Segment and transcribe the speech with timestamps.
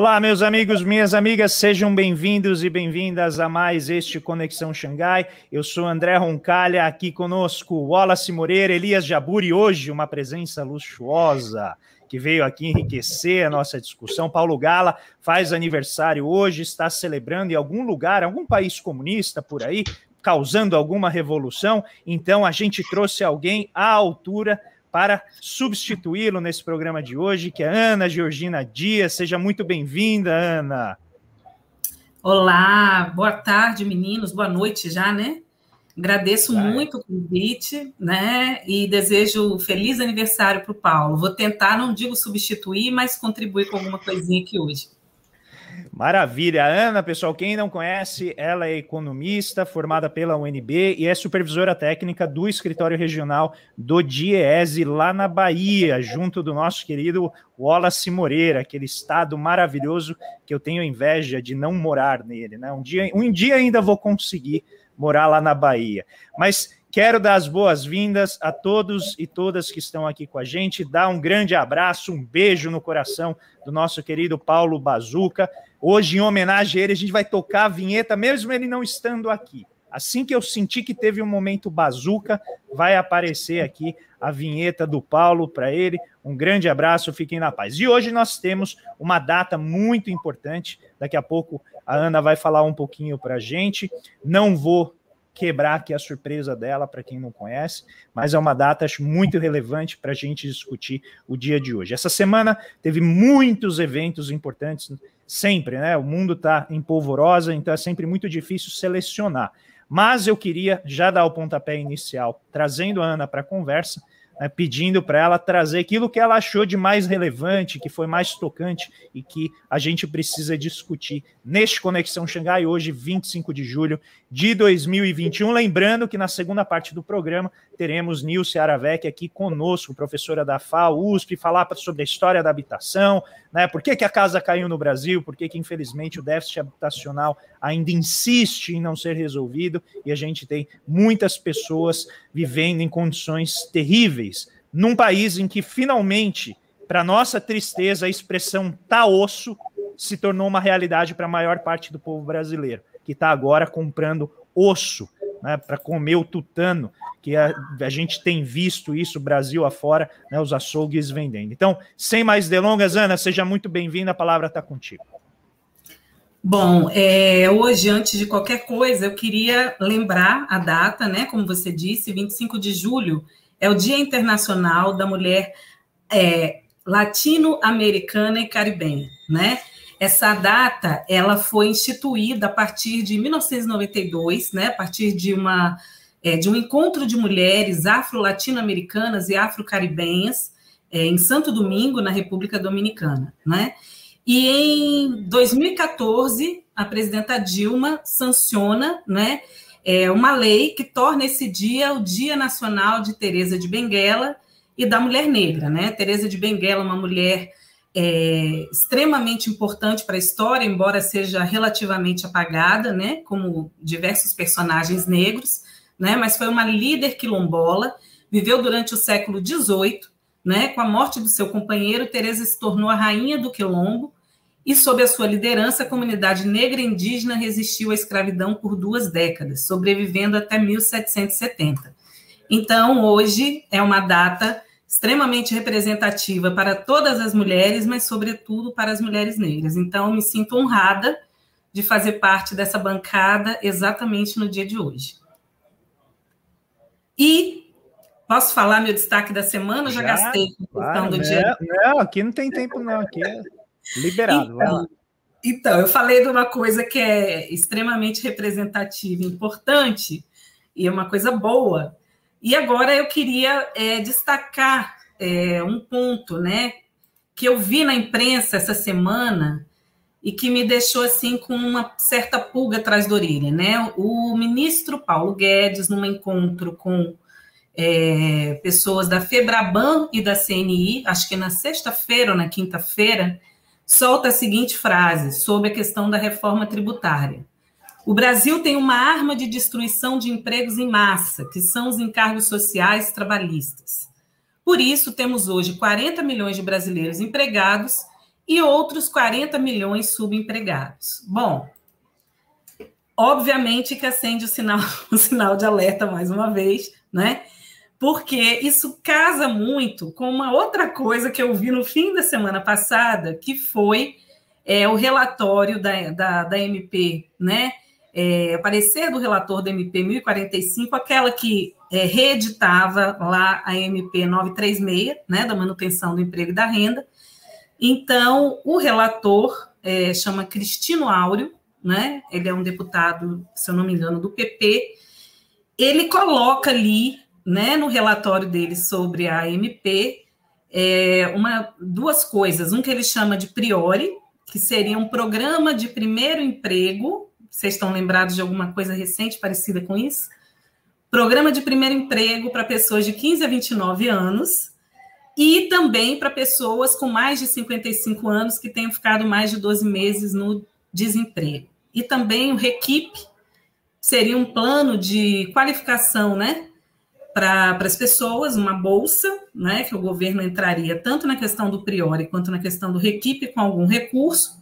[0.00, 5.26] Olá, meus amigos, minhas amigas, sejam bem-vindos e bem-vindas a mais este Conexão Xangai.
[5.52, 11.76] Eu sou André Roncalha, aqui conosco Wallace Moreira, Elias Jaburi, hoje uma presença luxuosa
[12.08, 14.30] que veio aqui enriquecer a nossa discussão.
[14.30, 19.84] Paulo Gala faz aniversário hoje, está celebrando em algum lugar, algum país comunista por aí,
[20.22, 21.84] causando alguma revolução.
[22.06, 24.58] Então a gente trouxe alguém à altura
[24.90, 29.12] para substituí-lo nesse programa de hoje, que é Ana Georgina Dias.
[29.12, 30.98] Seja muito bem-vinda, Ana.
[32.22, 35.40] Olá, boa tarde, meninos, boa noite já, né?
[35.96, 38.62] Agradeço muito o convite, né?
[38.66, 41.16] E desejo feliz aniversário para o Paulo.
[41.16, 44.88] Vou tentar, não digo substituir, mas contribuir com alguma coisinha aqui hoje.
[45.92, 46.64] Maravilha.
[46.64, 52.26] Ana, pessoal, quem não conhece, ela é economista, formada pela UNB e é supervisora técnica
[52.26, 58.86] do escritório regional do DIEESE, lá na Bahia, junto do nosso querido Wallace Moreira, aquele
[58.86, 62.56] estado maravilhoso que eu tenho inveja de não morar nele.
[62.56, 62.72] Né?
[62.72, 64.64] Um, dia, um dia ainda vou conseguir
[64.96, 66.06] morar lá na Bahia.
[66.38, 70.84] Mas Quero dar as boas-vindas a todos e todas que estão aqui com a gente,
[70.84, 75.48] dar um grande abraço, um beijo no coração do nosso querido Paulo Bazuca.
[75.80, 79.30] Hoje, em homenagem a ele, a gente vai tocar a vinheta, mesmo ele não estando
[79.30, 79.64] aqui.
[79.88, 82.40] Assim que eu senti que teve um momento bazuca,
[82.72, 85.96] vai aparecer aqui a vinheta do Paulo para ele.
[86.24, 87.78] Um grande abraço, fiquem na paz.
[87.78, 90.78] E hoje nós temos uma data muito importante.
[90.98, 93.90] Daqui a pouco a Ana vai falar um pouquinho para a gente.
[94.24, 94.94] Não vou
[95.32, 99.38] quebrar aqui a surpresa dela, para quem não conhece, mas é uma data acho, muito
[99.38, 101.94] relevante para a gente discutir o dia de hoje.
[101.94, 104.92] Essa semana teve muitos eventos importantes,
[105.26, 105.96] sempre, né?
[105.96, 109.52] O mundo está em polvorosa, então é sempre muito difícil selecionar.
[109.88, 114.00] Mas eu queria já dar o pontapé inicial, trazendo a Ana para a conversa,
[114.40, 118.34] né, pedindo para ela trazer aquilo que ela achou de mais relevante, que foi mais
[118.34, 124.00] tocante e que a gente precisa discutir neste Conexão Xangai, hoje, 25 de julho
[124.30, 125.52] de 2021.
[125.52, 131.12] Lembrando que na segunda parte do programa teremos Nilce Aravec aqui conosco, professora da FAO,
[131.12, 133.66] USP, falar sobre a história da habitação, né?
[133.66, 137.36] Por que, que a casa caiu no Brasil, por que, que infelizmente o déficit habitacional
[137.60, 143.68] ainda insiste em não ser resolvido e a gente tem muitas pessoas vivendo em condições
[143.72, 146.56] terríveis, num país em que finalmente,
[146.88, 149.56] para nossa tristeza, a expressão tá osso
[149.96, 154.30] se tornou uma realidade para a maior parte do povo brasileiro, que está agora comprando
[154.54, 155.08] osso
[155.42, 160.40] né, para comer o tutano, que a, a, gente tem visto isso Brasil afora, né,
[160.40, 161.52] os açougues vendendo.
[161.52, 165.04] Então, sem mais delongas, Ana, seja muito bem-vinda, a palavra está contigo.
[166.42, 171.26] Bom, é, hoje, antes de qualquer coisa, eu queria lembrar a data, né?
[171.26, 173.22] Como você disse, 25 de julho
[173.60, 175.52] é o Dia Internacional da Mulher
[176.10, 179.60] é, Latino-Americana e Caribenha, né?
[180.00, 184.68] Essa data, ela foi instituída a partir de 1992, né?
[184.68, 185.76] A partir de uma
[186.22, 190.52] é, de um encontro de mulheres afro-latino-americanas e afro-caribenhas
[190.90, 193.74] é, em Santo Domingo, na República Dominicana, né?
[194.32, 199.40] E em 2014, a presidenta Dilma sanciona né,
[199.84, 204.36] é, uma lei que torna esse dia o Dia Nacional de Teresa de Benguela
[204.78, 205.68] e da Mulher Negra.
[205.68, 205.90] Né?
[205.90, 207.50] Teresa de Benguela, uma mulher
[207.92, 215.62] é, extremamente importante para a história, embora seja relativamente apagada, né, como diversos personagens negros,
[215.98, 217.96] né, mas foi uma líder quilombola,
[218.30, 220.02] viveu durante o século XVIII,
[220.44, 220.68] né?
[220.68, 224.14] Com a morte do seu companheiro, Teresa se tornou a rainha do Quilombo
[224.64, 229.10] e, sob a sua liderança, a comunidade negra e indígena resistiu à escravidão por duas
[229.10, 231.94] décadas, sobrevivendo até 1770.
[232.48, 239.00] Então, hoje é uma data extremamente representativa para todas as mulheres, mas, sobretudo, para as
[239.00, 239.76] mulheres negras.
[239.76, 241.18] Então, eu me sinto honrada
[241.72, 245.14] de fazer parte dessa bancada exatamente no dia de hoje.
[247.16, 247.60] E
[248.30, 249.90] Posso falar meu destaque da semana?
[249.90, 251.56] Já, já gastei claro, do dia.
[251.60, 253.00] Não, aqui não tem tempo, não.
[253.00, 253.42] Aqui é
[253.96, 254.54] liberado.
[254.54, 254.88] Então,
[255.42, 260.24] então, eu falei de uma coisa que é extremamente representativa, importante,
[260.76, 261.96] e é uma coisa boa.
[262.42, 266.74] E agora eu queria é, destacar é, um ponto, né,
[267.34, 269.66] que eu vi na imprensa essa semana
[270.22, 273.90] e que me deixou assim com uma certa pulga atrás da orelha, né?
[273.96, 277.14] O ministro Paulo Guedes, num encontro com
[277.74, 283.40] é, pessoas da FEBRABAN e da CNI, acho que na sexta-feira ou na quinta-feira,
[283.90, 287.44] solta a seguinte frase sobre a questão da reforma tributária.
[288.06, 292.46] O Brasil tem uma arma de destruição de empregos em massa, que são os encargos
[292.46, 294.08] sociais trabalhistas.
[294.64, 297.96] Por isso, temos hoje 40 milhões de brasileiros empregados
[298.46, 301.24] e outros 40 milhões subempregados.
[301.26, 301.68] Bom,
[303.16, 304.78] obviamente que acende o sinal,
[305.10, 307.42] o sinal de alerta mais uma vez, né?
[308.00, 312.58] Porque isso casa muito com uma outra coisa que eu vi no fim da semana
[312.58, 314.16] passada, que foi
[314.64, 317.72] é, o relatório da, da, da MP, né?
[318.12, 325.16] É, parecer do relator da MP 1045, aquela que é, reeditava lá a MP 936,
[325.28, 327.06] né, da manutenção do emprego e da renda.
[327.78, 331.52] Então, o relator é, chama Cristino Áureo,
[331.84, 334.94] né, ele é um deputado, se eu não me engano, do PP,
[335.78, 337.16] ele coloca ali,
[337.50, 340.24] né, no relatório dele sobre a MP,
[340.70, 344.08] é, uma, duas coisas, um que ele chama de priori,
[344.46, 347.28] que seria um programa de primeiro emprego.
[347.50, 350.28] Vocês estão lembrados de alguma coisa recente parecida com isso?
[351.10, 354.70] Programa de primeiro emprego para pessoas de 15 a 29 anos
[355.36, 359.84] e também para pessoas com mais de 55 anos que tenham ficado mais de 12
[359.84, 361.66] meses no desemprego.
[361.92, 363.10] E também o REQIP
[364.00, 366.69] seria um plano de qualificação, né,
[367.32, 372.26] para as pessoas, uma bolsa, né, que o governo entraria tanto na questão do priori
[372.26, 374.60] quanto na questão do requipe com algum recurso,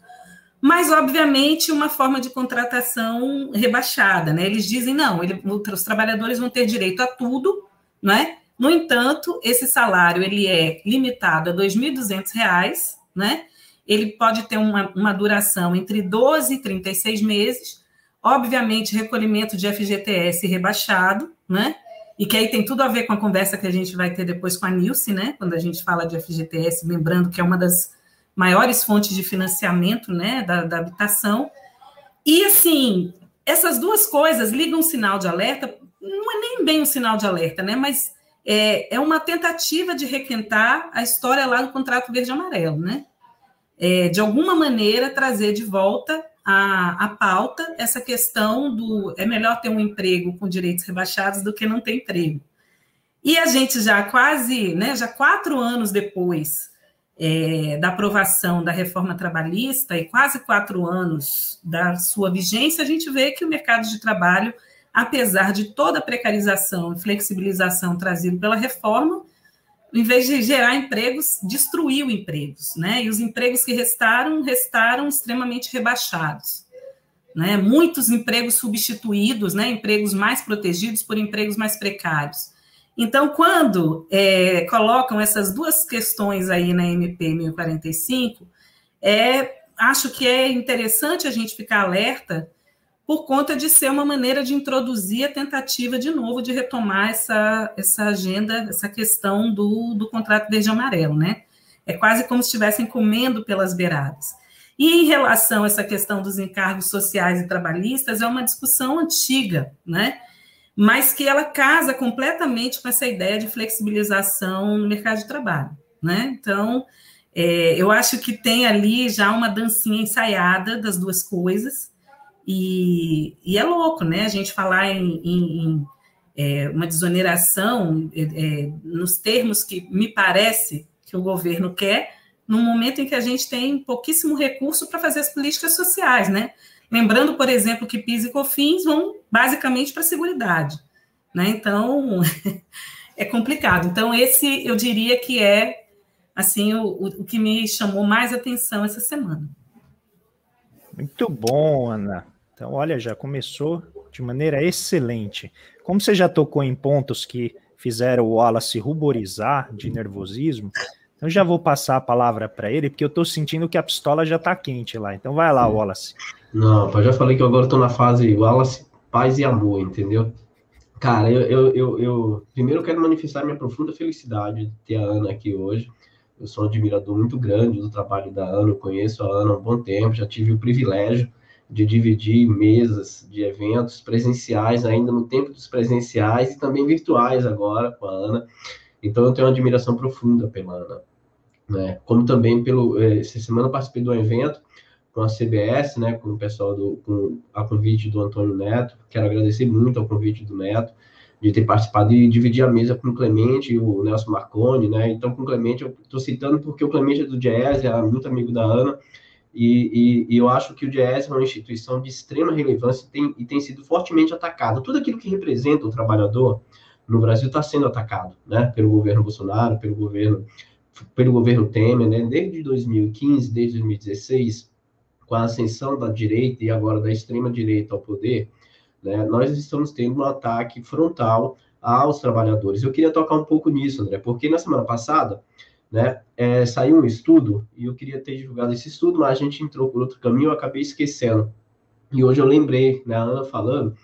[0.61, 4.45] mas obviamente uma forma de contratação rebaixada, né?
[4.45, 7.65] Eles dizem não, ele, os trabalhadores vão ter direito a tudo,
[8.03, 8.39] né?
[8.59, 13.45] No entanto, esse salário ele é limitado a R$ 2.200, né?
[13.87, 17.85] Ele pode ter uma, uma duração entre 12 e 36 meses,
[18.21, 21.77] obviamente recolhimento de FGTS rebaixado, né?
[22.19, 24.25] E que aí tem tudo a ver com a conversa que a gente vai ter
[24.25, 25.37] depois com a Nilce, né?
[25.39, 27.93] Quando a gente fala de FGTS, lembrando que é uma das
[28.35, 31.51] maiores fontes de financiamento, né, da, da habitação.
[32.27, 33.13] E assim,
[33.47, 37.27] essas duas coisas ligam um sinal de alerta, não é nem bem um sinal de
[37.27, 37.77] alerta, né?
[37.77, 38.13] Mas
[38.45, 43.07] é, é uma tentativa de requentar a história lá do contrato verde-amarelo, né?
[43.79, 49.61] É, de alguma maneira trazer de volta a, a pauta essa questão do é melhor
[49.61, 52.41] ter um emprego com direitos rebaixados do que não ter emprego.
[53.23, 56.71] E a gente já quase, né, já quatro anos depois
[57.19, 63.11] é, da aprovação da reforma trabalhista e quase quatro anos da sua vigência, a gente
[63.11, 64.55] vê que o mercado de trabalho,
[64.91, 69.23] apesar de toda a precarização e flexibilização trazida pela reforma,
[69.93, 73.03] em vez de gerar empregos, destruiu empregos, né?
[73.03, 76.67] E os empregos que restaram, restaram extremamente rebaixados.
[77.35, 77.57] Né?
[77.57, 79.69] Muitos empregos substituídos, né?
[79.69, 82.51] empregos mais protegidos por empregos mais precários.
[82.97, 88.47] Então, quando é, colocam essas duas questões aí na MP 1045,
[89.01, 92.51] é, acho que é interessante a gente ficar alerta
[93.09, 97.73] por conta de ser uma maneira de introduzir a tentativa de novo de retomar essa,
[97.75, 101.45] essa agenda, essa questão do, do contrato verde-amarelo, né?
[101.87, 104.35] É quase como se estivessem comendo pelas beiradas.
[104.79, 109.73] E em relação a essa questão dos encargos sociais e trabalhistas, é uma discussão antiga,
[109.87, 110.21] né?
[110.77, 115.71] Mas que ela casa completamente com essa ideia de flexibilização no mercado de trabalho,
[116.03, 116.37] né?
[116.39, 116.85] Então,
[117.35, 121.91] é, eu acho que tem ali já uma dancinha ensaiada das duas coisas,
[122.51, 124.25] e, e é louco, né?
[124.25, 125.87] A gente falar em, em, em
[126.35, 132.15] é, uma desoneração é, é, nos termos que me parece que o governo quer,
[132.47, 136.53] num momento em que a gente tem pouquíssimo recurso para fazer as políticas sociais, né?
[136.91, 140.79] Lembrando, por exemplo, que PIS e COFINS vão basicamente para a Seguridade,
[141.35, 141.51] né?
[141.51, 142.23] Então,
[143.15, 143.89] é complicado.
[143.89, 145.85] Então, esse eu diria que é
[146.35, 149.47] assim o, o que me chamou mais atenção essa semana.
[150.97, 152.38] Muito bom, Ana.
[152.59, 155.53] Então, olha, já começou de maneira excelente.
[155.85, 160.73] Como você já tocou em pontos que fizeram o Wallace ruborizar de nervosismo,
[161.17, 164.27] então já vou passar a palavra para ele, porque eu estou sentindo que a pistola
[164.27, 165.15] já está quente lá.
[165.15, 166.17] Então vai lá, Wallace.
[166.53, 170.33] Não, eu já falei que agora estou na fase Wallace, paz e amor, entendeu?
[170.99, 175.31] Cara, eu, eu, eu, eu primeiro quero manifestar minha profunda felicidade de ter a Ana
[175.31, 175.89] aqui hoje.
[176.41, 179.57] Eu sou um admirador muito grande do trabalho da Ana, eu conheço a Ana há
[179.57, 181.33] um bom tempo, já tive o privilégio
[181.71, 187.93] de dividir mesas de eventos presenciais, ainda no tempo dos presenciais e também virtuais agora
[187.93, 188.47] com a Ana.
[189.03, 191.03] Então eu tenho uma admiração profunda pela Ana,
[191.69, 192.01] né?
[192.07, 194.61] Como também pelo eh, essa semana participei de um evento
[195.13, 198.97] com a CBS, né, com o pessoal do com a convite do Antônio Neto.
[199.11, 200.93] Quero agradecer muito ao convite do Neto
[201.41, 205.11] de ter participado e dividir a mesa com o Clemente e o Nelson Marconi, né?
[205.11, 208.27] Então com o Clemente eu estou citando porque o Clemente é do Jazz, é muito
[208.27, 208.99] amigo da Ana
[209.55, 213.11] e, e, e, eu acho que o DIES é uma instituição de extrema relevância e
[213.11, 214.83] tem, e tem sido fortemente atacado.
[214.83, 216.61] Tudo aquilo que representa o trabalhador
[217.09, 218.67] no Brasil está sendo atacado, né?
[218.75, 220.45] Pelo governo Bolsonaro, pelo governo
[221.15, 224.71] pelo governo Temer, né, desde 2015, desde 2016,
[225.27, 228.51] com a ascensão da direita e agora da extrema direita ao poder,
[229.03, 232.83] né, nós estamos tendo um ataque frontal aos trabalhadores.
[232.83, 235.43] Eu queria tocar um pouco nisso, André, porque na semana passada,
[235.91, 239.63] né, é, saiu um estudo, e eu queria ter divulgado esse estudo, mas a gente
[239.63, 241.53] entrou por outro caminho, eu acabei esquecendo.
[242.13, 243.97] E hoje eu lembrei, né, a Ana falando,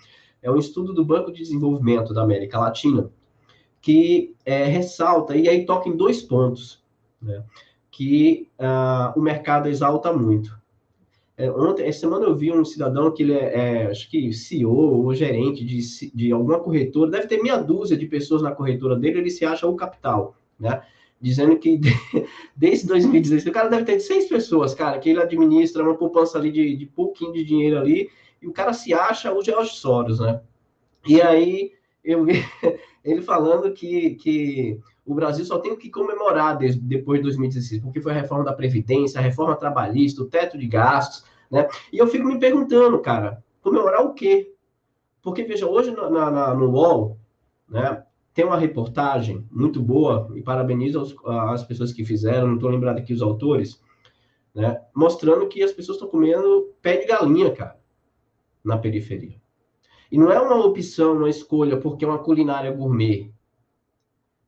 [0.42, 3.10] é um estudo do Banco de Desenvolvimento da América Latina,
[3.80, 6.82] que é, ressalta, e aí toca em dois pontos,
[7.20, 7.42] né,
[7.90, 10.50] que uh, o mercado exalta muito.
[11.36, 14.72] É, ontem, essa semana eu vi um cidadão que ele é, é, acho que CEO
[14.72, 19.18] ou gerente de, de alguma corretora, deve ter meia dúzia de pessoas na corretora dele,
[19.18, 20.82] ele se acha o capital, né?
[21.24, 21.80] Dizendo que
[22.54, 26.52] desde 2016, o cara deve ter seis pessoas, cara, que ele administra uma poupança ali
[26.52, 28.10] de, de pouquinho de dinheiro ali,
[28.42, 30.42] e o cara se acha o George Soros, né?
[31.08, 31.72] E aí
[32.04, 32.34] eu vi
[33.02, 38.02] ele falando que, que o Brasil só tem que comemorar desde, depois de 2016, porque
[38.02, 41.66] foi a reforma da Previdência, a reforma trabalhista, o teto de gastos, né?
[41.90, 44.52] E eu fico me perguntando, cara, comemorar o quê?
[45.22, 47.18] Porque, veja, hoje na, na, no UOL,
[47.66, 48.04] né,
[48.34, 53.12] tem uma reportagem muito boa, e parabenizo as pessoas que fizeram, não estou lembrado aqui
[53.12, 53.80] os autores,
[54.54, 57.78] né, mostrando que as pessoas estão comendo pé de galinha, cara,
[58.62, 59.40] na periferia.
[60.10, 63.32] E não é uma opção, uma escolha, porque é uma culinária gourmet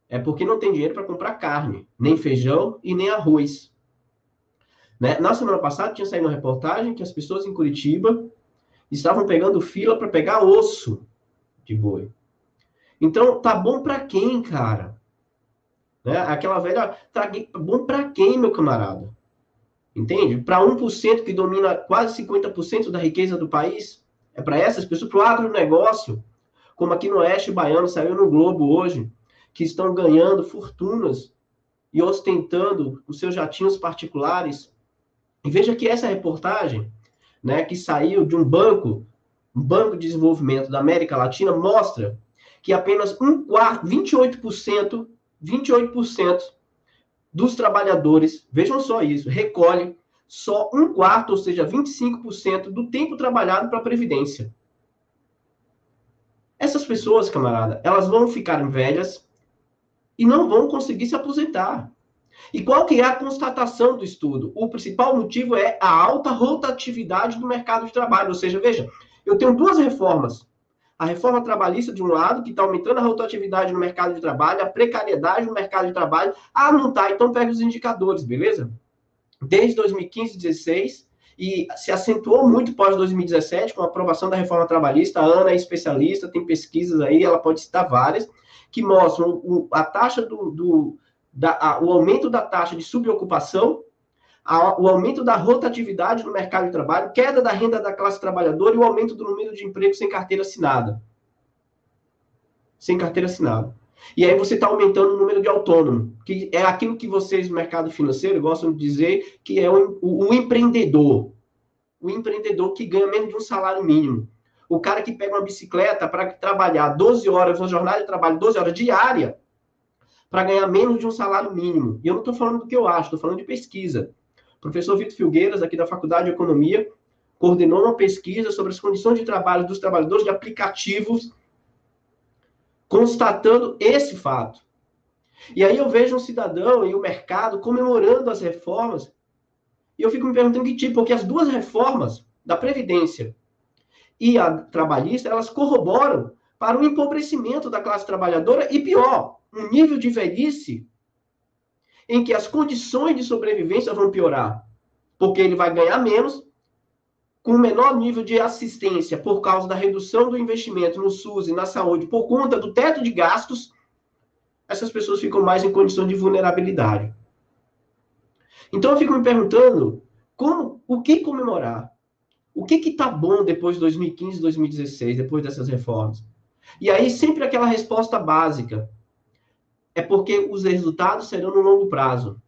[0.08, 3.72] é porque não tem dinheiro para comprar carne, nem feijão e nem arroz.
[5.00, 5.18] Né?
[5.18, 8.24] Na semana passada tinha saído uma reportagem que as pessoas em Curitiba
[8.90, 11.06] estavam pegando fila para pegar osso
[11.64, 12.10] de boi.
[13.00, 14.96] Então, tá bom para quem, cara?
[16.04, 16.16] Né?
[16.18, 19.10] Aquela velha, tá bom para quem, meu camarada?
[19.94, 20.38] Entende?
[20.38, 24.04] Para 1% que domina quase 50% da riqueza do país?
[24.34, 26.22] É para essas pessoas, para o agronegócio,
[26.76, 29.10] como aqui no Oeste Baiano, saiu no Globo hoje,
[29.54, 31.32] que estão ganhando fortunas
[31.92, 34.70] e ostentando os seus jatinhos particulares.
[35.42, 36.92] E veja que essa reportagem,
[37.42, 39.06] né, que saiu de um banco,
[39.54, 42.18] um banco de desenvolvimento da América Latina, mostra
[42.66, 45.06] que apenas um quarto, 28%,
[45.40, 46.40] 28%
[47.32, 49.96] dos trabalhadores, vejam só isso, recolhe
[50.26, 54.52] só um quarto, ou seja, 25% do tempo trabalhado para a Previdência.
[56.58, 59.24] Essas pessoas, camarada, elas vão ficar velhas,
[60.18, 61.92] e não vão conseguir se aposentar.
[62.52, 64.50] E qual que é a constatação do estudo?
[64.56, 68.30] O principal motivo é a alta rotatividade do mercado de trabalho.
[68.30, 68.90] Ou seja, veja,
[69.24, 70.44] eu tenho duas reformas.
[70.98, 74.62] A reforma trabalhista, de um lado, que está aumentando a rotatividade no mercado de trabalho,
[74.62, 76.32] a precariedade no mercado de trabalho.
[76.54, 78.70] Ah, não está, então pega os indicadores, beleza?
[79.42, 81.06] Desde 2015, 2016,
[81.38, 85.20] e se acentuou muito pós 2017, com a aprovação da reforma trabalhista.
[85.20, 88.26] A Ana é especialista, tem pesquisas aí, ela pode citar várias
[88.70, 90.98] que mostram o, a taxa do, do
[91.32, 93.82] da, a, o aumento da taxa de subocupação,
[94.48, 98.78] o aumento da rotatividade no mercado de trabalho, queda da renda da classe trabalhadora e
[98.78, 101.02] o aumento do número de empregos sem carteira assinada.
[102.78, 103.74] Sem carteira assinada.
[104.16, 107.56] E aí você está aumentando o número de autônomo, que é aquilo que vocês, no
[107.56, 111.32] mercado financeiro, gostam de dizer que é o, o, o empreendedor.
[112.00, 114.28] O empreendedor que ganha menos de um salário mínimo.
[114.68, 118.58] O cara que pega uma bicicleta para trabalhar 12 horas, uma jornada de trabalho 12
[118.58, 119.38] horas diária,
[120.30, 122.00] para ganhar menos de um salário mínimo.
[122.04, 124.14] E eu não estou falando do que eu acho, estou falando de pesquisa.
[124.66, 126.90] Professor Vitor Filgueiras, aqui da Faculdade de Economia,
[127.38, 131.32] coordenou uma pesquisa sobre as condições de trabalho dos trabalhadores de aplicativos,
[132.88, 134.60] constatando esse fato.
[135.54, 139.12] E aí eu vejo um cidadão e o mercado comemorando as reformas,
[139.98, 143.34] e eu fico me perguntando que tipo, porque as duas reformas da Previdência
[144.18, 149.98] e a trabalhista, elas corroboram para o empobrecimento da classe trabalhadora e, pior, um nível
[149.98, 150.86] de velhice
[152.08, 154.64] em que as condições de sobrevivência vão piorar,
[155.18, 156.44] porque ele vai ganhar menos,
[157.42, 161.64] com menor nível de assistência por causa da redução do investimento no SUS e na
[161.64, 163.72] saúde, por conta do teto de gastos,
[164.68, 167.14] essas pessoas ficam mais em condição de vulnerabilidade.
[168.72, 170.02] Então eu fico me perguntando
[170.36, 171.92] como, o que comemorar?
[172.54, 176.24] O que que tá bom depois de 2015, 2016, depois dessas reformas?
[176.80, 178.90] E aí sempre aquela resposta básica.
[179.96, 182.38] É porque os resultados serão no longo prazo.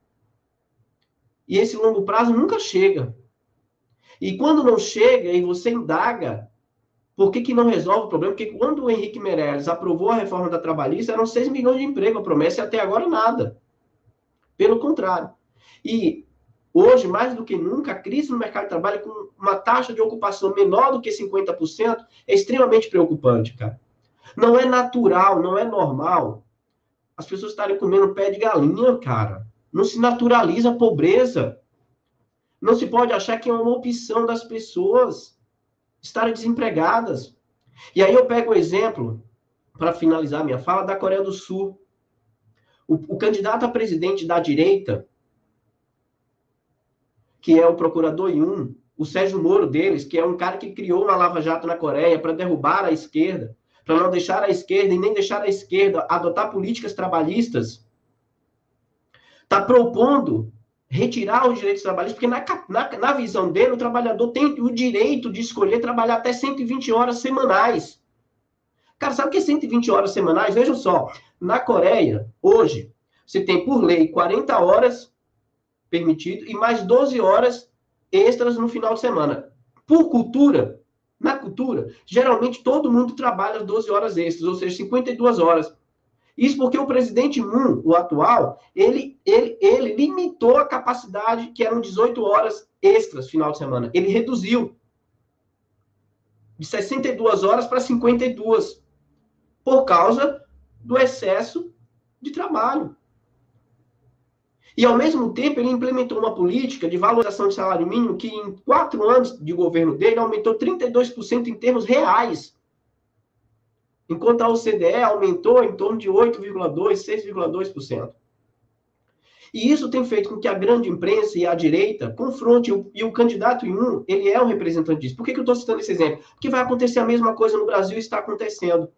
[1.49, 3.17] E esse longo prazo nunca chega.
[4.21, 6.51] E quando não chega e você indaga,
[7.17, 8.35] por que, que não resolve o problema?
[8.35, 12.19] Porque quando o Henrique Meirelles aprovou a reforma da trabalhista, eram 6 milhões de emprego,
[12.19, 13.59] a promessa e até agora nada.
[14.55, 15.31] Pelo contrário.
[15.83, 16.29] E
[16.71, 20.03] Hoje, mais do que nunca, a crise no mercado de trabalho com uma taxa de
[20.03, 23.81] ocupação menor do que 50% é extremamente preocupante, cara.
[24.37, 26.45] Não é natural, não é normal
[27.19, 29.45] as pessoas estarem comendo pé de galinha, cara.
[29.73, 31.61] Não se naturaliza a pobreza.
[32.61, 35.37] Não se pode achar que é uma opção das pessoas
[36.01, 37.37] estarem desempregadas.
[37.93, 39.21] E aí eu pego o exemplo,
[39.77, 41.83] para finalizar minha fala, da Coreia do Sul.
[42.87, 45.05] O, o candidato a presidente da direita,
[47.41, 51.03] que é o procurador Yun, o Sérgio Moro deles, que é um cara que criou
[51.03, 53.58] uma lava-jato na Coreia para derrubar a esquerda,
[53.89, 57.83] para não deixar a esquerda e nem deixar a esquerda adotar políticas trabalhistas,
[59.43, 60.53] está propondo
[60.91, 65.33] retirar os direitos trabalhistas, porque na, na, na, visão dele, o trabalhador tem o direito
[65.33, 67.99] de escolher trabalhar até 120 horas semanais.
[68.99, 70.55] Cara, sabe o que é 120 horas semanais?
[70.55, 72.93] Vejam só, na Coreia, hoje,
[73.27, 75.11] você tem por lei 40 horas
[75.89, 77.71] permitido e mais 12 horas
[78.13, 79.51] extras no final de semana.
[79.87, 80.78] Por cultura,
[81.19, 85.75] na cultura, geralmente todo mundo trabalha 12 horas extras, ou seja, 52 horas.
[86.37, 91.81] Isso porque o presidente Moon, o atual, ele, ele, ele limitou a capacidade, que eram
[91.81, 93.91] 18 horas extras final de semana.
[93.93, 94.77] Ele reduziu
[96.57, 98.81] de 62 horas para 52,
[99.65, 100.45] por causa
[100.81, 101.73] do excesso
[102.21, 102.97] de trabalho.
[104.79, 108.53] E, ao mesmo tempo, ele implementou uma política de valorização de salário mínimo que, em
[108.65, 112.55] quatro anos de governo dele, aumentou 32% em termos reais.
[114.09, 118.13] Enquanto a OCDE aumentou em torno de 8,2%, 6,2%.
[119.53, 123.11] E isso tem feito com que a grande imprensa e a direita confronte, e o
[123.11, 125.17] candidato em um, ele é um representante disso.
[125.17, 126.23] Por que, que eu estou citando esse exemplo?
[126.35, 128.89] Porque vai acontecer a mesma coisa no Brasil e está acontecendo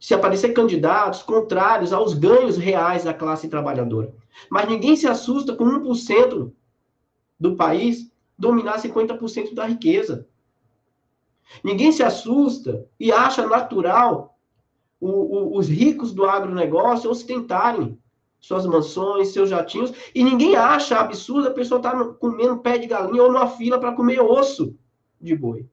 [0.00, 4.12] se aparecer candidatos contrários aos ganhos reais da classe trabalhadora.
[4.50, 6.50] Mas ninguém se assusta com 1%
[7.38, 10.26] do país dominar 50% da riqueza.
[11.62, 14.38] Ninguém se assusta e acha natural
[14.98, 17.98] o, o, os ricos do agronegócio ostentarem
[18.40, 22.86] suas mansões, seus jatinhos, e ninguém acha absurdo a pessoa estar tá comendo pé de
[22.86, 24.74] galinha ou numa fila para comer osso
[25.20, 25.68] de boi.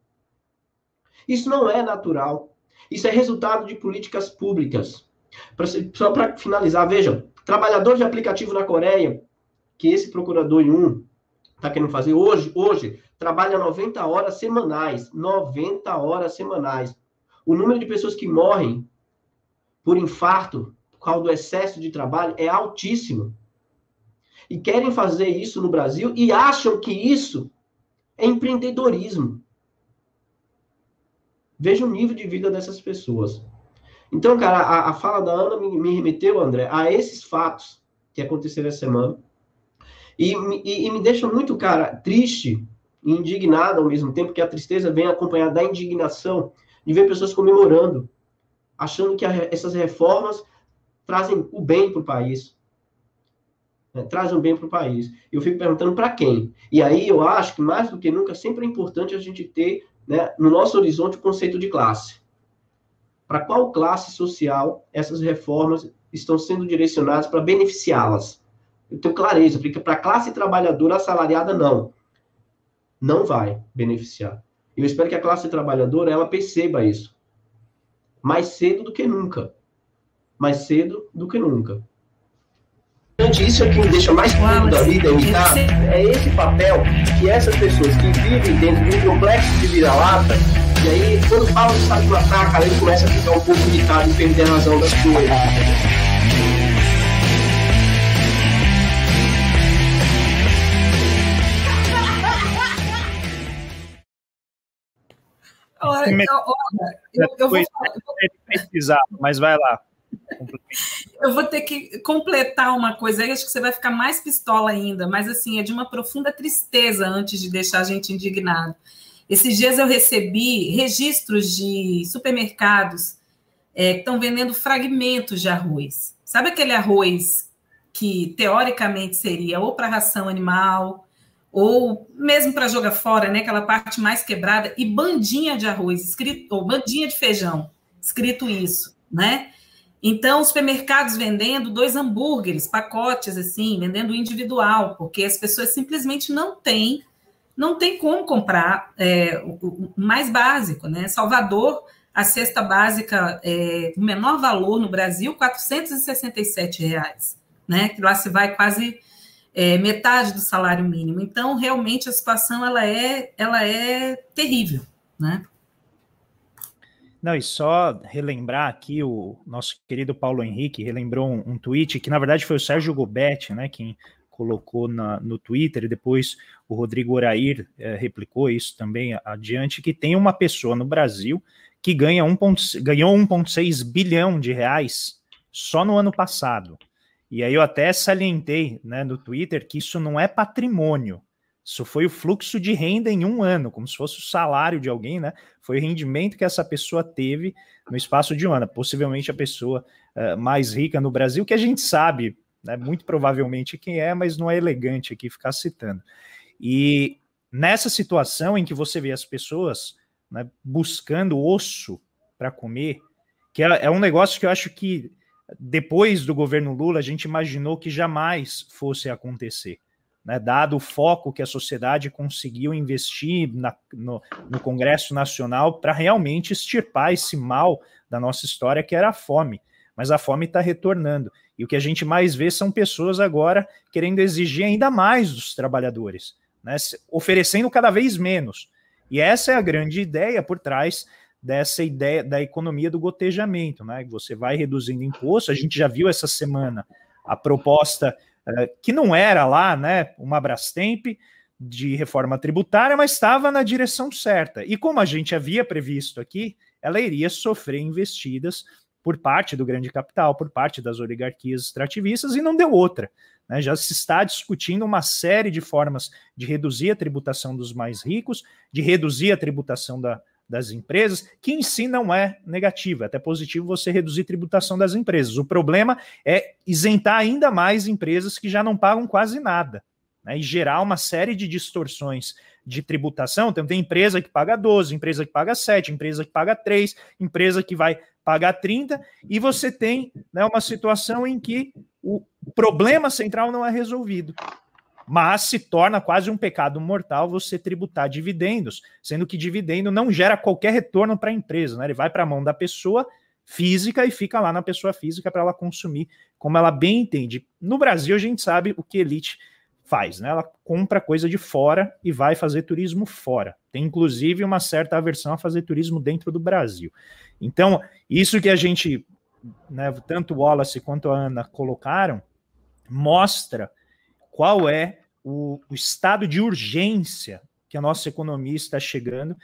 [1.26, 2.57] Isso não é natural.
[2.90, 5.08] Isso é resultado de políticas públicas.
[5.94, 9.22] Só para finalizar, vejam, trabalhador de aplicativo na Coreia,
[9.78, 11.06] que esse procurador um
[11.56, 16.96] está querendo fazer hoje, hoje trabalha 90 horas semanais, 90 horas semanais.
[17.46, 18.88] O número de pessoas que morrem
[19.84, 23.36] por infarto por causa do excesso de trabalho é altíssimo.
[24.50, 27.50] E querem fazer isso no Brasil e acham que isso
[28.18, 29.42] é empreendedorismo.
[31.60, 33.44] Veja o nível de vida dessas pessoas.
[34.12, 37.82] Então, cara, a, a fala da Ana me, me, remeteu, André, a esses fatos
[38.14, 39.18] que aconteceram essa semana.
[40.18, 42.66] E, e, e me deixa muito, cara, triste
[43.04, 46.54] e indignado ao mesmo tempo, que a tristeza vem acompanhada da indignação
[46.86, 48.10] de ver pessoas comemorando,
[48.78, 50.44] achando que a, essas reformas
[51.06, 52.58] trazem o bem para o país.
[53.94, 54.04] Né?
[54.04, 55.12] Trazem o bem para o país.
[55.32, 56.54] Eu fico perguntando para quem.
[56.72, 59.86] E aí eu acho que, mais do que nunca, sempre é importante a gente ter
[60.08, 62.22] né, no nosso horizonte o conceito de classe.
[63.28, 68.42] Para qual classe social essas reformas estão sendo direcionadas para beneficiá-las?
[68.90, 71.94] Eu tenho clareza, porque para a classe trabalhadora assalariada, não.
[73.02, 74.42] Não vai beneficiar.
[74.76, 77.16] Eu espero que a classe trabalhadora ela perceba isso.
[78.22, 79.54] Mais cedo do que nunca.
[80.38, 81.84] Mais cedo do que nunca
[83.32, 85.60] isso é que me deixa mais puto da vida, irritado,
[85.92, 86.84] é esse papel
[87.20, 90.36] que essas pessoas que vivem dentro de um complexo de vira-lata,
[90.84, 94.10] e aí, quando fala do estado de ataque, ele começa a ficar um pouco irritado
[94.10, 95.30] e perder a razão das coisas.
[105.82, 109.00] Olha, olha, eu, eu vou falar.
[109.20, 109.82] Mas vai lá.
[111.22, 114.72] Eu vou ter que completar uma coisa aí, acho que você vai ficar mais pistola
[114.72, 118.76] ainda, mas assim, é de uma profunda tristeza antes de deixar a gente indignado.
[119.30, 123.18] Esses dias eu recebi registros de supermercados
[123.76, 126.16] é, que estão vendendo fragmentos de arroz.
[126.24, 127.50] Sabe aquele arroz
[127.92, 131.08] que teoricamente seria ou para ração animal,
[131.52, 133.40] ou mesmo para jogar fora, né?
[133.40, 138.96] Aquela parte mais quebrada, e bandinha de arroz, escrito, ou bandinha de feijão, escrito isso,
[139.12, 139.52] né?
[140.02, 146.56] Então, os supermercados vendendo dois hambúrgueres, pacotes assim, vendendo individual, porque as pessoas simplesmente não
[146.56, 147.04] têm,
[147.56, 151.08] não tem como comprar é, o, o, mais básico, né?
[151.08, 151.84] Salvador,
[152.14, 157.36] a cesta básica, é, o menor valor no Brasil, 467 reais,
[157.68, 157.90] né?
[157.90, 159.00] Que lá se vai quase
[159.54, 161.20] é, metade do salário mínimo.
[161.20, 164.82] Então, realmente a situação ela é, ela é terrível,
[165.20, 165.44] né?
[167.22, 172.10] Não, e só relembrar aqui o nosso querido Paulo Henrique relembrou um, um tweet que
[172.10, 173.98] na verdade foi o Sérgio Gobetti, né, quem
[174.30, 176.38] colocou na, no Twitter e depois
[176.70, 181.44] o Rodrigo Orair é, replicou isso também adiante, que tem uma pessoa no Brasil
[181.82, 182.38] que ganha 1.
[182.82, 185.20] ganhou 1,6 bilhão de reais
[185.52, 186.78] só no ano passado.
[187.32, 191.22] E aí eu até salientei né, no Twitter que isso não é patrimônio,
[191.68, 194.88] isso foi o fluxo de renda em um ano, como se fosse o salário de
[194.88, 195.34] alguém, né?
[195.62, 197.54] Foi o rendimento que essa pessoa teve
[197.92, 198.66] no espaço de um ano.
[198.66, 199.84] Possivelmente a pessoa
[200.16, 204.38] uh, mais rica no Brasil, que a gente sabe, né, muito provavelmente quem é, mas
[204.38, 206.02] não é elegante aqui ficar citando.
[206.58, 207.20] E
[207.52, 209.98] nessa situação em que você vê as pessoas
[210.32, 212.00] né, buscando osso
[212.38, 213.02] para comer,
[213.54, 215.12] que é, é um negócio que eu acho que
[215.60, 219.82] depois do governo Lula a gente imaginou que jamais fosse acontecer
[220.28, 225.94] né, dado o foco que a sociedade conseguiu investir na, no, no, Congresso Nacional para
[225.94, 229.62] realmente extirpar esse mal da nossa história, que era a fome.
[229.96, 231.32] Mas a fome está retornando.
[231.58, 235.56] E o que a gente mais vê são pessoas agora querendo exigir ainda mais dos
[235.56, 236.76] trabalhadores, né,
[237.10, 238.70] oferecendo cada vez menos.
[239.10, 241.06] E essa é a grande ideia por trás
[241.42, 244.04] dessa ideia da economia do gotejamento, né?
[244.10, 245.52] Você vai reduzindo imposto.
[245.52, 246.86] A gente já viu essa semana
[247.24, 248.14] a proposta
[248.82, 251.08] que não era lá, né, uma Brastemp
[251.60, 254.64] de reforma tributária, mas estava na direção certa.
[254.64, 258.64] E como a gente havia previsto aqui, ela iria sofrer investidas
[259.04, 263.10] por parte do grande capital, por parte das oligarquias extrativistas, e não deu outra.
[263.50, 263.62] Né?
[263.62, 268.44] Já se está discutindo uma série de formas de reduzir a tributação dos mais ricos,
[268.72, 273.20] de reduzir a tributação da, das empresas, que em si não é negativo, é até
[273.20, 275.38] positivo você reduzir tributação das empresas.
[275.38, 279.84] O problema é isentar ainda mais empresas que já não pagam quase nada,
[280.24, 283.50] né, e gerar uma série de distorções de tributação.
[283.50, 287.62] Então, tem empresa que paga 12, empresa que paga 7, empresa que paga 3, empresa
[287.64, 292.22] que vai pagar 30, e você tem né, uma situação em que o
[292.56, 294.34] problema central não é resolvido
[295.08, 300.36] mas se torna quase um pecado mortal você tributar dividendos, sendo que dividendo não gera
[300.36, 301.86] qualquer retorno para a empresa, né?
[301.86, 303.08] Ele vai para a mão da pessoa
[303.46, 307.48] física e fica lá na pessoa física para ela consumir como ela bem entende.
[307.62, 309.40] No Brasil a gente sabe o que elite
[309.86, 310.28] faz, né?
[310.28, 313.56] Ela compra coisa de fora e vai fazer turismo fora.
[313.72, 316.92] Tem inclusive uma certa aversão a fazer turismo dentro do Brasil.
[317.40, 319.08] Então, isso que a gente,
[319.70, 322.22] né, tanto Wallace quanto a Ana colocaram,
[322.90, 323.72] mostra
[324.38, 329.36] qual é o, o estado de urgência que a nossa economia está chegando,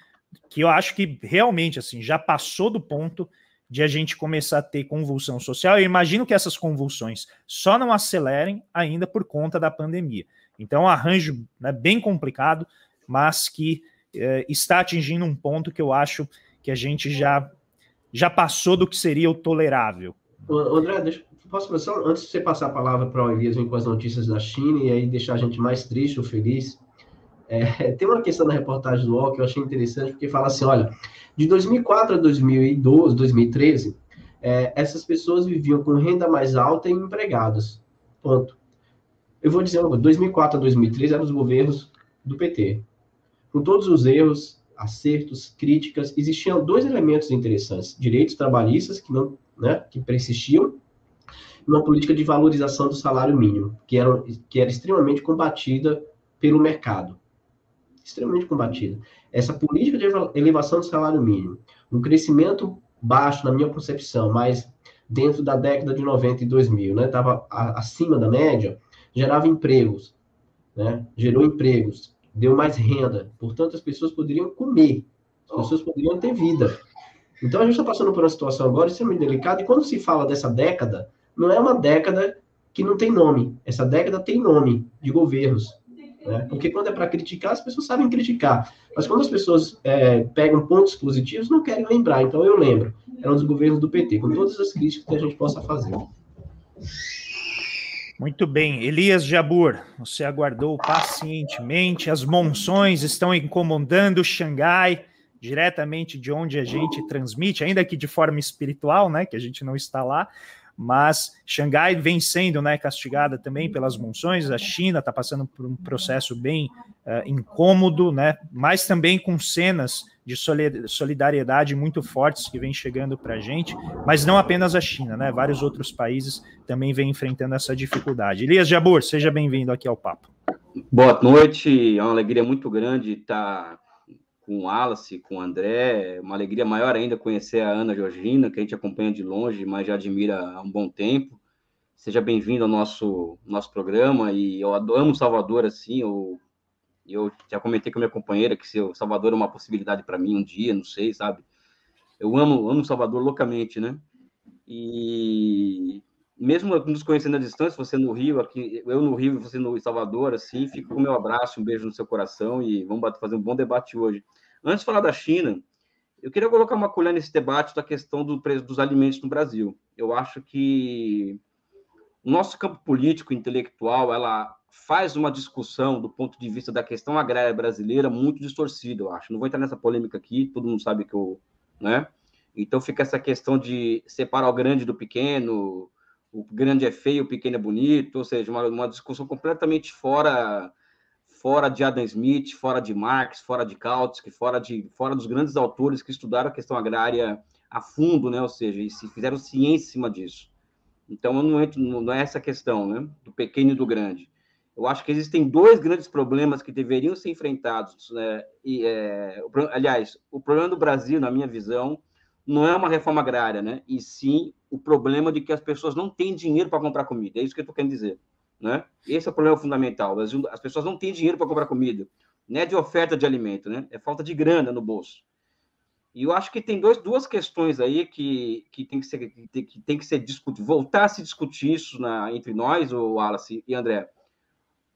[0.51, 3.27] que eu acho que realmente assim já passou do ponto
[3.67, 5.79] de a gente começar a ter convulsão social.
[5.79, 10.27] Eu imagino que essas convulsões só não acelerem ainda por conta da pandemia.
[10.59, 12.67] Então, é um arranjo né, bem complicado,
[13.07, 13.81] mas que
[14.13, 16.29] eh, está atingindo um ponto que eu acho
[16.61, 17.49] que a gente já,
[18.11, 20.15] já passou do que seria o tolerável.
[20.47, 23.85] André, deixa, Posso, só, antes de você passar a palavra para o Elias com as
[23.85, 26.79] notícias da China e aí deixar a gente mais triste ou feliz,
[27.47, 30.65] é, tem uma questão na reportagem do UOL que eu achei interessante, porque fala assim,
[30.65, 30.89] olha,
[31.37, 33.95] de 2004 a 2012, 2013,
[34.41, 37.79] é, essas pessoas viviam com renda mais alta e empregados.
[38.19, 38.57] Ponto.
[39.39, 41.91] Eu vou dizer, 2004 a 2013 eram os governos
[42.25, 42.81] do PT.
[43.51, 49.85] Com todos os erros, acertos, críticas, existiam dois elementos interessantes: direitos trabalhistas que não, né,
[49.91, 50.81] que persistiam
[51.67, 56.03] uma política de valorização do salário mínimo, que era, que era extremamente combatida
[56.39, 57.17] pelo mercado.
[58.03, 58.99] Extremamente combatida.
[59.31, 60.05] Essa política de
[60.37, 61.57] elevação do salário mínimo,
[61.91, 64.69] um crescimento baixo, na minha concepção, mas
[65.09, 68.79] dentro da década de 90 e 2000, né, estava acima da média,
[69.13, 70.15] gerava empregos,
[70.75, 75.05] né, gerou empregos, deu mais renda, portanto, as pessoas poderiam comer,
[75.49, 76.79] as pessoas poderiam ter vida.
[77.41, 80.25] Então, a gente está passando por uma situação agora extremamente delicada, e quando se fala
[80.25, 82.37] dessa década, não é uma década
[82.73, 83.55] que não tem nome.
[83.65, 85.73] Essa década tem nome de governos.
[86.25, 86.45] Né?
[86.49, 88.73] Porque quando é para criticar, as pessoas sabem criticar.
[88.95, 92.23] Mas quando as pessoas é, pegam pontos positivos, não querem lembrar.
[92.23, 92.93] Então eu lembro.
[93.21, 95.95] Eram os governos do PT, com todas as críticas que a gente possa fazer.
[98.19, 105.05] Muito bem, Elias Jabur, você aguardou pacientemente, as monções estão incomodando Xangai,
[105.41, 109.65] diretamente de onde a gente transmite, ainda que de forma espiritual, né, que a gente
[109.65, 110.29] não está lá,
[110.77, 115.75] mas Xangai vem sendo né, castigada também pelas monções, a China está passando por um
[115.75, 116.69] processo bem
[117.05, 120.35] uh, incômodo, né, mas também com cenas de
[120.87, 125.31] solidariedade muito fortes que vem chegando para a gente, mas não apenas a China, né,
[125.31, 128.45] vários outros países também vêm enfrentando essa dificuldade.
[128.45, 130.29] Elias Jabor, seja bem-vindo aqui ao Papo.
[130.91, 133.77] Boa noite, é uma alegria muito grande estar
[134.53, 136.19] com o Wallace, com o André.
[136.21, 139.87] Uma alegria maior ainda conhecer a Ana Georgina, que a gente acompanha de longe, mas
[139.87, 141.39] já admira há um bom tempo.
[141.95, 144.31] Seja bem-vindo ao nosso, nosso programa.
[144.31, 146.01] E eu amo Salvador, assim.
[146.01, 146.39] Eu,
[147.07, 150.35] eu já comentei com a minha companheira que se Salvador é uma possibilidade para mim
[150.35, 151.43] um dia, não sei, sabe?
[152.19, 153.97] Eu amo, amo Salvador loucamente, né?
[154.67, 156.01] E
[156.37, 159.79] mesmo nos conhecendo à distância, você no Rio, aqui, eu no Rio e você no
[159.79, 163.35] Salvador, assim, fica com o meu abraço, um beijo no seu coração e vamos fazer
[163.35, 164.23] um bom debate hoje.
[164.63, 165.61] Antes de falar da China,
[166.21, 169.77] eu queria colocar uma colher nesse debate da questão do preço dos alimentos no Brasil.
[169.97, 171.37] Eu acho que
[172.23, 177.17] o nosso campo político, intelectual, ela faz uma discussão do ponto de vista da questão
[177.19, 179.33] agrária brasileira muito distorcida, eu acho.
[179.33, 181.39] Não vou entrar nessa polêmica aqui, todo mundo sabe que eu,
[181.79, 182.07] né?
[182.55, 185.91] Então fica essa questão de separar o grande do pequeno,
[186.31, 190.71] o grande é feio, o pequeno é bonito, ou seja, uma, uma discussão completamente fora
[191.43, 195.57] fora de Adam Smith, fora de Marx, fora de Kautsky, fora de fora dos grandes
[195.57, 197.37] autores que estudaram a questão agrária
[197.69, 198.41] a fundo, né?
[198.41, 200.49] Ou seja, e se fizeram ciência em cima disso.
[201.09, 203.05] Então, eu não entro, não é essa questão, né?
[203.25, 204.29] Do pequeno e do grande.
[204.75, 208.09] Eu acho que existem dois grandes problemas que deveriam ser enfrentados.
[208.11, 208.43] Né?
[208.63, 211.99] E, é, aliás, o problema do Brasil, na minha visão,
[212.47, 213.83] não é uma reforma agrária, né?
[213.85, 217.39] E sim o problema de que as pessoas não têm dinheiro para comprar comida.
[217.39, 218.17] É isso que eu estou querendo dizer,
[218.59, 218.85] né?
[219.07, 220.19] Esse é o problema fundamental.
[220.19, 222.07] As, as pessoas não têm dinheiro para comprar comida.
[222.47, 223.87] Não é de oferta de alimento, né?
[223.91, 225.23] É falta de grana no bolso.
[226.13, 229.81] E eu acho que tem dois, duas questões aí que, que tem que ser que
[229.81, 233.73] tem que ser discutido, voltar a se discutir isso na, entre nós, o Wallace e
[233.73, 234.09] André.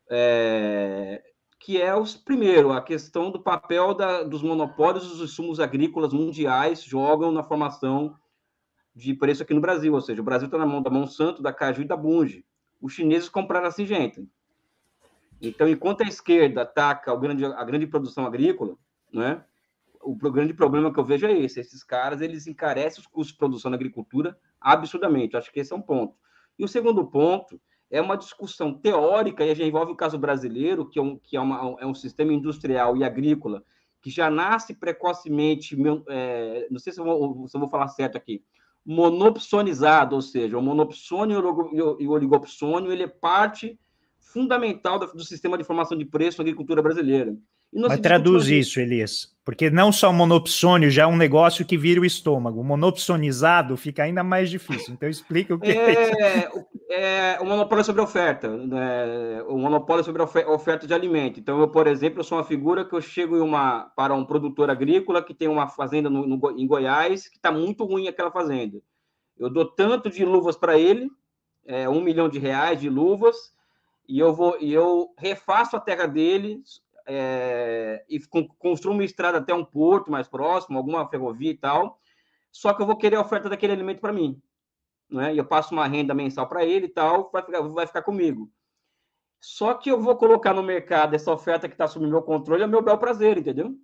[0.10, 1.24] É,
[1.60, 6.84] que é os primeiro a questão do papel da, dos monopólios dos insumos agrícolas mundiais
[6.84, 8.16] jogam na formação
[8.96, 11.52] de preço aqui no Brasil, ou seja, o Brasil está na mão da Monsanto, da
[11.52, 12.46] Caju e da Bunge.
[12.82, 14.24] Os chineses compraram a Singenta.
[15.42, 18.76] Então, enquanto a esquerda ataca grande, a grande produção agrícola,
[19.12, 19.44] né,
[20.02, 23.38] o grande problema que eu vejo é esse: esses caras eles encarecem os custos de
[23.38, 25.38] produção na agricultura absurdamente.
[25.38, 26.16] Acho que esse é um ponto.
[26.58, 27.60] E o segundo ponto
[27.90, 31.40] é uma discussão teórica, e já envolve o caso brasileiro, que é um, que é
[31.40, 33.64] uma, é um sistema industrial e agrícola
[34.02, 35.76] que já nasce precocemente,
[36.08, 38.44] é, não sei se eu, vou, se eu vou falar certo aqui,
[38.88, 41.38] monopsonizado, ou seja, o monopsônio
[42.00, 43.78] e o oligopsônio, ele é parte
[44.18, 47.36] fundamental do, sistema de formação de preço na agricultura brasileira.
[47.74, 49.36] Mas traduz isso, Elias.
[49.44, 52.60] Porque não só o monopsônio já é um negócio que vira o estômago.
[52.60, 54.94] O monopsonizado fica ainda mais difícil.
[54.94, 56.50] Então explica o que é, é.
[56.90, 58.50] É, o monopólio sobre oferta.
[58.50, 59.42] Né?
[59.44, 61.40] O monopólio sobre oferta de alimento.
[61.40, 64.70] Então, eu, por exemplo, eu sou uma figura que eu chego uma, para um produtor
[64.70, 68.82] agrícola que tem uma fazenda no, no, em Goiás que está muito ruim aquela fazenda.
[69.38, 71.10] Eu dou tanto de luvas para ele,
[71.66, 73.54] é, um milhão de reais de luvas,
[74.08, 76.62] e eu vou e eu refaço a terra dele
[77.08, 78.20] é, e
[78.60, 82.00] construo uma estrada até um porto mais próximo, alguma ferrovia e tal,
[82.52, 84.42] só que eu vou querer a oferta daquele alimento para mim.
[85.10, 85.34] Né?
[85.34, 88.52] E eu passo uma renda mensal para ele e tal, vai ficar, vai ficar comigo.
[89.40, 92.68] Só que eu vou colocar no mercado essa oferta que está sob meu controle, é
[92.68, 93.76] meu bel prazer, entendeu?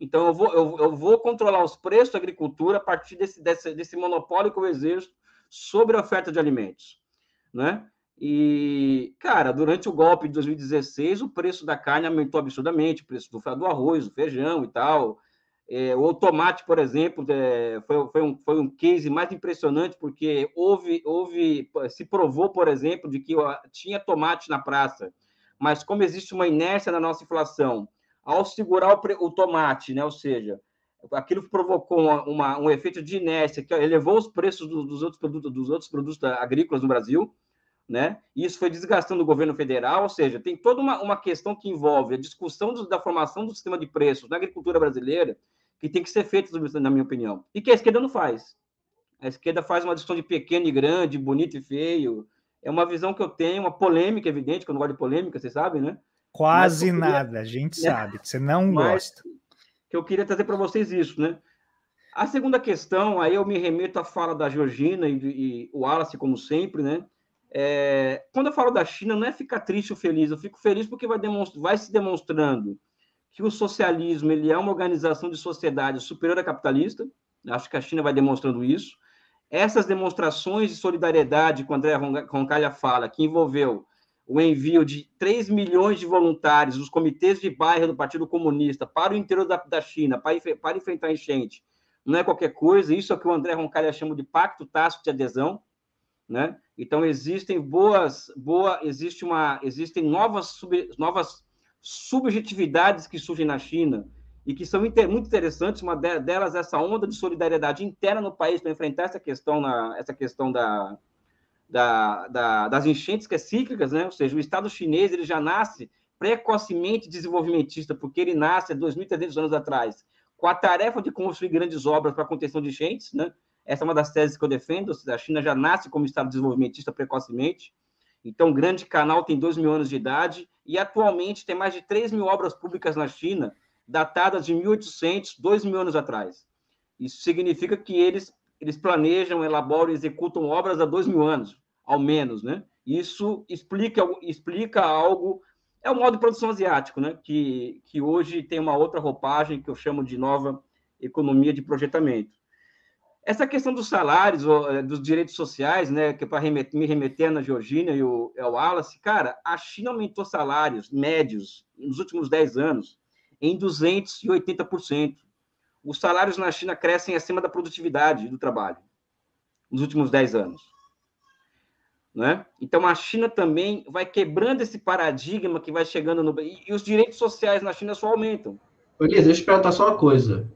[0.00, 3.74] Então eu vou, eu, eu vou controlar os preços da agricultura a partir desse, desse,
[3.74, 5.12] desse monopólio que eu exerço
[5.48, 7.00] sobre a oferta de alimentos,
[7.52, 7.88] né?
[8.24, 13.28] E, cara, durante o golpe de 2016, o preço da carne aumentou absurdamente, o preço
[13.32, 15.18] do, do arroz, do feijão e tal.
[15.68, 20.48] É, o tomate, por exemplo, é, foi, foi, um, foi um case mais impressionante, porque
[20.54, 23.34] houve, houve, se provou, por exemplo, de que
[23.72, 25.12] tinha tomate na praça,
[25.58, 27.88] mas como existe uma inércia na nossa inflação,
[28.22, 30.60] ao segurar o, o tomate, né, ou seja,
[31.10, 35.18] aquilo provocou uma, uma, um efeito de inércia que elevou os preços dos, dos outros
[35.18, 37.34] produtos, dos outros produtos agrícolas no Brasil,
[37.92, 38.16] né?
[38.34, 42.14] Isso foi desgastando o governo federal, ou seja, tem toda uma, uma questão que envolve
[42.14, 45.36] a discussão do, da formação do sistema de preços na agricultura brasileira,
[45.78, 48.56] que tem que ser feita, na minha opinião, e que a esquerda não faz.
[49.20, 52.26] A esquerda faz uma discussão de pequeno e grande, bonito e feio.
[52.62, 55.38] É uma visão que eu tenho, uma polêmica evidente, que eu não gosto de polêmica,
[55.38, 55.98] vocês sabem, né?
[56.32, 56.98] Quase queria...
[56.98, 57.90] nada, a gente é.
[57.90, 59.22] sabe, que você não gosta.
[59.90, 61.38] Que eu queria trazer para vocês isso, né?
[62.14, 66.16] A segunda questão, aí eu me remeto à fala da Georgina e, e o Wallace,
[66.16, 67.04] como sempre, né?
[67.54, 70.86] É, quando eu falo da China, não é ficar triste ou feliz, eu fico feliz
[70.86, 71.18] porque vai,
[71.56, 72.78] vai se demonstrando
[73.32, 77.06] que o socialismo ele é uma organização de sociedade superior à capitalista.
[77.48, 78.96] Acho que a China vai demonstrando isso.
[79.50, 81.94] Essas demonstrações de solidariedade que o André
[82.30, 83.86] Roncalha fala, que envolveu
[84.26, 89.12] o envio de 3 milhões de voluntários dos comitês de bairro do Partido Comunista para
[89.12, 91.62] o interior da, da China, para, para enfrentar enchente,
[92.04, 92.94] não é qualquer coisa.
[92.94, 95.60] Isso é o que o André Roncalha chama de pacto tácito de adesão.
[96.32, 96.56] Né?
[96.78, 101.44] Então existem boas, boa, existe uma, existem novas, sub, novas
[101.78, 104.08] subjetividades que surgem na China
[104.46, 105.82] e que são muito interessantes.
[105.82, 110.14] Uma delas essa onda de solidariedade interna no país para enfrentar essa questão, na, essa
[110.14, 110.96] questão da,
[111.68, 114.06] da, da, das enchentes que é cíclicas, né?
[114.06, 119.36] Ou seja, o Estado chinês ele já nasce precocemente desenvolvimentista, porque ele nasce há 2.300
[119.36, 120.02] anos atrás
[120.38, 123.34] com a tarefa de construir grandes obras para contenção de enchentes, né?
[123.64, 124.92] Essa é uma das teses que eu defendo.
[125.08, 127.72] A China já nasce como Estado desenvolvimentista precocemente.
[128.24, 131.82] Então, o grande canal tem 2 mil anos de idade e atualmente tem mais de
[131.82, 133.54] 3 mil obras públicas na China,
[133.86, 136.46] datadas de 1800, 2 mil anos atrás.
[136.98, 141.98] Isso significa que eles, eles planejam, elaboram e executam obras há 2 mil anos, ao
[141.98, 142.64] menos, né?
[142.86, 145.42] Isso explica, explica algo
[145.82, 147.18] é o modo de produção asiático, né?
[147.22, 150.62] que, que hoje tem uma outra roupagem que eu chamo de nova
[151.00, 152.38] economia de projetamento.
[153.24, 157.40] Essa questão dos salários, eh, dos direitos sociais, né, que é para me remeter na
[157.40, 162.98] Georgina e o, o Wallace, cara, a China aumentou salários médios nos últimos 10 anos
[163.40, 165.16] em 280%.
[165.84, 168.78] Os salários na China crescem acima da produtividade do trabalho
[169.70, 170.62] nos últimos 10 anos.
[172.14, 172.44] Né?
[172.60, 176.38] Então, a China também vai quebrando esse paradigma que vai chegando no.
[176.40, 178.60] E, os direitos sociais na China só aumentam.
[179.00, 180.46] Elisa, deixa eu perguntar só uma coisa.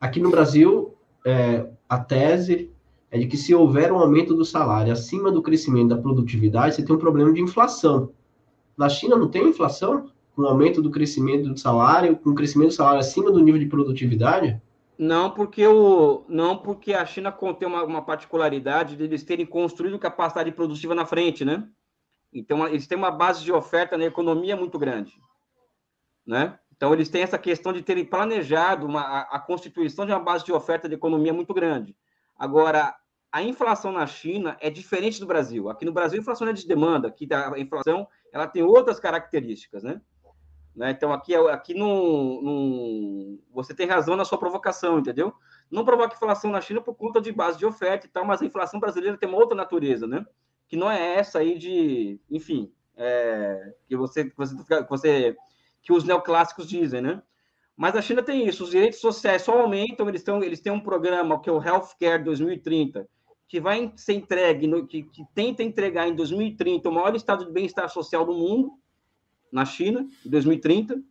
[0.00, 2.70] Aqui no Brasil, é, a tese
[3.10, 6.84] é de que se houver um aumento do salário acima do crescimento da produtividade, você
[6.84, 8.12] tem um problema de inflação.
[8.76, 10.10] Na China não tem inflação?
[10.34, 13.60] Com o aumento do crescimento do salário, com o crescimento do salário acima do nível
[13.60, 14.60] de produtividade?
[14.96, 19.98] Não, porque o não porque a China contém uma, uma particularidade de eles terem construído
[19.98, 21.66] capacidade produtiva na frente, né?
[22.32, 25.12] Então eles têm uma base de oferta na economia muito grande,
[26.24, 26.59] né?
[26.80, 30.46] Então eles têm essa questão de terem planejado uma, a, a constituição de uma base
[30.46, 31.94] de oferta de economia muito grande.
[32.38, 32.96] Agora
[33.30, 35.68] a inflação na China é diferente do Brasil.
[35.68, 39.82] Aqui no Brasil a inflação é de demanda, aqui a inflação ela tem outras características,
[39.82, 40.00] né?
[40.74, 40.92] Né?
[40.92, 45.34] Então, aqui, é aqui não, você tem razão na sua provocação, entendeu?
[45.70, 48.46] Não provoca inflação na China por conta de base de oferta e tal, mas a
[48.46, 50.24] inflação brasileira tem uma outra natureza, né?
[50.66, 55.36] Que não é essa aí de, enfim, é, que você, você, que você,
[55.82, 57.22] que os neoclássicos dizem, né?
[57.76, 60.80] Mas a China tem isso, os direitos sociais só aumentam, eles, têm, eles têm um
[60.80, 63.08] programa que é o Healthcare 2030,
[63.48, 67.52] que vai ser entregue, no, que, que tenta entregar em 2030 o maior estado de
[67.52, 68.72] bem-estar social do mundo,
[69.50, 71.02] na China, em 2030,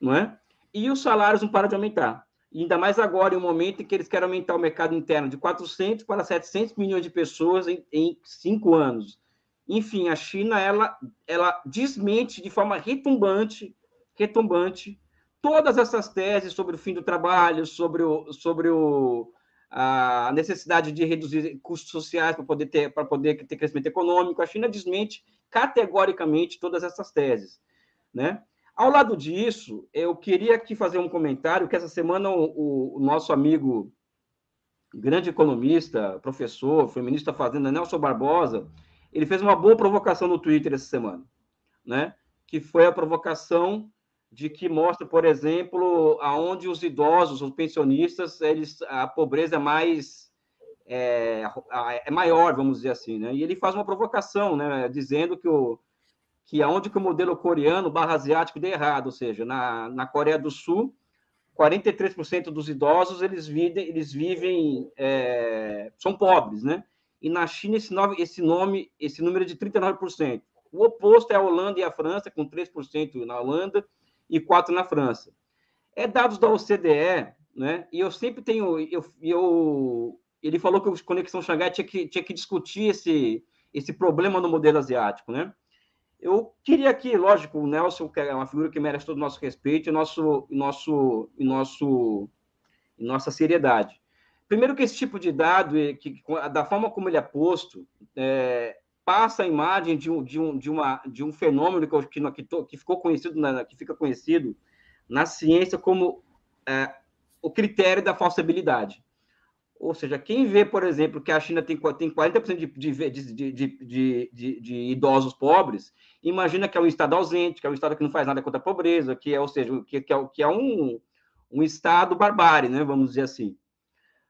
[0.00, 0.38] não é?
[0.72, 2.26] E os salários não param de aumentar.
[2.52, 5.28] E ainda mais agora, em um momento em que eles querem aumentar o mercado interno
[5.28, 9.18] de 400 para 700 milhões de pessoas em, em cinco anos.
[9.68, 13.76] Enfim, a China, ela, ela desmente de forma retumbante,
[14.16, 15.00] retumbante,
[15.40, 19.32] todas essas teses sobre o fim do trabalho, sobre, o, sobre o,
[19.70, 24.42] a necessidade de reduzir custos sociais para poder ter para poder ter crescimento econômico.
[24.42, 27.60] A China desmente categoricamente todas essas teses.
[28.12, 28.42] Né?
[28.74, 33.32] Ao lado disso, eu queria aqui fazer um comentário que essa semana o, o nosso
[33.32, 33.92] amigo,
[34.94, 38.68] grande economista, professor, foi ministro da Fazenda, Nelson Barbosa,
[39.12, 41.24] ele fez uma boa provocação no Twitter essa semana,
[41.86, 42.14] né?
[42.46, 43.90] que foi a provocação
[44.36, 50.30] de que mostra, por exemplo, aonde os idosos, os pensionistas, eles, a pobreza é mais
[50.84, 51.42] é,
[52.04, 53.34] é maior, vamos dizer assim, né?
[53.34, 54.90] E ele faz uma provocação, né?
[54.90, 55.78] Dizendo que o,
[56.44, 60.38] que aonde que o modelo coreano barra asiático deu errado, ou seja, na, na Coreia
[60.38, 60.94] do Sul,
[61.58, 66.84] 43% dos idosos eles vivem, eles vivem é, são pobres, né?
[67.22, 70.42] E na China esse, esse nome, esse número é de 39%.
[70.70, 73.82] O oposto é a Holanda e a França, com 3% na Holanda
[74.28, 75.32] e 4% na França.
[75.94, 77.88] É dados da OCDE, né?
[77.92, 82.22] E eu sempre tenho, eu, eu ele falou que o Conexão Xangai tinha que, tinha
[82.22, 85.52] que discutir esse, esse problema no modelo asiático, né?
[86.20, 89.40] Eu queria aqui, lógico, o Nelson, que é uma figura que merece todo o nosso
[89.40, 92.28] respeito e nosso, nosso, nosso,
[92.98, 94.00] nossa seriedade.
[94.48, 96.22] Primeiro que esse tipo de dado, que,
[96.52, 100.68] da forma como ele é posto, é, passa a imagem de um, de um, de
[100.68, 104.56] uma, de um fenômeno que, que, que ficou conhecido, na, que fica conhecido
[105.08, 106.24] na ciência como
[106.68, 106.92] é,
[107.40, 109.00] o critério da falsibilidade.
[109.78, 114.30] Ou seja, quem vê, por exemplo, que a China tem, tem 40% de, de, de,
[114.32, 118.02] de, de, idosos pobres, imagina que é um Estado ausente, que é um Estado que
[118.02, 120.48] não faz nada contra a pobreza, que é, ou seja, que, que é, que é
[120.48, 121.00] um,
[121.48, 123.56] um Estado barbárie, né, vamos dizer assim.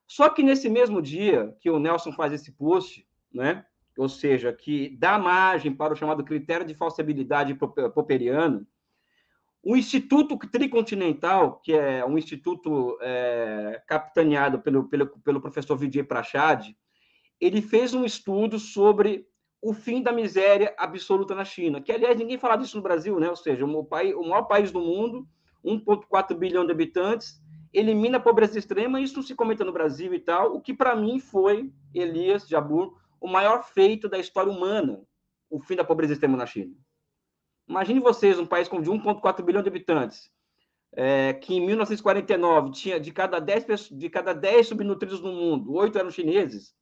[0.06, 3.64] Só que nesse mesmo dia que o Nelson faz esse post, né,
[3.96, 8.66] ou seja, que dá margem para o chamado critério de falsibilidade popperiano,
[9.62, 16.68] o Instituto Tricontinental, que é um instituto é, capitaneado pelo, pelo, pelo professor Vijay Prachad,
[17.40, 19.26] ele fez um estudo sobre
[19.60, 23.28] o fim da miséria absoluta na China, que, aliás, ninguém fala disso no Brasil, né?
[23.28, 25.26] Ou seja, o, país, o maior país do mundo,
[25.64, 27.42] 1,4 bilhão de habitantes,
[27.72, 30.94] elimina a pobreza extrema, isso não se comenta no Brasil e tal, o que para
[30.94, 35.02] mim foi, Elias Jabur, o maior feito da história humana,
[35.50, 36.74] o fim da pobreza extrema na China.
[37.68, 40.30] Imagine vocês, um país com de 1,4 bilhão de habitantes,
[40.92, 45.98] é, que em 1949 tinha de cada 10, de cada 10 subnutridos no mundo, oito
[45.98, 46.74] eram chineses,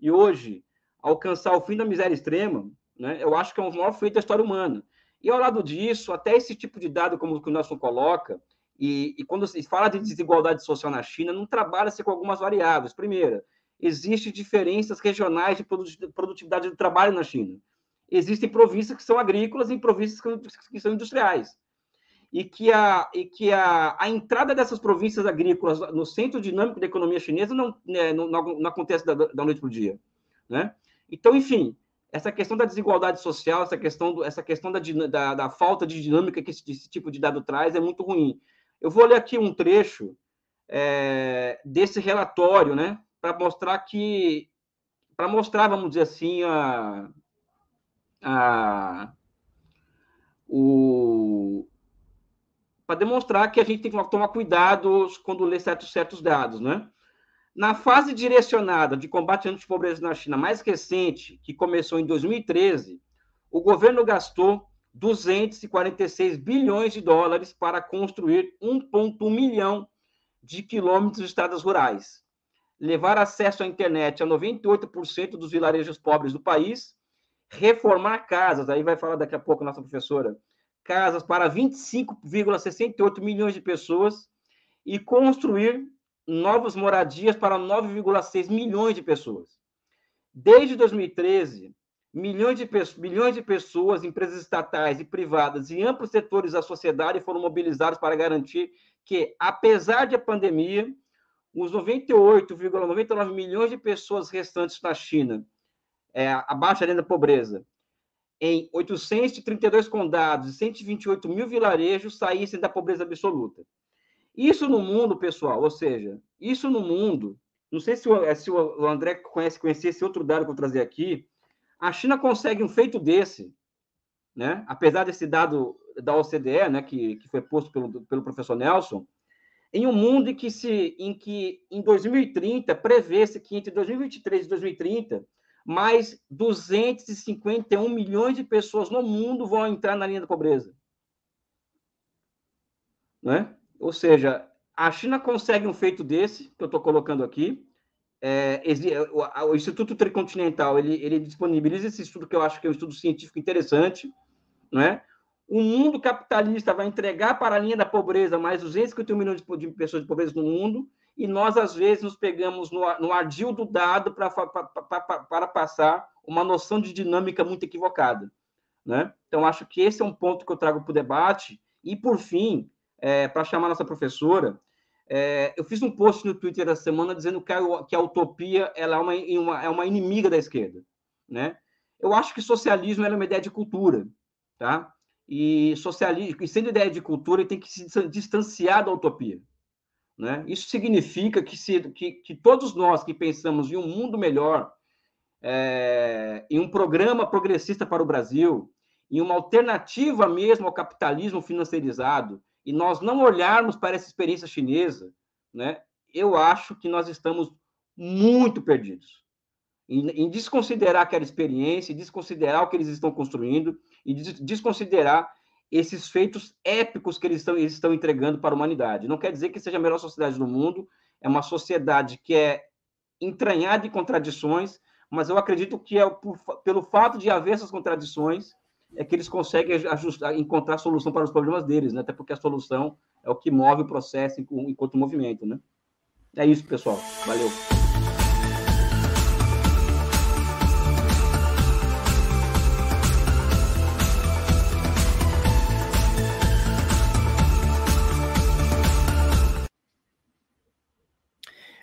[0.00, 0.64] e hoje
[1.02, 4.20] alcançar o fim da miséria extrema, né, eu acho que é o maior feito da
[4.20, 4.84] história humana.
[5.22, 8.40] E ao lado disso, até esse tipo de dado, como o Nelson coloca,
[8.78, 12.92] e, e quando se fala de desigualdade social na China, não trabalha-se com algumas variáveis.
[12.92, 13.44] Primeira,
[13.82, 15.64] existem diferenças regionais de
[16.14, 17.58] produtividade do trabalho na China.
[18.08, 20.20] Existem províncias que são agrícolas e províncias
[20.70, 21.58] que são industriais.
[22.32, 26.86] E que a, e que a, a entrada dessas províncias agrícolas no centro dinâmico da
[26.86, 29.98] economia chinesa não, né, não, não, acontece da, da noite para o dia.
[30.48, 30.74] Né?
[31.10, 31.76] Então, enfim,
[32.10, 34.78] essa questão da desigualdade social, essa questão, do, essa questão da,
[35.08, 38.40] da, da, falta de dinâmica que esse, esse, tipo de dado traz é muito ruim.
[38.80, 40.16] Eu vou ler aqui um trecho
[40.68, 44.50] é, desse relatório, né, para mostrar que,
[45.16, 47.08] para mostrar, vamos dizer assim, a,
[48.20, 49.12] a
[50.48, 51.66] o
[52.84, 56.90] para demonstrar que a gente tem que tomar cuidado quando lê certos, certos dados, né?
[57.54, 63.00] Na fase direcionada de combate à pobreza na China mais recente, que começou em 2013,
[63.50, 69.88] o governo gastou 246 bilhões de dólares para construir 1,1 milhão
[70.42, 72.21] de quilômetros de estradas rurais,
[72.82, 76.96] levar acesso à internet a 98% dos vilarejos pobres do país,
[77.48, 80.36] reformar casas, aí vai falar daqui a pouco a nossa professora,
[80.82, 84.28] casas para 25,68 milhões de pessoas
[84.84, 85.86] e construir
[86.26, 89.60] novas moradias para 9,6 milhões de pessoas.
[90.34, 91.72] Desde 2013,
[92.12, 92.68] milhões de,
[92.98, 98.16] milhões de pessoas, empresas estatais e privadas e amplos setores da sociedade foram mobilizados para
[98.16, 98.72] garantir
[99.04, 100.92] que, apesar da pandemia,
[101.54, 105.46] os 98,99 milhões de pessoas restantes na China,
[106.14, 107.64] é, abaixo da linha da pobreza,
[108.40, 113.62] em 832 condados e 128 mil vilarejos saíssem da pobreza absoluta.
[114.36, 117.38] Isso no mundo, pessoal, ou seja, isso no mundo,
[117.70, 120.80] não sei se o, se o André conhece, conhecia esse outro dado que eu trazer
[120.80, 121.26] aqui,
[121.78, 123.54] a China consegue um feito desse,
[124.34, 124.64] né?
[124.66, 129.06] apesar desse dado da OCDE, né, que, que foi posto pelo, pelo professor Nelson,
[129.72, 134.48] em um mundo em que, se, em que em 2030 prevê-se que entre 2023 e
[134.48, 135.24] 2030
[135.64, 140.74] mais 251 milhões de pessoas no mundo vão entrar na linha da pobreza.
[143.22, 143.54] Né?
[143.78, 147.64] Ou seja, a China consegue um feito desse, que eu estou colocando aqui.
[148.20, 148.62] É,
[149.12, 152.72] o, o, Instituto Tricontinental ele, ele disponibiliza esse estudo, que eu acho que é um
[152.72, 154.12] estudo científico interessante.
[154.72, 155.02] Né?
[155.48, 160.02] O mundo capitalista vai entregar para a linha da pobreza mais 251 milhões de, pessoas
[160.02, 164.14] de pobreza no mundo, e nós, às vezes, nos pegamos no, no ardil do dado
[164.14, 168.32] para, para passar uma noção de dinâmica muito equivocada.
[168.84, 169.12] Né?
[169.28, 171.60] Então, acho que esse é um ponto que eu trago para o debate.
[171.84, 174.58] E, por fim, é, para chamar nossa professora,
[175.08, 178.72] é, eu fiz um post no Twitter essa semana dizendo que a, que a utopia
[178.74, 180.80] ela é, uma, uma, é uma inimiga da esquerda.
[181.28, 181.56] Né?
[182.00, 184.06] Eu acho que socialismo é uma ideia de cultura.
[184.58, 184.91] Tá?
[185.28, 189.40] E, socialismo, e sendo ideia de cultura, ele tem que se distanciar da utopia.
[190.18, 190.44] Né?
[190.46, 194.72] Isso significa que, se, que, que todos nós que pensamos em um mundo melhor,
[195.42, 198.72] é, em um programa progressista para o Brasil,
[199.10, 205.12] em uma alternativa mesmo ao capitalismo financiarizado, e nós não olharmos para essa experiência chinesa,
[205.52, 205.82] né,
[206.14, 207.52] eu acho que nós estamos
[207.96, 209.22] muito perdidos.
[209.88, 215.30] Em, em desconsiderar aquela experiência, desconsiderar o que eles estão construindo, e des, desconsiderar
[215.70, 219.08] esses feitos épicos que eles estão, eles estão entregando para a humanidade.
[219.08, 220.86] Não quer dizer que seja a melhor sociedade do mundo,
[221.20, 222.62] é uma sociedade que é
[223.20, 224.78] entranhada de contradições,
[225.10, 228.50] mas eu acredito que é por, pelo fato de haver essas contradições,
[228.94, 232.00] é que eles conseguem ajustar, encontrar solução para os problemas deles, né?
[232.00, 235.58] Até porque a solução é o que move o processo enquanto movimento, né?
[236.36, 236.98] É isso, pessoal.
[237.26, 237.48] Valeu.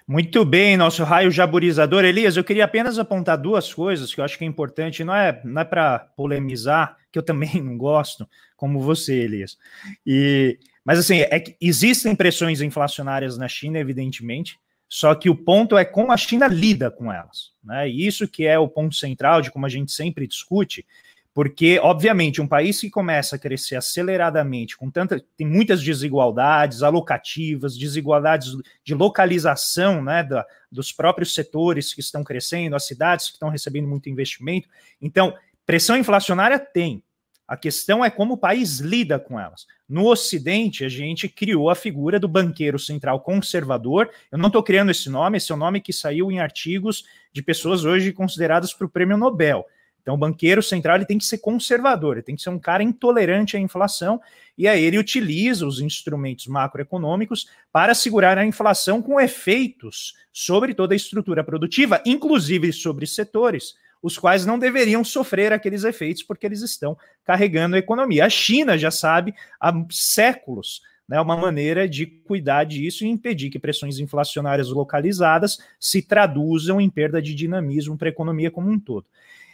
[0.09, 2.03] Muito bem, nosso raio jaburizador.
[2.03, 5.39] Elias, eu queria apenas apontar duas coisas que eu acho que é importante, não é,
[5.45, 9.55] não é para polemizar, que eu também não gosto, como você, Elias.
[10.03, 14.57] E, mas assim, é que existem pressões inflacionárias na China, evidentemente,
[14.87, 17.51] só que o ponto é como a China lida com elas.
[17.63, 17.87] Né?
[17.87, 20.87] E isso que é o ponto central de como a gente sempre discute,
[21.33, 25.23] Porque, obviamente, um país que começa a crescer aceleradamente, com tanta.
[25.37, 32.75] tem muitas desigualdades alocativas, desigualdades de localização né, da, dos próprios setores que estão crescendo,
[32.75, 34.67] as cidades que estão recebendo muito investimento.
[35.01, 35.33] Então,
[35.65, 37.03] pressão inflacionária tem.
[37.49, 39.65] A questão é como o país lida com elas.
[39.87, 44.07] No Ocidente, a gente criou a figura do banqueiro central conservador.
[44.31, 47.41] Eu não estou criando esse nome, esse é o nome que saiu em artigos de
[47.41, 49.65] pessoas hoje consideradas para o prêmio Nobel.
[50.01, 52.81] Então, o banqueiro central ele tem que ser conservador, ele tem que ser um cara
[52.83, 54.19] intolerante à inflação,
[54.57, 60.93] e aí ele utiliza os instrumentos macroeconômicos para segurar a inflação com efeitos sobre toda
[60.93, 66.61] a estrutura produtiva, inclusive sobre setores, os quais não deveriam sofrer aqueles efeitos, porque eles
[66.61, 68.25] estão carregando a economia.
[68.25, 73.57] A China já sabe há séculos né, uma maneira de cuidar disso e impedir que
[73.57, 79.07] pressões inflacionárias localizadas se traduzam em perda de dinamismo para a economia como um todo.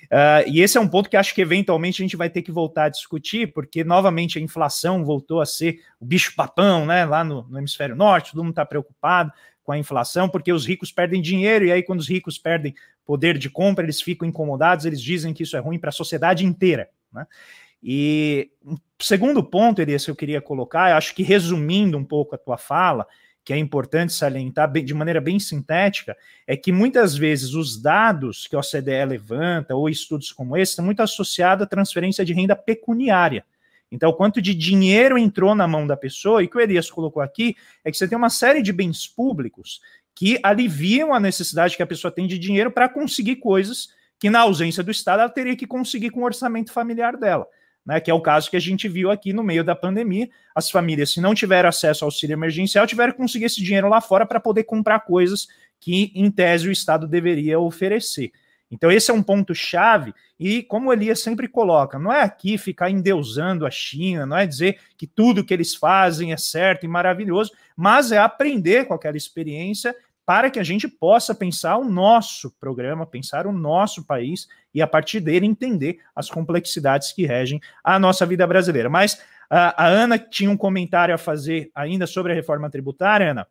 [0.05, 2.51] Uh, e esse é um ponto que acho que eventualmente a gente vai ter que
[2.51, 7.05] voltar a discutir, porque novamente a inflação voltou a ser o bicho-papão, né?
[7.05, 9.31] Lá no, no hemisfério norte, todo mundo está preocupado
[9.63, 13.37] com a inflação, porque os ricos perdem dinheiro, e aí, quando os ricos perdem poder
[13.37, 16.89] de compra, eles ficam incomodados, eles dizem que isso é ruim para a sociedade inteira.
[17.11, 17.25] Né?
[17.81, 22.35] E o segundo ponto, Elias, que eu queria colocar, eu acho que resumindo um pouco
[22.35, 23.07] a tua fala,
[23.45, 26.17] que é importante salientar de maneira bem sintética,
[26.47, 30.83] é que muitas vezes os dados que a OCDE levanta, ou estudos como esse, estão
[30.83, 33.45] muito associados à transferência de renda pecuniária.
[33.91, 37.55] Então, quanto de dinheiro entrou na mão da pessoa, e que o Elias colocou aqui,
[37.83, 39.79] é que você tem uma série de bens públicos
[40.15, 44.39] que aliviam a necessidade que a pessoa tem de dinheiro para conseguir coisas que, na
[44.39, 47.45] ausência do Estado, ela teria que conseguir com o orçamento familiar dela
[47.85, 50.29] né, que é o caso que a gente viu aqui no meio da pandemia.
[50.55, 54.01] As famílias, se não tiveram acesso ao auxílio emergencial, tiveram que conseguir esse dinheiro lá
[54.01, 55.47] fora para poder comprar coisas
[55.79, 58.31] que, em tese, o Estado deveria oferecer.
[58.71, 62.89] Então, esse é um ponto-chave, e como o Elias sempre coloca, não é aqui ficar
[62.89, 67.51] endeusando a China, não é dizer que tudo que eles fazem é certo e maravilhoso,
[67.75, 69.95] mas é aprender com aquela experiência
[70.25, 74.87] para que a gente possa pensar o nosso programa, pensar o nosso país e, a
[74.87, 78.89] partir dele, entender as complexidades que regem a nossa vida brasileira.
[78.89, 83.47] Mas a, a Ana tinha um comentário a fazer ainda sobre a reforma tributária, Ana.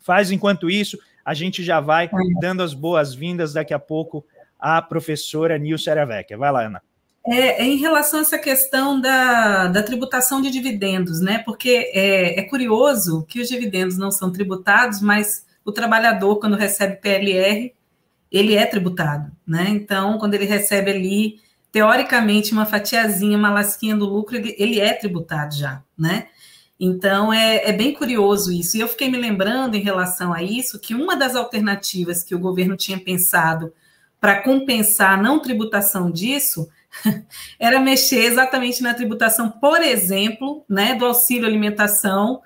[0.00, 4.24] Faz enquanto isso, a gente já vai dando as boas-vindas daqui a pouco
[4.58, 6.38] à professora Nilce Aravecchia.
[6.38, 6.82] Vai lá, Ana.
[7.24, 11.38] É, é, em relação a essa questão da, da tributação de dividendos, né?
[11.38, 16.96] Porque é, é curioso que os dividendos não são tributados, mas o trabalhador, quando recebe
[16.96, 17.72] PLR,
[18.30, 19.66] ele é tributado, né?
[19.68, 21.40] Então, quando ele recebe ali,
[21.70, 26.28] teoricamente, uma fatiazinha, uma lasquinha do lucro, ele, ele é tributado já, né?
[26.80, 28.76] Então, é, é, bem curioso isso.
[28.76, 32.38] E eu fiquei me lembrando, em relação a isso, que uma das alternativas que o
[32.38, 33.72] governo tinha pensado
[34.20, 36.68] para compensar a não tributação disso
[37.58, 42.40] era mexer exatamente na tributação, por exemplo, né, do auxílio alimentação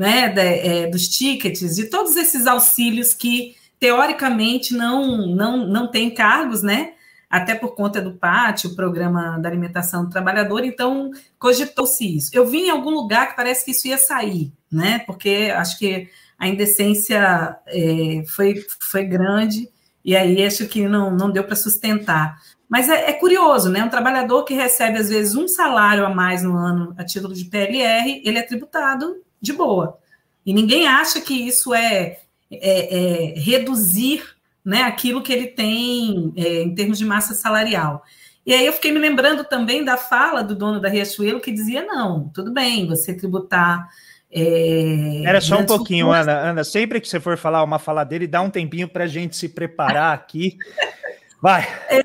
[0.00, 6.14] né, de, é, dos tickets, de todos esses auxílios que teoricamente não não não tem
[6.14, 6.94] cargos, né?
[7.28, 12.30] Até por conta do pátio, o programa da alimentação do trabalhador, então cogitou-se isso.
[12.32, 15.00] Eu vi em algum lugar que parece que isso ia sair, né?
[15.00, 19.68] Porque acho que a indecência é, foi, foi grande
[20.02, 22.40] e aí acho que não, não deu para sustentar.
[22.66, 23.84] Mas é, é, curioso, né?
[23.84, 27.44] Um trabalhador que recebe, às vezes, um salário a mais no ano a título de
[27.44, 29.98] PLR, ele é tributado de boa.
[30.44, 32.18] E ninguém acha que isso é,
[32.50, 34.22] é, é reduzir
[34.64, 38.02] né, aquilo que ele tem é, em termos de massa salarial.
[38.44, 41.84] E aí eu fiquei me lembrando também da fala do dono da Riachuelo que dizia:
[41.84, 43.88] não, tudo bem, você tributar.
[44.32, 46.32] É, Era só um pouquinho, Ana.
[46.32, 49.36] Ana, sempre que você for falar uma fala dele, dá um tempinho para a gente
[49.36, 50.56] se preparar aqui.
[51.40, 51.62] Vai.
[51.88, 52.04] É,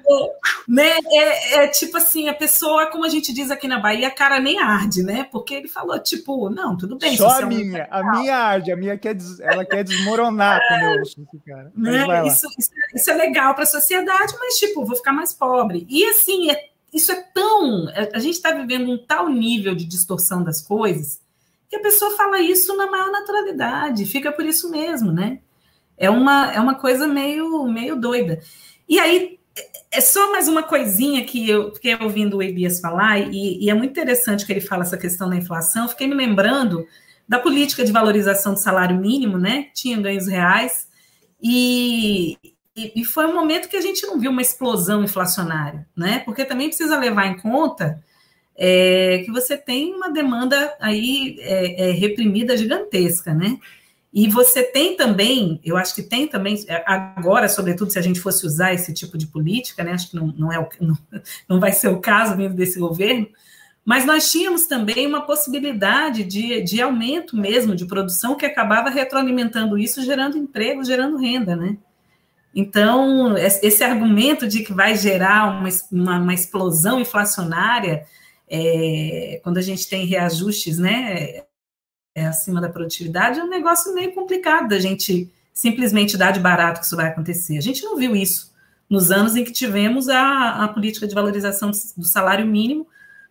[0.67, 4.11] né, é, é, tipo assim, a pessoa, como a gente diz aqui na Bahia, a
[4.11, 5.27] cara nem arde, né?
[5.29, 7.17] Porque ele falou, tipo, não, tudo bem.
[7.17, 10.99] Só a minha, a minha arde, a minha quer, des, ela quer desmoronar quando eu
[10.99, 11.71] ouço esse cara.
[11.75, 12.27] Né?
[12.27, 15.85] Isso, isso, isso, é legal para a sociedade, mas, tipo, vou ficar mais pobre.
[15.89, 17.89] E assim, é, isso é tão.
[17.89, 21.19] É, a gente está vivendo um tal nível de distorção das coisas
[21.69, 25.39] que a pessoa fala isso na maior naturalidade, fica por isso mesmo, né?
[25.97, 28.41] É uma, é uma coisa meio, meio doida.
[28.87, 29.39] E aí,
[29.91, 33.73] é só mais uma coisinha que eu fiquei ouvindo o Elias falar, e, e, é
[33.73, 35.87] muito interessante que ele fala essa questão da inflação.
[35.87, 36.85] Fiquei me lembrando
[37.27, 39.69] da política de valorização do salário mínimo, né?
[39.73, 40.87] Tinha ganhos reais,
[41.41, 42.37] e,
[42.75, 46.19] e, e foi um momento que a gente não viu uma explosão inflacionária, né?
[46.25, 48.03] Porque também precisa levar em conta
[48.57, 53.57] é, que você tem uma demanda aí é, é, reprimida gigantesca, né?
[54.15, 58.21] E você tem também, eu acho que tem também, é, agora, sobretudo, se a gente
[58.21, 60.97] fosse usar esse tipo de política, né, acho que não, não, é o, não,
[61.49, 63.27] não vai ser o caso vindo desse governo,
[63.83, 69.77] mas nós tínhamos também uma possibilidade de, de aumento mesmo de produção que acabava retroalimentando
[69.77, 71.77] isso, gerando emprego, gerando renda, né?
[72.55, 78.05] Então, esse argumento de que vai gerar uma, uma, uma explosão inflacionária,
[78.49, 81.43] é, quando a gente tem reajustes né,
[82.15, 86.79] é, acima da produtividade, é um negócio meio complicado da gente simplesmente dar de barato
[86.79, 87.57] que isso vai acontecer.
[87.57, 88.53] A gente não viu isso
[88.89, 92.87] nos anos em que tivemos a, a política de valorização do salário mínimo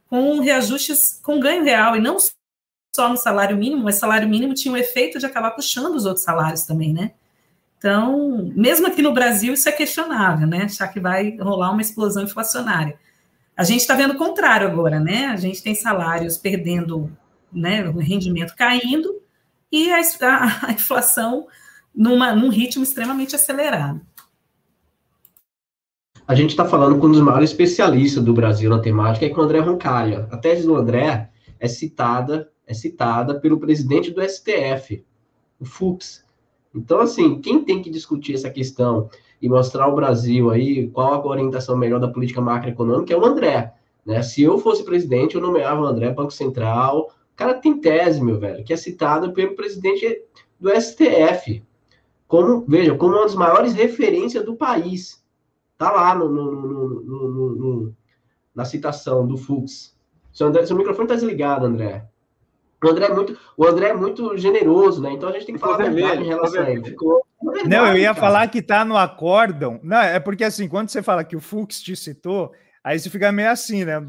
[0.09, 2.19] com reajustes com ganho real, e não
[2.95, 6.25] só no salário mínimo, mas salário mínimo tinha o efeito de acabar puxando os outros
[6.25, 7.13] salários também, né?
[7.79, 10.63] Então, mesmo aqui no Brasil, isso é questionável, né?
[10.65, 12.97] Achar que vai rolar uma explosão inflacionária.
[13.57, 15.27] A gente está vendo o contrário agora, né?
[15.27, 17.11] A gente tem salários perdendo,
[17.55, 19.23] né, o rendimento caindo
[19.71, 21.47] e a, a, a inflação
[21.95, 24.01] numa, num ritmo extremamente acelerado.
[26.27, 29.41] A gente está falando com um dos maiores especialistas do Brasil na temática, é com
[29.41, 30.27] o André Roncalha.
[30.31, 31.31] A tese do André
[31.61, 35.05] é citada, é citada pelo presidente do STF,
[35.61, 36.25] o Fux,
[36.75, 39.09] então, assim, quem tem que discutir essa questão
[39.41, 43.73] e mostrar ao Brasil aí qual a orientação melhor da política macroeconômica é o André.
[44.05, 44.21] Né?
[44.23, 47.11] Se eu fosse presidente, eu nomeava o André Banco Central.
[47.35, 50.23] O cara tem tese, meu velho, que é citada pelo presidente
[50.59, 51.63] do STF.
[52.29, 55.23] Como, veja, como uma das maiores referências do país.
[55.77, 57.97] Tá lá no, no, no, no
[58.55, 59.97] na citação do Fux.
[60.33, 62.07] Seu, André, seu microfone está desligado, André.
[62.83, 65.13] O André é muito, o André é muito generoso, né?
[65.13, 66.85] Então a gente tem que falar a verdade em relação a ele.
[66.85, 68.21] Ficou verdade, não, eu ia cara.
[68.21, 69.81] falar que tá no acórdão.
[69.83, 73.33] Não, é porque assim, quando você fala que o Fux te citou, aí você fica
[73.33, 74.07] meio assim, né?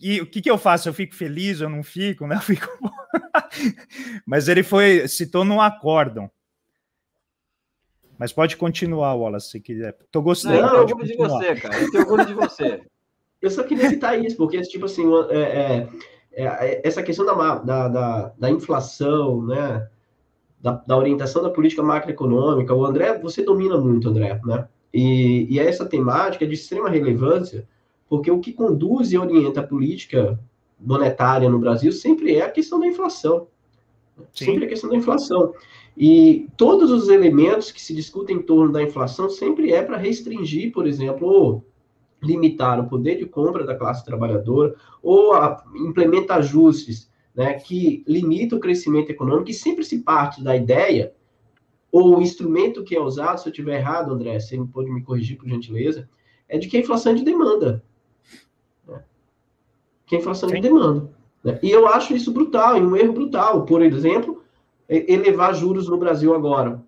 [0.00, 0.88] E o que, que eu faço?
[0.88, 2.36] Eu fico feliz, eu não fico, né?
[2.36, 2.68] Eu fico...
[4.26, 6.30] Mas ele foi, citou no acórdão.
[8.18, 9.96] Mas pode continuar, Wallace, se quiser.
[10.10, 10.60] Tô gostando.
[10.60, 11.80] Não, eu orgulho de você, cara.
[11.80, 12.82] Eu tenho orgulho de você.
[13.40, 15.88] Eu só queria citar isso, porque, tipo assim, é, é
[16.38, 19.88] é, é, essa questão da, da, da, da inflação, né?
[20.60, 24.68] Da, da, orientação da política macroeconômica, o André, você domina muito, André, né?
[24.94, 27.68] E, e essa temática é de extrema relevância,
[28.08, 30.38] porque o que conduz e orienta a política
[30.80, 33.48] monetária no Brasil sempre é a questão da inflação.
[34.32, 34.46] Sim.
[34.46, 35.52] Sempre a questão da inflação.
[35.96, 40.72] E todos os elementos que se discutem em torno da inflação sempre é para restringir,
[40.72, 41.62] por exemplo,
[42.22, 48.58] limitar o poder de compra da classe trabalhadora ou a, implementa ajustes né, que limitam
[48.58, 51.12] o crescimento econômico e sempre se parte da ideia
[51.90, 55.38] ou o instrumento que é usado, se eu estiver errado, André, você pode me corrigir
[55.38, 56.08] por gentileza,
[56.48, 57.82] é de que a inflação é de demanda.
[60.08, 61.10] Que a inflação é de demanda.
[61.44, 61.58] Né?
[61.62, 63.64] E eu acho isso brutal, um erro brutal.
[63.64, 64.42] Por exemplo,
[64.88, 66.82] elevar juros no Brasil agora.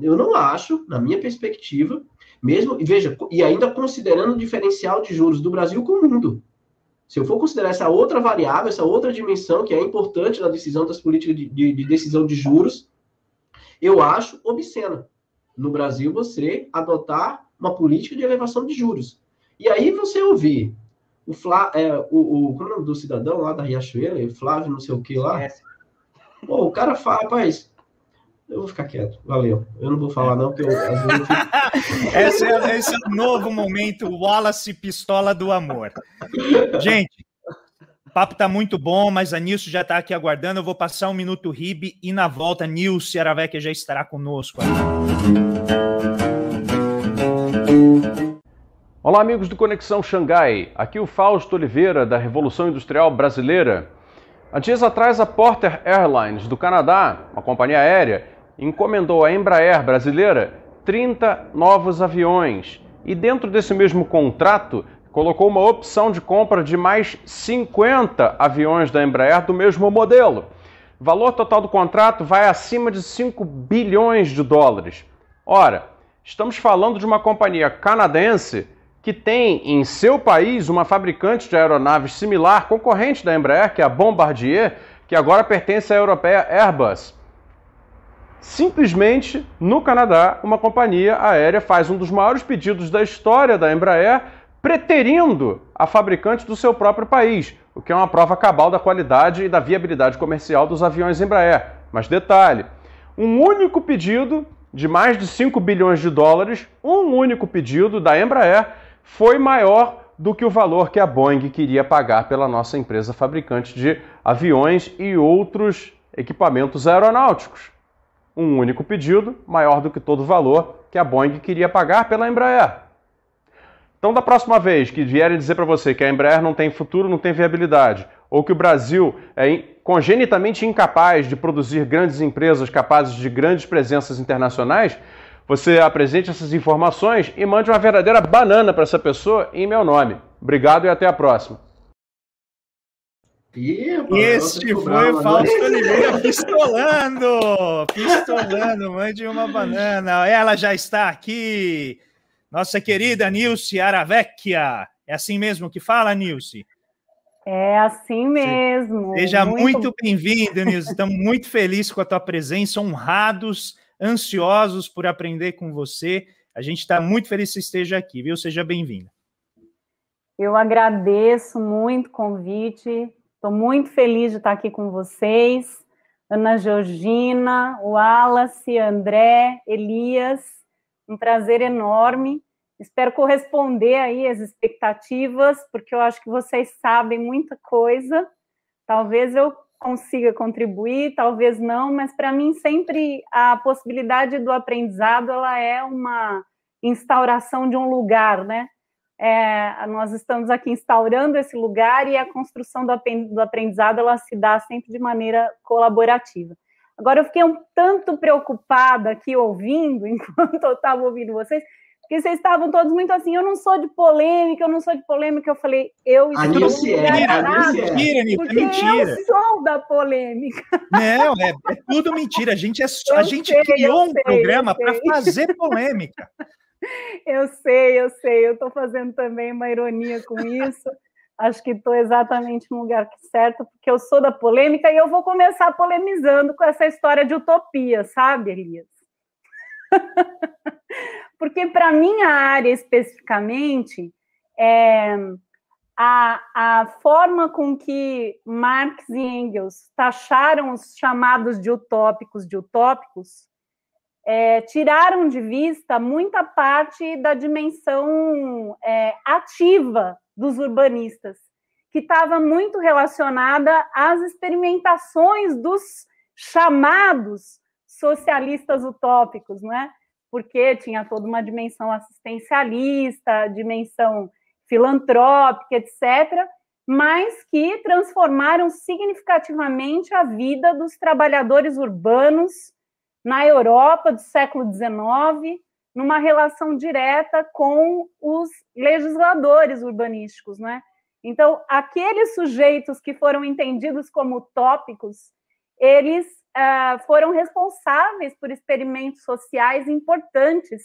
[0.00, 2.02] Eu não acho, na minha perspectiva,
[2.42, 6.42] mesmo, veja, e ainda considerando o diferencial de juros do Brasil com o mundo.
[7.08, 10.84] Se eu for considerar essa outra variável, essa outra dimensão que é importante na decisão
[10.84, 12.88] das políticas de, de, de decisão de juros,
[13.80, 15.04] eu acho obsceno
[15.56, 19.20] no Brasil você adotar uma política de elevação de juros.
[19.58, 20.74] E aí você ouvir
[21.26, 24.70] o, Flá, é, o, o, qual é o nome do cidadão lá da Riachuelo, Flávio
[24.70, 25.46] não sei o que lá.
[26.46, 27.70] Pô, o cara fala, rapaz,
[28.48, 29.66] eu vou ficar quieto, valeu.
[29.80, 32.16] Eu não vou falar, não, porque eu, às vezes eu fico...
[32.16, 35.92] esse, é, esse é o novo momento Wallace Pistola do Amor.
[36.80, 37.26] Gente,
[38.06, 40.60] o papo tá muito bom, mas a Nilce já está aqui aguardando.
[40.60, 44.62] Eu vou passar um minuto RIB e na volta, Nilce Aravec já estará conosco.
[49.08, 50.70] Olá, amigos do Conexão Xangai.
[50.74, 53.88] Aqui o Fausto Oliveira, da Revolução Industrial Brasileira.
[54.52, 58.26] Há dias atrás, a Porter Airlines do Canadá, uma companhia aérea,
[58.58, 60.54] encomendou à Embraer brasileira
[60.84, 67.16] 30 novos aviões e, dentro desse mesmo contrato, colocou uma opção de compra de mais
[67.24, 70.46] 50 aviões da Embraer do mesmo modelo.
[70.98, 75.04] O valor total do contrato vai acima de 5 bilhões de dólares.
[75.46, 75.90] Ora,
[76.24, 78.74] estamos falando de uma companhia canadense
[79.06, 83.84] que tem em seu país uma fabricante de aeronaves similar, concorrente da Embraer, que é
[83.84, 87.14] a Bombardier, que agora pertence à europeia Airbus.
[88.40, 94.22] Simplesmente, no Canadá, uma companhia aérea faz um dos maiores pedidos da história da Embraer,
[94.60, 99.44] preterindo a fabricante do seu próprio país, o que é uma prova cabal da qualidade
[99.44, 101.64] e da viabilidade comercial dos aviões Embraer.
[101.92, 102.66] Mas detalhe:
[103.16, 104.44] um único pedido
[104.74, 108.66] de mais de 5 bilhões de dólares, um único pedido da Embraer,
[109.06, 113.72] foi maior do que o valor que a Boeing queria pagar pela nossa empresa fabricante
[113.72, 117.70] de aviões e outros equipamentos aeronáuticos.
[118.36, 122.28] Um único pedido, maior do que todo o valor que a Boeing queria pagar pela
[122.28, 122.78] Embraer.
[123.98, 127.08] Então, da próxima vez que vierem dizer para você que a Embraer não tem futuro,
[127.08, 133.14] não tem viabilidade, ou que o Brasil é congenitamente incapaz de produzir grandes empresas capazes
[133.14, 134.98] de grandes presenças internacionais,
[135.46, 140.16] você apresente essas informações e mande uma verdadeira banana para essa pessoa em meu nome.
[140.42, 141.60] Obrigado e até a próxima.
[143.54, 147.86] este foi o Fausto Oliveira pistolando!
[147.94, 150.26] Pistolando, mande uma banana.
[150.26, 152.00] Ela já está aqui.
[152.50, 154.88] Nossa querida Nilce Aravecchia.
[155.06, 156.66] É assim mesmo que fala, Nilce?
[157.46, 159.14] É assim mesmo.
[159.16, 160.90] Seja muito, muito bem-vindo, Nilce.
[160.90, 166.26] Estamos muito felizes com a tua presença, honrados ansiosos por aprender com você.
[166.54, 168.36] A gente está muito feliz que você esteja aqui, viu?
[168.36, 169.10] Seja bem-vinda.
[170.38, 173.12] Eu agradeço muito o convite.
[173.34, 175.84] Estou muito feliz de estar aqui com vocês.
[176.28, 180.44] Ana Georgina, Wallace, André, Elias,
[181.08, 182.42] um prazer enorme.
[182.78, 188.28] Espero corresponder aí às expectativas, porque eu acho que vocês sabem muita coisa.
[188.86, 195.58] Talvez eu consiga contribuir, talvez não, mas para mim sempre a possibilidade do aprendizado ela
[195.58, 196.44] é uma
[196.82, 198.68] instauração de um lugar, né?
[199.18, 204.60] É, nós estamos aqui instaurando esse lugar e a construção do aprendizado ela se dá
[204.60, 206.54] sempre de maneira colaborativa.
[206.98, 211.62] Agora eu fiquei um tanto preocupada aqui ouvindo, enquanto eu estava ouvindo vocês,
[212.06, 215.04] porque vocês estavam todos muito assim, eu não sou de polêmica, eu não sou de
[215.04, 215.50] polêmica.
[215.50, 219.10] Eu falei, eu estou Nilce é, mentira, Nilce, porque é mentira.
[219.10, 220.62] eu sou da polêmica.
[220.92, 222.52] Não, é, é tudo mentira.
[222.52, 226.30] A gente, é, a gente sei, criou um sei, programa para fazer polêmica.
[227.26, 228.46] Eu sei, eu sei.
[228.46, 230.88] Eu estou fazendo também uma ironia com isso.
[231.36, 235.24] Acho que estou exatamente no lugar certo, porque eu sou da polêmica e eu vou
[235.24, 238.86] começar polemizando com essa história de utopia, sabe, Elias?
[241.38, 244.12] Porque, para minha área especificamente,
[244.58, 245.16] é,
[245.96, 253.48] a, a forma com que Marx e Engels taxaram os chamados de utópicos de utópicos
[254.26, 261.38] é, tiraram de vista muita parte da dimensão é, ativa dos urbanistas,
[261.92, 265.82] que estava muito relacionada às experimentações dos
[266.34, 267.60] chamados
[267.98, 269.90] socialistas utópicos, não é?
[270.30, 274.30] porque tinha toda uma dimensão assistencialista, dimensão
[274.68, 276.46] filantrópica, etc.,
[276.86, 282.52] mas que transformaram significativamente a vida dos trabalhadores urbanos
[283.24, 285.60] na Europa do século XIX,
[285.94, 290.82] numa relação direta com os legisladores urbanísticos, não é?
[291.24, 295.32] Então, aqueles sujeitos que foram entendidos como tópicos,
[295.80, 296.26] eles
[296.56, 300.84] uh, foram responsáveis por experimentos sociais importantes,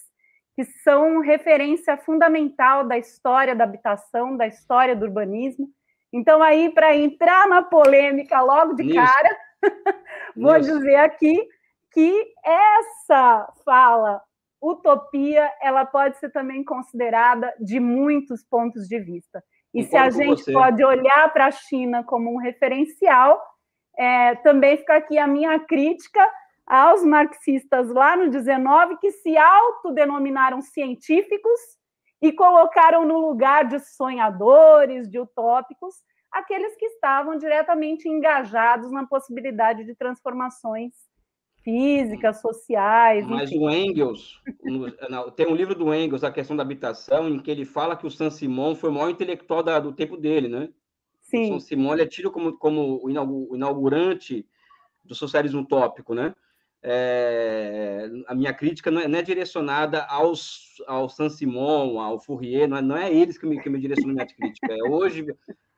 [0.56, 5.70] que são referência fundamental da história da habitação, da história do urbanismo.
[6.12, 9.38] Então, aí, para entrar na polêmica logo de cara,
[10.36, 11.48] vou dizer aqui
[11.94, 14.22] que essa fala
[14.62, 19.44] utopia, ela pode ser também considerada de muitos pontos de vista.
[19.74, 23.42] E se a gente pode olhar para a China como um referencial,
[23.98, 26.26] é, também fica aqui a minha crítica
[26.66, 31.60] aos marxistas lá no 19 que se autodenominaram científicos
[32.22, 35.96] e colocaram no lugar de sonhadores, de utópicos,
[36.32, 40.94] aqueles que estavam diretamente engajados na possibilidade de transformações
[41.64, 43.28] físicas, sociais.
[43.28, 43.64] Mas enfim.
[43.64, 47.66] o Engels, no, tem um livro do Engels, A Questão da Habitação, em que ele
[47.66, 50.70] fala que o Saint-Simon foi o maior intelectual da, do tempo dele, né?
[51.32, 51.48] Sim.
[51.48, 53.10] São Simone é tido como, como o
[53.56, 54.46] inaugurante
[55.04, 56.36] do socialismo utópico, né?
[56.84, 62.78] É, a minha crítica não é, não é, direcionada aos, ao Saint-Simon, ao Fourier, não
[62.78, 64.74] é, não é eles que me, que me direcionam minha crítica.
[64.74, 65.26] É, hoje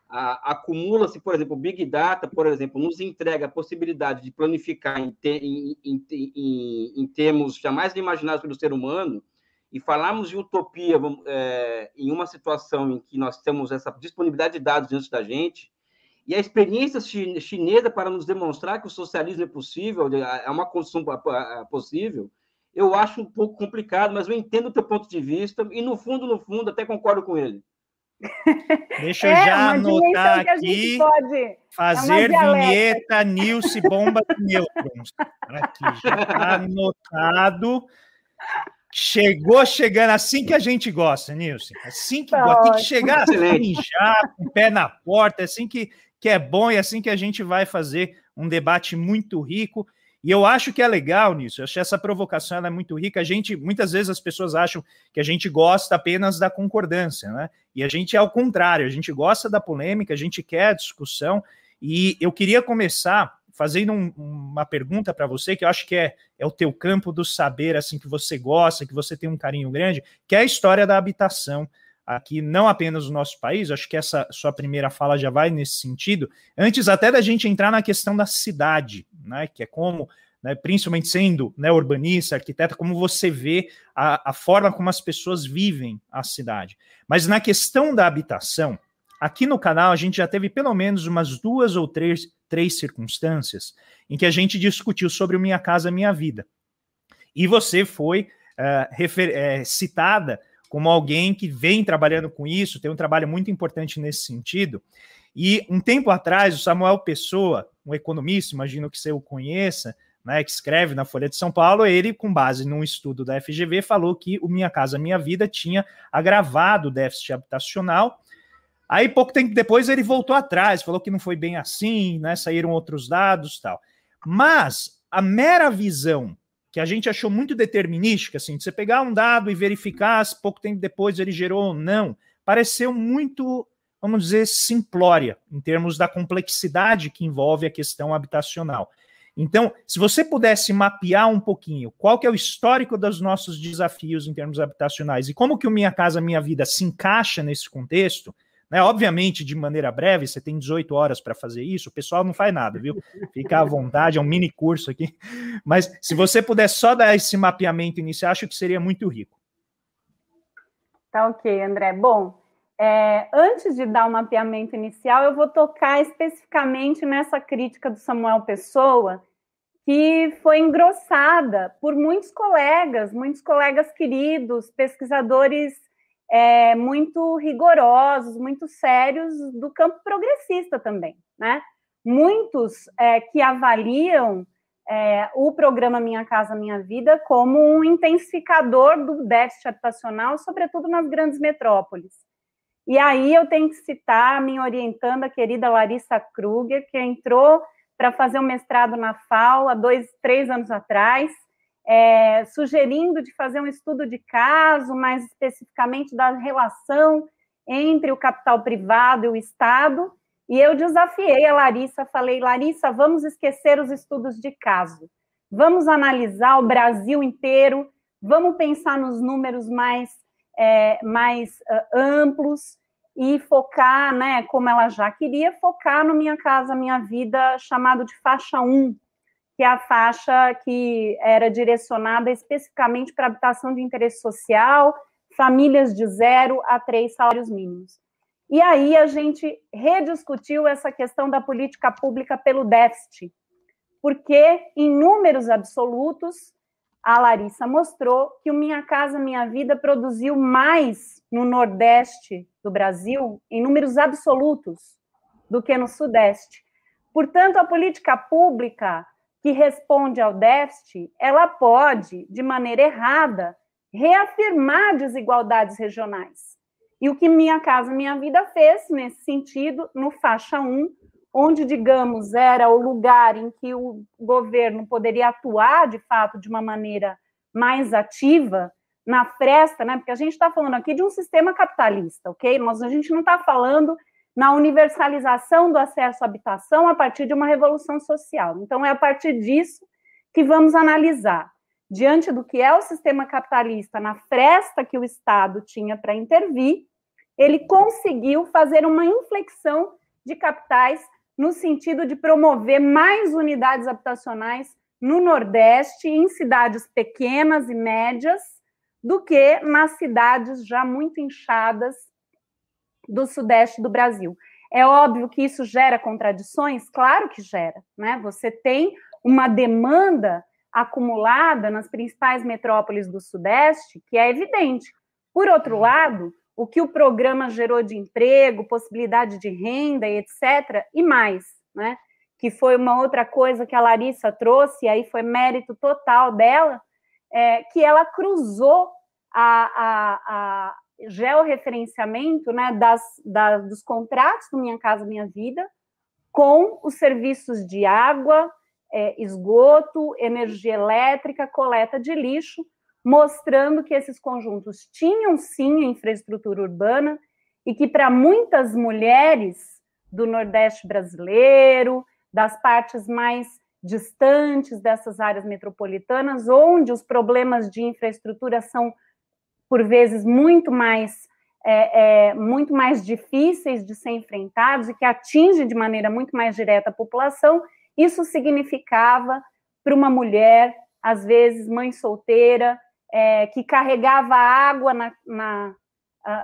[0.09, 5.11] acumula-se, por exemplo, o Big Data, por exemplo, nos entrega a possibilidade de planificar em,
[5.11, 9.23] te, em, em, em, em termos jamais imaginados pelo ser humano,
[9.73, 14.59] e falarmos de utopia é, em uma situação em que nós temos essa disponibilidade de
[14.59, 15.73] dados diante da gente,
[16.27, 21.03] e a experiência chinesa para nos demonstrar que o socialismo é possível, é uma construção
[21.71, 22.29] possível,
[22.73, 25.97] eu acho um pouco complicado, mas eu entendo o teu ponto de vista, e no
[25.97, 27.63] fundo, no fundo, até concordo com ele.
[29.01, 35.11] Deixa eu é, já anotar aqui, é fazer é vinheta Nilce Bomba de Nêutrons.
[35.41, 37.85] Aqui, já está anotado.
[38.95, 41.73] Chegou chegando assim que a gente gosta, Nilson.
[41.83, 42.61] Assim que gosta.
[42.61, 45.89] Tem que chegar assim, já, com o pé na porta, assim que,
[46.19, 49.87] que é bom e assim que a gente vai fazer um debate muito rico.
[50.23, 51.59] E eu acho que é legal nisso.
[51.59, 53.19] Eu acho que essa provocação é muito rica.
[53.19, 57.49] A gente, muitas vezes as pessoas acham que a gente gosta apenas da concordância, né?
[57.75, 60.73] E a gente é ao contrário, a gente gosta da polêmica, a gente quer a
[60.73, 61.43] discussão.
[61.81, 66.15] E eu queria começar fazendo um, uma pergunta para você, que eu acho que é,
[66.37, 69.69] é o teu campo do saber, assim, que você gosta, que você tem um carinho
[69.69, 71.69] grande, que é a história da habitação
[72.05, 75.73] aqui, não apenas no nosso país, acho que essa sua primeira fala já vai nesse
[75.73, 80.09] sentido, antes até da gente entrar na questão da cidade, né, que é como,
[80.41, 85.45] né, principalmente sendo né, urbanista, arquiteta, como você vê a, a forma como as pessoas
[85.45, 86.77] vivem a cidade.
[87.07, 88.77] Mas na questão da habitação,
[89.21, 93.73] aqui no canal a gente já teve pelo menos umas duas ou três três circunstâncias
[94.07, 96.45] em que a gente discutiu sobre o Minha Casa Minha Vida.
[97.35, 98.27] E você foi
[98.59, 100.39] uh, citada
[100.69, 104.83] como alguém que vem trabalhando com isso, tem um trabalho muito importante nesse sentido.
[105.35, 110.43] E um tempo atrás, o Samuel Pessoa, um economista, imagino que você o conheça, né,
[110.43, 114.15] que escreve na Folha de São Paulo, ele, com base num estudo da FGV, falou
[114.15, 118.22] que o Minha Casa Minha Vida tinha agravado o déficit habitacional
[118.87, 122.35] Aí, pouco tempo depois, ele voltou atrás, falou que não foi bem assim, né?
[122.35, 123.79] Saíram outros dados tal.
[124.25, 126.37] Mas a mera visão
[126.71, 130.41] que a gente achou muito determinística, assim, de você pegar um dado e verificar se
[130.41, 133.67] pouco tempo depois ele gerou ou não, pareceu muito,
[134.01, 138.89] vamos dizer, simplória em termos da complexidade que envolve a questão habitacional.
[139.37, 144.27] Então, se você pudesse mapear um pouquinho qual que é o histórico dos nossos desafios
[144.27, 148.33] em termos habitacionais e como que o Minha Casa Minha Vida se encaixa nesse contexto,
[148.73, 148.81] né?
[148.81, 152.51] Obviamente, de maneira breve, você tem 18 horas para fazer isso, o pessoal não faz
[152.51, 152.95] nada, viu?
[153.31, 155.15] Fica à vontade, é um mini curso aqui.
[155.63, 159.39] Mas se você puder só dar esse mapeamento inicial, acho que seria muito rico.
[161.11, 161.93] Tá ok, André.
[161.93, 162.41] Bom,
[162.75, 168.41] é, antes de dar o mapeamento inicial, eu vou tocar especificamente nessa crítica do Samuel
[168.41, 169.23] Pessoa,
[169.85, 175.75] que foi engrossada por muitos colegas, muitos colegas queridos, pesquisadores
[176.31, 181.61] é, muito rigorosos, muito sérios do campo progressista também, né?
[182.05, 184.45] Muitos é, que avaliam
[184.89, 191.07] é, o programa Minha Casa Minha Vida como um intensificador do déficit habitacional, sobretudo nas
[191.07, 192.11] grandes metrópoles.
[192.85, 197.61] E aí eu tenho que citar a minha orientanda, a querida Larissa Kruger, que entrou
[197.97, 201.31] para fazer um mestrado na FAO há dois, três anos atrás,
[201.85, 207.27] é, sugerindo de fazer um estudo de caso, mais especificamente da relação
[207.67, 210.11] entre o capital privado e o Estado.
[210.49, 215.09] E eu desafiei a Larissa, falei, Larissa, vamos esquecer os estudos de caso,
[215.49, 217.89] vamos analisar o Brasil inteiro,
[218.21, 220.09] vamos pensar nos números mais,
[220.57, 222.77] é, mais uh, amplos
[223.15, 228.15] e focar, né, como ela já queria, focar no Minha Casa Minha Vida, chamado de
[228.21, 228.95] faixa 1,
[229.55, 234.93] que é a faixa que era direcionada especificamente para habitação de interesse social,
[235.35, 237.99] famílias de zero a três salários mínimos.
[238.49, 243.33] E aí a gente rediscutiu essa questão da política pública pelo déficit,
[244.01, 246.53] porque em números absolutos,
[247.01, 253.41] a Larissa mostrou que o Minha Casa Minha Vida produziu mais no Nordeste do Brasil,
[253.49, 254.79] em números absolutos,
[255.49, 256.63] do que no Sudeste.
[257.13, 259.05] Portanto, a política pública
[259.43, 263.55] que responde ao déficit, ela pode, de maneira errada,
[263.93, 266.57] reafirmar desigualdades regionais.
[267.01, 270.87] E o que Minha Casa Minha Vida fez nesse sentido, no faixa 1,
[271.33, 276.61] onde, digamos, era o lugar em que o governo poderia atuar, de fato, de uma
[276.61, 277.17] maneira
[277.53, 278.71] mais ativa,
[279.05, 279.97] na fresta, né?
[279.97, 282.57] Porque a gente está falando aqui de um sistema capitalista, ok?
[282.59, 283.97] Mas a gente não está falando
[284.35, 288.57] na universalização do acesso à habitação a partir de uma revolução social.
[288.61, 289.85] Então, é a partir disso
[290.33, 291.51] que vamos analisar,
[291.89, 296.87] diante do que é o sistema capitalista, na fresta que o Estado tinha para intervir,
[297.37, 299.93] ele conseguiu fazer uma inflexão
[300.25, 301.03] de capitais
[301.37, 308.41] no sentido de promover mais unidades habitacionais no Nordeste, em cidades pequenas e médias,
[309.03, 311.95] do que nas cidades já muito inchadas
[313.07, 314.37] do sudeste do Brasil.
[314.71, 316.89] É óbvio que isso gera contradições?
[316.89, 318.19] Claro que gera, né?
[318.23, 318.93] Você tem
[319.23, 324.91] uma demanda acumulada nas principais metrópoles do sudeste, que é evidente.
[325.31, 331.03] Por outro lado, o que o programa gerou de emprego, possibilidade de renda etc, e
[331.03, 331.43] mais,
[331.75, 331.97] né?
[332.39, 336.81] Que foi uma outra coisa que a Larissa trouxe, e aí foi mérito total dela,
[337.31, 338.89] é, que ela cruzou
[339.33, 340.75] a, a, a
[341.09, 345.67] georreferenciamento né, das, da, dos contratos do Minha Casa Minha Vida
[346.31, 348.51] com os serviços de água,
[348.91, 352.65] é, esgoto, energia elétrica, coleta de lixo,
[353.05, 357.19] mostrando que esses conjuntos tinham sim infraestrutura urbana
[357.65, 359.57] e que para muitas mulheres
[360.11, 363.47] do Nordeste brasileiro, das partes mais
[363.83, 368.93] distantes dessas áreas metropolitanas, onde os problemas de infraestrutura são
[369.73, 371.27] por vezes muito mais
[371.65, 376.55] é, é, muito mais difíceis de ser enfrentados e que atingem de maneira muito mais
[376.55, 377.59] direta a população,
[377.97, 379.43] isso significava
[379.83, 382.79] para uma mulher, às vezes mãe solteira,
[383.11, 385.75] é, que carregava água na, na,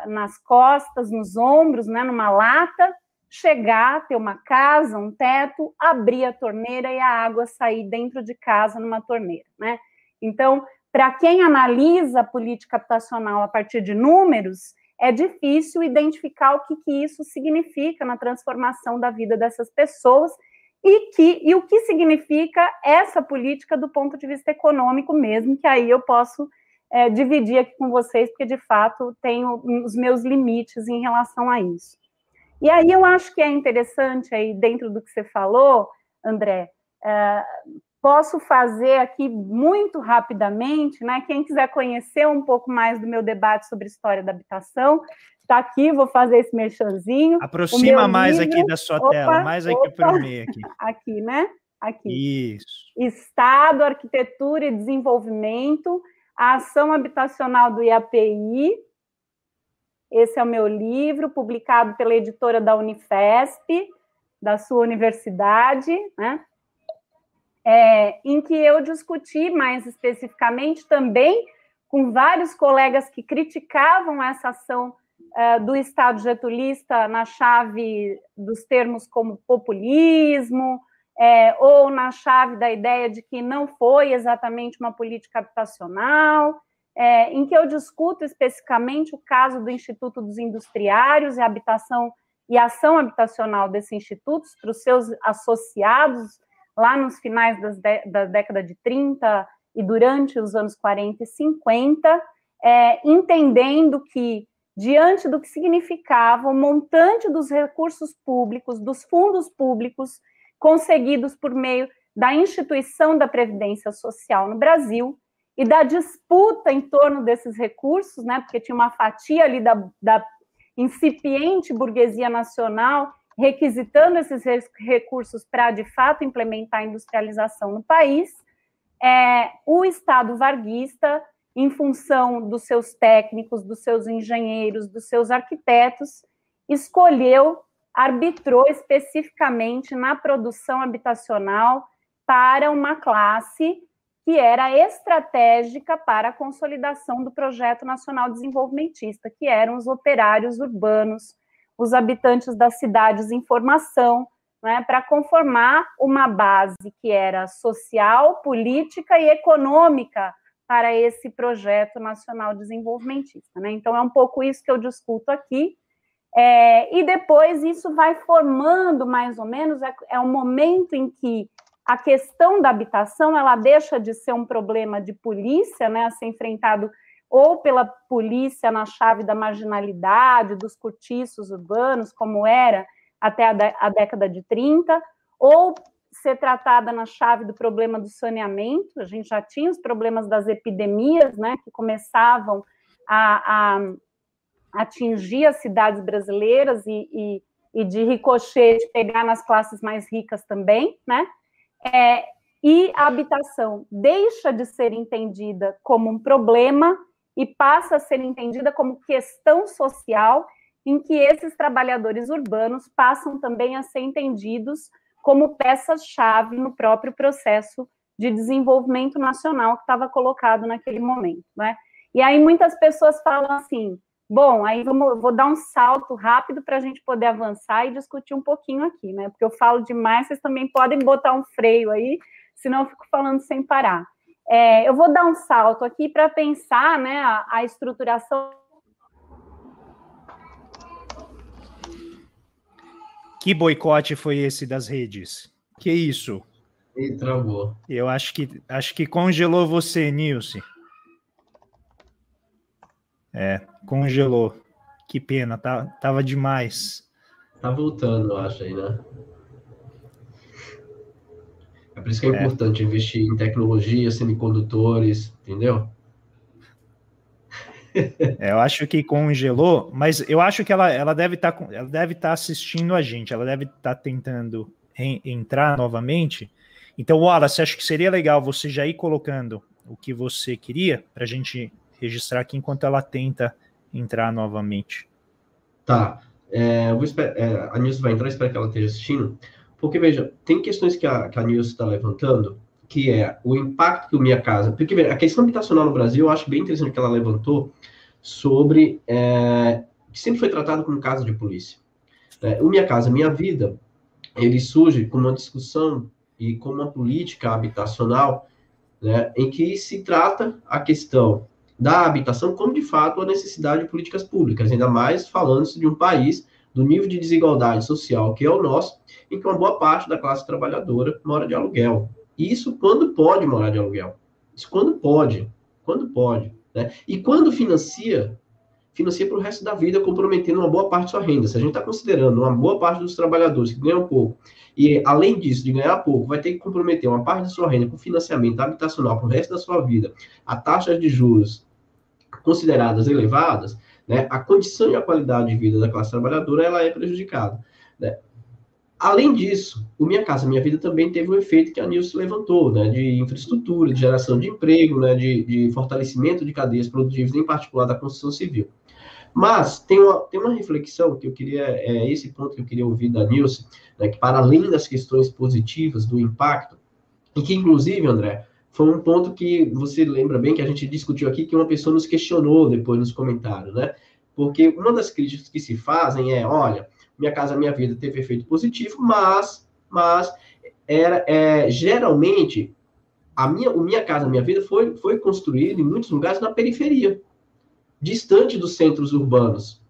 [0.08, 2.96] nas costas, nos ombros, né, numa lata,
[3.30, 8.34] chegar, ter uma casa, um teto, abrir a torneira e a água sair dentro de
[8.34, 9.78] casa numa torneira, né?
[10.20, 16.66] Então, para quem analisa a política habitacional a partir de números, é difícil identificar o
[16.66, 20.32] que, que isso significa na transformação da vida dessas pessoas
[20.84, 25.68] e, que, e o que significa essa política do ponto de vista econômico mesmo, que
[25.68, 26.50] aí eu posso
[26.92, 31.62] é, dividir aqui com vocês, porque de fato tenho os meus limites em relação a
[31.62, 31.98] isso.
[32.62, 35.88] E aí eu acho que é interessante aí dentro do que você falou,
[36.26, 36.70] André,
[37.04, 37.46] é,
[38.02, 41.24] posso fazer aqui muito rapidamente, né?
[41.28, 45.02] Quem quiser conhecer um pouco mais do meu debate sobre história da habitação,
[45.42, 47.40] está aqui, vou fazer esse merchanzinho.
[47.42, 50.60] Aproxima mais livro, aqui da sua opa, tela, mais aqui para o meio aqui.
[50.80, 51.50] Aqui, né?
[51.82, 52.56] Aqui.
[52.56, 52.66] Isso.
[52.98, 56.02] Estado, Arquitetura e Desenvolvimento,
[56.36, 58.76] a ação habitacional do IAPI.
[60.12, 63.90] Esse é o meu livro, publicado pela editora da Unifesp,
[64.42, 66.44] da sua universidade, né?
[67.66, 71.46] É, em que eu discuti mais especificamente também
[71.88, 74.96] com vários colegas que criticavam essa ação
[75.36, 80.80] é, do Estado getulista na chave dos termos como populismo,
[81.20, 86.62] é, ou na chave da ideia de que não foi exatamente uma política habitacional,
[86.96, 92.12] é, em que eu discuto especificamente o caso do Instituto dos Industriários e Habitação
[92.50, 96.40] e Ação Habitacional desse instituto para os seus associados
[96.80, 102.22] lá nos finais de, da década de 30 e durante os anos 40 e 50,
[102.64, 110.20] é, entendendo que, diante do que significava o montante dos recursos públicos, dos fundos públicos
[110.58, 115.18] conseguidos por meio da instituição da Previdência Social no Brasil
[115.58, 120.26] e da disputa em torno desses recursos, né, porque tinha uma fatia ali da, da
[120.78, 124.44] incipiente burguesia nacional requisitando esses
[124.78, 128.30] recursos para, de fato, implementar a industrialização no país,
[129.02, 131.24] é, o Estado varguista,
[131.56, 136.26] em função dos seus técnicos, dos seus engenheiros, dos seus arquitetos,
[136.68, 137.60] escolheu,
[137.94, 141.88] arbitrou especificamente na produção habitacional
[142.26, 143.82] para uma classe
[144.26, 151.39] que era estratégica para a consolidação do projeto nacional desenvolvimentista, que eram os operários urbanos,
[151.80, 154.28] os habitantes das cidades em formação,
[154.62, 160.36] né, para conformar uma base que era social, política e econômica
[160.68, 163.62] para esse projeto nacional desenvolvimentista.
[163.62, 163.72] Né?
[163.72, 165.78] Então, é um pouco isso que eu discuto aqui.
[166.36, 171.50] É, e depois isso vai formando mais ou menos, é, é um momento em que
[171.86, 176.26] a questão da habitação ela deixa de ser um problema de polícia, né, a ser
[176.26, 176.92] enfrentado
[177.30, 182.86] ou pela polícia na chave da marginalidade, dos cortiços urbanos, como era
[183.22, 185.02] até a, a década de 30,
[185.40, 185.76] ou
[186.12, 189.00] ser tratada na chave do problema do saneamento.
[189.00, 192.64] A gente já tinha os problemas das epidemias, né, que começavam
[193.08, 193.94] a, a
[194.74, 200.98] atingir as cidades brasileiras e, e, e, de ricochete pegar nas classes mais ricas também,
[201.08, 201.28] né?
[201.94, 202.26] É,
[202.62, 206.98] e a habitação deixa de ser entendida como um problema
[207.36, 210.46] e passa a ser entendida como questão social
[210.86, 214.90] em que esses trabalhadores urbanos passam também a ser entendidos
[215.22, 221.76] como peças-chave no próprio processo de desenvolvimento nacional que estava colocado naquele momento, né?
[222.14, 223.98] E aí muitas pessoas falam assim,
[224.30, 228.34] bom, aí vamos, vou dar um salto rápido para a gente poder avançar e discutir
[228.34, 229.30] um pouquinho aqui, né?
[229.30, 232.18] Porque eu falo demais, vocês também podem botar um freio aí,
[232.56, 234.06] senão eu fico falando sem parar.
[234.50, 238.50] É, eu vou dar um salto aqui para pensar né, a, a estruturação.
[243.40, 245.54] Que boicote foi esse das redes?
[245.80, 246.42] Que isso?
[246.98, 247.78] E travou.
[247.88, 250.62] Eu acho que acho que congelou você, Nilce.
[253.32, 254.60] É, congelou.
[255.08, 257.08] Que pena, tá, tava demais.
[257.62, 259.00] Tá voltando, eu acho aí, né?
[262.00, 262.40] É por isso que é, é.
[262.40, 265.88] importante investir em tecnologia, semicondutores, entendeu?
[267.94, 272.16] É, eu acho que congelou, mas eu acho que ela, ela deve estar tá, estar
[272.16, 274.72] tá assistindo a gente, ela deve estar tá tentando
[275.26, 276.50] entrar novamente.
[276.98, 281.24] Então, Wallace, acho que seria legal você já ir colocando o que você queria para
[281.24, 283.56] a gente registrar aqui enquanto ela tenta
[283.94, 285.10] entrar novamente.
[285.86, 286.22] Tá.
[286.52, 289.38] É, esperar, é, a Nilce vai entrar, espero que ela esteja assistindo.
[289.80, 292.58] Porque, veja, tem questões que a, que a Nilce está levantando,
[292.88, 294.72] que é o impacto que o Minha Casa...
[294.72, 297.72] Porque, veja, a questão habitacional no Brasil, eu acho bem interessante que ela levantou
[298.22, 299.02] sobre...
[299.08, 301.78] É, que sempre foi tratado como caso de polícia.
[302.42, 303.80] É, o Minha Casa Minha Vida,
[304.36, 306.10] ele surge como uma discussão
[306.40, 308.48] e como uma política habitacional,
[309.02, 313.90] né, em que se trata a questão da habitação como, de fato, a necessidade de
[313.90, 318.50] políticas públicas, ainda mais falando-se de um país do nível de desigualdade social que é
[318.50, 319.00] o nosso,
[319.30, 322.10] em que uma boa parte da classe trabalhadora mora de aluguel.
[322.38, 324.16] E isso quando pode morar de aluguel.
[324.56, 325.50] Isso quando pode.
[325.84, 326.54] Quando pode.
[326.74, 326.92] Né?
[327.08, 328.40] E quando financia,
[328.94, 331.48] financia para o resto da vida, comprometendo uma boa parte da sua renda.
[331.48, 334.38] Se a gente está considerando uma boa parte dos trabalhadores que ganham pouco,
[334.78, 337.88] e além disso, de ganhar pouco, vai ter que comprometer uma parte da sua renda
[337.88, 340.14] com financiamento habitacional para o resto da sua vida,
[340.46, 341.68] a taxas de juros
[342.44, 343.78] consideradas elevadas,
[344.10, 347.64] né, a condição e a qualidade de vida da classe trabalhadora ela é prejudicada.
[348.00, 348.18] Né?
[348.98, 352.72] Além disso, o Minha Casa Minha Vida também teve um efeito que a Nilce levantou,
[352.72, 357.46] né, de infraestrutura, de geração de emprego, né, de, de fortalecimento de cadeias produtivas, em
[357.46, 358.68] particular da construção civil.
[359.32, 362.86] Mas tem uma, tem uma reflexão que eu queria, é esse ponto que eu queria
[362.86, 366.78] ouvir da Nilce, né, que para além das questões positivas do impacto,
[367.36, 371.28] e que inclusive, André, foi um ponto que você lembra bem que a gente discutiu
[371.28, 373.94] aqui, que uma pessoa nos questionou depois nos comentários, né?
[374.36, 378.46] Porque uma das críticas que se fazem é, olha, minha casa, minha vida teve efeito
[378.46, 380.32] positivo, mas, mas
[380.88, 382.74] era é, geralmente
[383.36, 387.22] a minha, o minha casa, minha vida foi, foi construída em muitos lugares na periferia,
[388.02, 389.82] distante dos centros urbanos.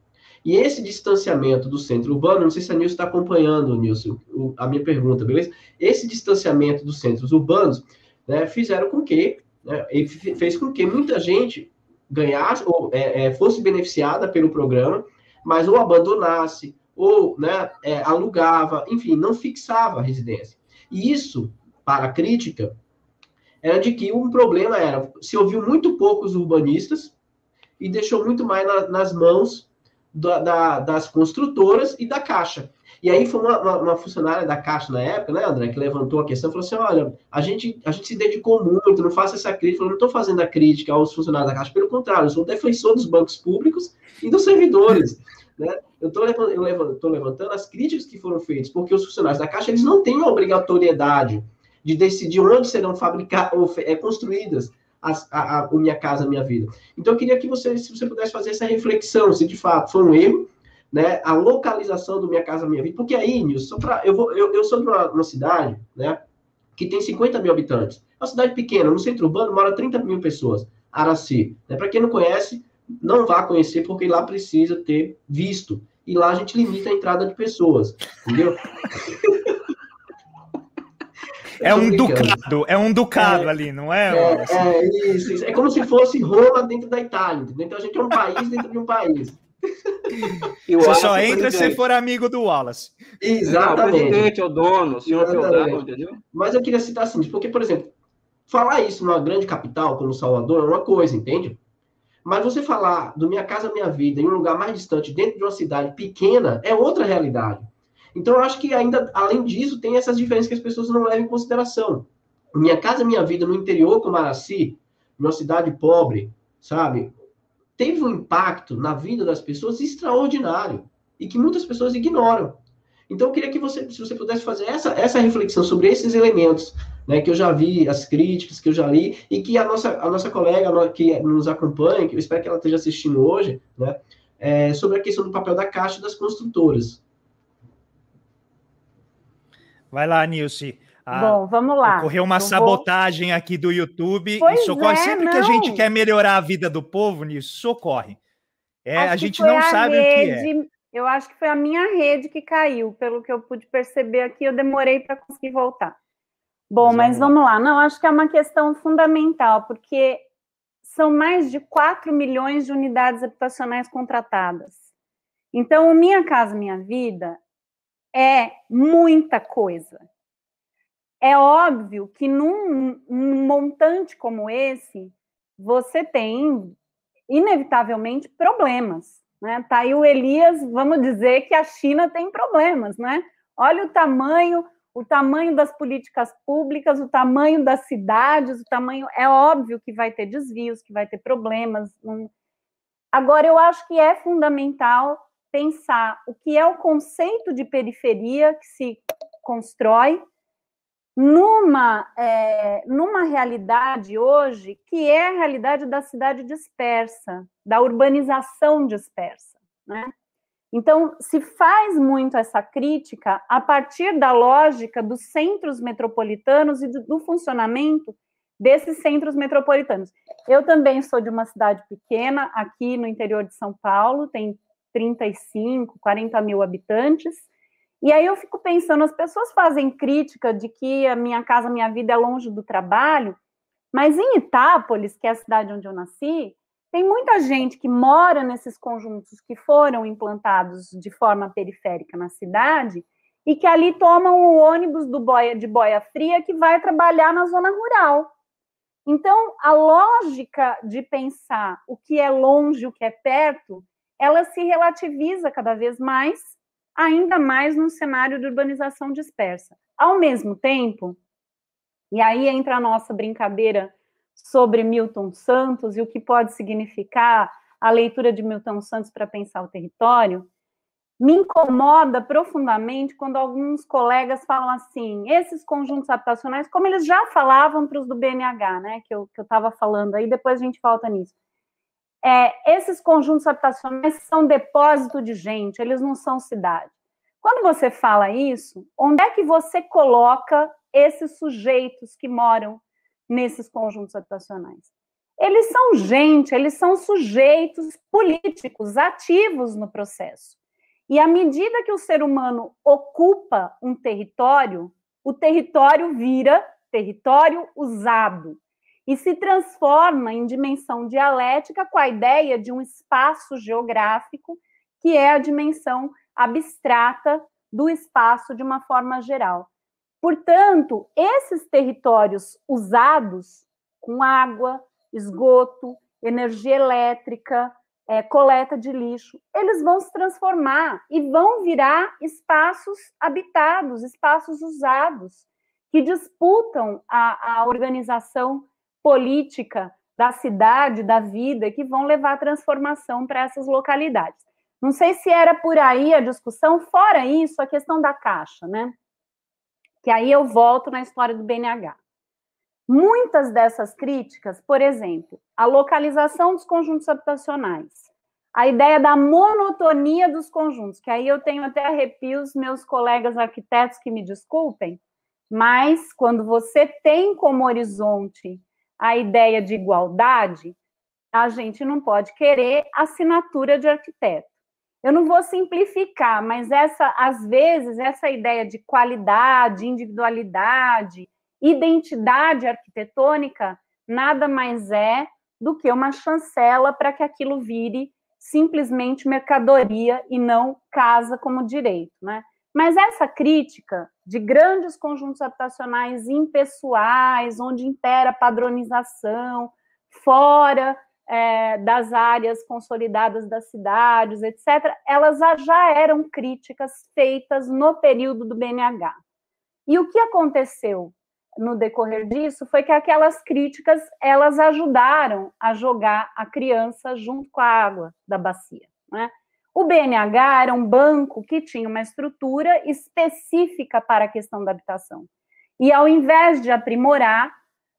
[0.43, 4.19] E esse distanciamento do centro urbano, não sei se a Nilson está acompanhando, Nilson,
[4.57, 5.51] a minha pergunta, beleza?
[5.79, 7.83] Esse distanciamento dos centros urbanos
[8.29, 9.87] né, fizeram com que, né,
[10.35, 11.71] fez com que muita gente
[12.09, 15.03] ganhasse, ou é, é, fosse beneficiada pelo programa,
[15.43, 20.59] mas ou abandonasse, ou né, é, alugava, enfim, não fixava a residência.
[20.91, 21.51] E isso,
[21.83, 22.77] para a crítica,
[23.63, 27.15] era de que um problema era, se ouviu muito poucos urbanistas
[27.79, 29.67] e deixou muito mais na, nas mãos
[30.13, 32.71] da, da, das construtoras e da Caixa.
[33.01, 36.19] E aí foi uma, uma, uma, funcionária da Caixa na época, né, André, que levantou
[36.19, 39.53] a questão, falou assim, olha, a gente, a gente se dedicou muito, não faça essa
[39.53, 42.43] crítica, eu não estou fazendo a crítica aos funcionários da Caixa, pelo contrário, eu sou
[42.43, 45.19] defensor dos bancos públicos e dos servidores.
[45.57, 45.77] Né?
[46.01, 49.83] Eu estou levantando, levantando as críticas que foram feitas, porque os funcionários da Caixa eles
[49.83, 51.43] não têm a obrigatoriedade
[51.83, 54.71] de decidir onde serão fabricadas ou é, construídas
[55.01, 56.71] as, a, a, Minha Casa Minha Vida.
[56.97, 60.03] Então, eu queria que você, se você pudesse fazer essa reflexão, se de fato foi
[60.03, 60.47] um erro,
[60.91, 62.95] né, a localização do Minha Casa Minha Vida.
[62.95, 66.21] Porque aí, Nilson, eu, vou, eu, eu sou de uma, uma, cidade né,
[66.75, 68.03] que tem 50 mil habitantes.
[68.19, 71.55] É uma cidade pequena, no centro urbano mora 30 mil pessoas, Araci.
[71.67, 72.63] Né, Para quem não conhece,
[73.01, 75.81] não vá conhecer, porque lá precisa ter visto.
[76.05, 77.95] E lá a gente limita a entrada de pessoas,
[78.25, 78.55] entendeu?
[81.61, 84.17] É um ducado, é um ducado é, ali, não é?
[84.17, 87.67] É, é isso, isso, É como se fosse Roma dentro da Itália, entendeu?
[87.67, 89.37] Então a gente é um país dentro de um país.
[90.67, 92.91] Você só entra se for amigo do Wallace.
[93.21, 93.95] Exatamente.
[93.95, 96.11] o presidente, o dono, o senhor feudal, entendeu?
[96.33, 97.91] Mas eu queria citar assim, porque, por exemplo,
[98.45, 101.59] falar isso numa grande capital como Salvador é uma coisa, entende?
[102.23, 105.43] Mas você falar do Minha Casa Minha Vida em um lugar mais distante, dentro de
[105.43, 107.65] uma cidade pequena, é outra realidade.
[108.15, 111.25] Então, eu acho que ainda, além disso, tem essas diferenças que as pessoas não levam
[111.25, 112.05] em consideração.
[112.53, 114.77] Minha Casa Minha Vida no interior, como Araci,
[115.17, 117.13] numa cidade pobre, sabe?
[117.79, 120.83] Teve um impacto na vida das pessoas extraordinário
[121.17, 122.57] e que muitas pessoas ignoram.
[123.09, 126.75] Então, eu queria que você, se você pudesse fazer essa, essa reflexão sobre esses elementos,
[127.07, 129.97] né, que eu já vi, as críticas que eu já li, e que a nossa,
[130.01, 133.95] a nossa colega que nos acompanha, que eu espero que ela esteja assistindo hoje, né,
[134.37, 137.01] é, sobre a questão do papel da Caixa e das construtoras.
[139.89, 140.77] Vai lá, Nilce.
[141.11, 141.97] Ah, Bom, vamos lá.
[141.97, 143.37] Ocorreu uma sabotagem vou...
[143.37, 144.93] aqui do YouTube pois e socorre.
[144.93, 145.31] É, Sempre não.
[145.31, 148.15] que a gente quer melhorar a vida do povo, nisso, socorre.
[148.85, 150.69] É, a gente não sabe rede, o que é.
[150.91, 154.43] Eu acho que foi a minha rede que caiu, pelo que eu pude perceber aqui,
[154.43, 155.95] eu demorei para conseguir voltar.
[156.69, 157.59] Bom, mas, mas vamos lá.
[157.59, 160.19] Não, acho que é uma questão fundamental, porque
[160.83, 164.75] são mais de 4 milhões de unidades habitacionais contratadas.
[165.51, 167.37] Então, Minha Casa Minha Vida
[168.15, 169.99] é muita coisa.
[171.21, 175.11] É óbvio que num, montante como esse,
[175.57, 176.75] você tem,
[177.27, 179.21] inevitavelmente, problemas.
[179.41, 179.65] Né?
[179.69, 183.23] Tá aí o Elias, vamos dizer que a China tem problemas, né?
[183.55, 189.07] Olha o tamanho, o tamanho das políticas públicas, o tamanho das cidades, o tamanho.
[189.15, 191.89] É óbvio que vai ter desvios, que vai ter problemas.
[193.11, 195.17] Agora, eu acho que é fundamental
[195.51, 198.99] pensar o que é o conceito de periferia que se
[199.41, 200.21] constrói
[201.19, 209.57] numa, é, numa realidade hoje que é a realidade da cidade dispersa, da urbanização dispersa.
[209.85, 210.13] Né?
[210.71, 217.03] Então, se faz muito essa crítica a partir da lógica dos centros metropolitanos e do,
[217.03, 218.15] do funcionamento
[218.57, 220.13] desses centros metropolitanos.
[220.47, 224.57] Eu também sou de uma cidade pequena, aqui no interior de São Paulo, tem
[224.93, 227.35] 35, 40 mil habitantes,
[228.01, 231.89] e aí eu fico pensando, as pessoas fazem crítica de que a minha casa, minha
[231.89, 233.35] vida é longe do trabalho,
[233.93, 236.55] mas em Itápolis, que é a cidade onde eu nasci,
[236.91, 243.03] tem muita gente que mora nesses conjuntos que foram implantados de forma periférica na cidade
[243.45, 247.45] e que ali tomam o ônibus do boia, de boia fria que vai trabalhar na
[247.45, 248.31] zona rural.
[249.05, 253.83] Então, a lógica de pensar o que é longe, o que é perto,
[254.19, 256.39] ela se relativiza cada vez mais
[256.99, 259.73] ainda mais num cenário de urbanização dispersa.
[259.97, 261.15] Ao mesmo tempo,
[262.11, 263.93] e aí entra a nossa brincadeira
[264.35, 267.49] sobre Milton Santos e o que pode significar
[267.79, 270.45] a leitura de Milton Santos para pensar o território,
[271.17, 277.87] me incomoda profundamente quando alguns colegas falam assim, esses conjuntos habitacionais, como eles já falavam
[277.87, 281.33] para os do BNH, né, que eu estava falando aí, depois a gente volta nisso.
[282.23, 286.91] É, esses conjuntos habitacionais são depósito de gente, eles não são cidade.
[287.41, 292.81] Quando você fala isso, onde é que você coloca esses sujeitos que moram
[293.27, 294.91] nesses conjuntos habitacionais?
[295.39, 300.57] Eles são gente, eles são sujeitos políticos ativos no processo.
[301.09, 304.93] E à medida que o ser humano ocupa um território,
[305.23, 308.59] o território vira território usado
[309.09, 314.55] e se transforma em dimensão dialética com a ideia de um espaço geográfico,
[315.01, 319.67] que é a dimensão abstrata do espaço de uma forma geral.
[320.21, 323.65] Portanto, esses territórios usados
[323.99, 324.79] com água,
[325.11, 327.75] esgoto, energia elétrica,
[328.07, 335.47] é, coleta de lixo, eles vão se transformar e vão virar espaços habitados, espaços usados,
[335.91, 338.69] que disputam a, a organização
[339.03, 344.45] política da cidade, da vida, que vão levar transformação para essas localidades.
[344.81, 348.93] Não sei se era por aí a discussão, fora isso, a questão da caixa, né?
[350.03, 351.95] Que aí eu volto na história do BNH.
[352.87, 358.09] Muitas dessas críticas, por exemplo, a localização dos conjuntos habitacionais,
[358.53, 363.99] a ideia da monotonia dos conjuntos, que aí eu tenho até arrepios, meus colegas arquitetos
[363.99, 364.99] que me desculpem,
[365.49, 368.59] mas quando você tem como horizonte
[368.99, 370.75] a ideia de igualdade,
[371.31, 374.47] a gente não pode querer assinatura de arquiteto.
[375.01, 381.29] Eu não vou simplificar, mas essa, às vezes, essa ideia de qualidade, individualidade,
[381.61, 385.25] identidade arquitetônica, nada mais é
[385.59, 392.13] do que uma chancela para que aquilo vire simplesmente mercadoria e não casa como direito,
[392.21, 392.43] né?
[392.73, 399.71] Mas essa crítica de grandes conjuntos habitacionais impessoais, onde impera padronização,
[400.23, 400.97] fora
[401.27, 408.55] é, das áreas consolidadas das cidades, etc., elas já eram críticas feitas no período do
[408.55, 409.15] BNH.
[409.87, 411.13] E o que aconteceu
[411.57, 417.61] no decorrer disso foi que aquelas críticas elas ajudaram a jogar a criança junto com
[417.61, 418.87] a água da bacia.
[419.11, 419.29] Né?
[419.79, 425.25] O BNH era um banco que tinha uma estrutura específica para a questão da habitação.
[425.79, 427.49] E ao invés de aprimorar,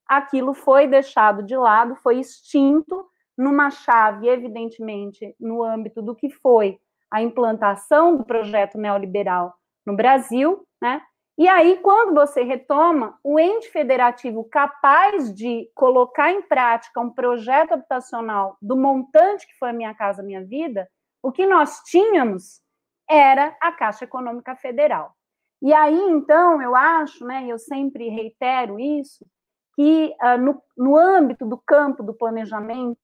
[0.06, 6.78] aquilo foi deixado de lado, foi extinto numa chave, evidentemente, no âmbito do que foi
[7.10, 9.54] a implantação do projeto neoliberal
[9.86, 11.00] no Brasil, né?
[11.38, 17.72] E aí, quando você retoma, o ente federativo capaz de colocar em prática um projeto
[17.72, 20.86] habitacional do montante que foi a Minha Casa Minha Vida,
[21.22, 22.60] o que nós tínhamos
[23.08, 25.14] era a Caixa Econômica Federal.
[25.62, 29.26] E aí, então, eu acho, né, eu sempre reitero isso,
[29.74, 32.98] que uh, no, no âmbito do campo do planejamento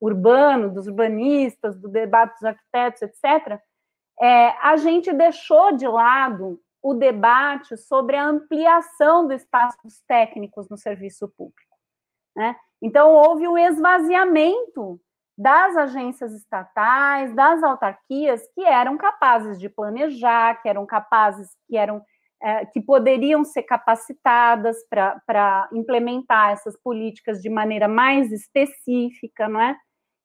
[0.00, 3.60] urbano, dos urbanistas, do debate dos arquitetos, etc.,
[4.20, 11.28] é, a gente deixou de lado o debate sobre a ampliação dos técnicos no serviço
[11.36, 11.76] público.
[12.36, 12.56] Né?
[12.80, 15.00] Então, houve o um esvaziamento
[15.38, 22.02] das agências estatais, das autarquias, que eram capazes de planejar, que eram capazes, que eram
[22.42, 29.76] é, que poderiam ser capacitadas para implementar essas políticas de maneira mais específica, não é?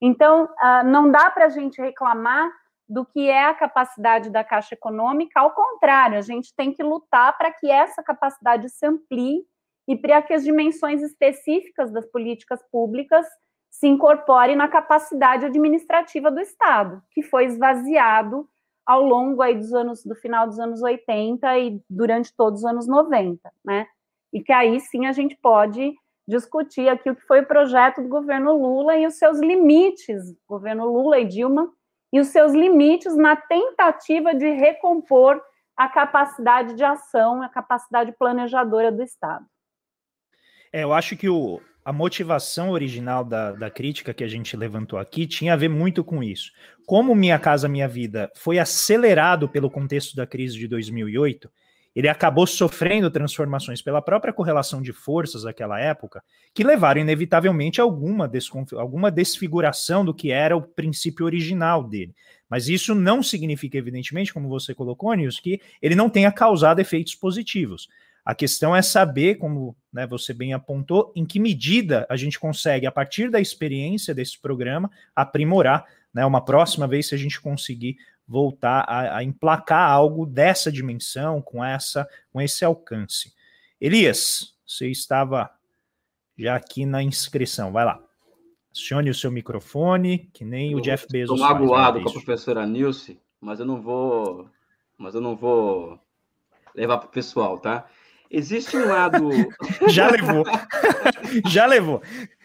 [0.02, 2.52] Então, uh, não dá para a gente reclamar
[2.88, 7.36] do que é a capacidade da Caixa Econômica, ao contrário, a gente tem que lutar
[7.38, 9.42] para que essa capacidade se amplie
[9.88, 13.26] e para que as dimensões específicas das políticas públicas
[13.74, 18.48] se incorporem na capacidade administrativa do Estado, que foi esvaziado
[18.86, 22.88] ao longo aí dos anos do final dos anos 80 e durante todos os anos
[22.88, 23.88] 90, né?
[24.32, 25.96] E que aí sim a gente pode
[26.28, 30.86] discutir aqui o que foi o projeto do governo Lula e os seus limites, governo
[30.86, 31.68] Lula e Dilma,
[32.14, 35.42] e os seus limites na tentativa de recompor
[35.76, 39.46] a capacidade de ação, a capacidade planejadora do Estado.
[40.72, 44.98] É, eu acho que o, a motivação original da, da crítica que a gente levantou
[44.98, 46.52] aqui tinha a ver muito com isso.
[46.86, 51.50] Como Minha Casa Minha Vida foi acelerado pelo contexto da crise de 2008,
[51.96, 56.24] ele acabou sofrendo transformações pela própria correlação de forças daquela época,
[56.54, 58.30] que levaram inevitavelmente a alguma,
[58.78, 62.16] alguma desfiguração do que era o princípio original dele.
[62.50, 67.16] Mas isso não significa, evidentemente, como você colocou, Nils, que ele não tenha causado efeitos
[67.16, 67.88] positivos.
[68.26, 72.88] A questão é saber, como né, você bem apontou, em que medida a gente consegue,
[72.88, 75.86] a partir da experiência desse programa, aprimorar.
[76.14, 77.98] Né, uma próxima vez, se a gente conseguir
[78.28, 83.34] voltar a, a, emplacar algo dessa dimensão, com essa, com esse alcance.
[83.80, 85.52] Elias, você estava
[86.38, 88.02] já aqui na inscrição, vai lá.
[88.72, 91.40] Acione o seu microfone, que nem eu o Jeff Bezos.
[91.40, 94.50] Estou magoado com a professora Nilce, mas eu não vou,
[94.98, 96.00] mas eu não vou
[96.74, 97.88] levar para o pessoal, tá?
[98.34, 99.30] Existe um lado.
[99.88, 100.44] Já levou.
[101.46, 102.02] Já levou.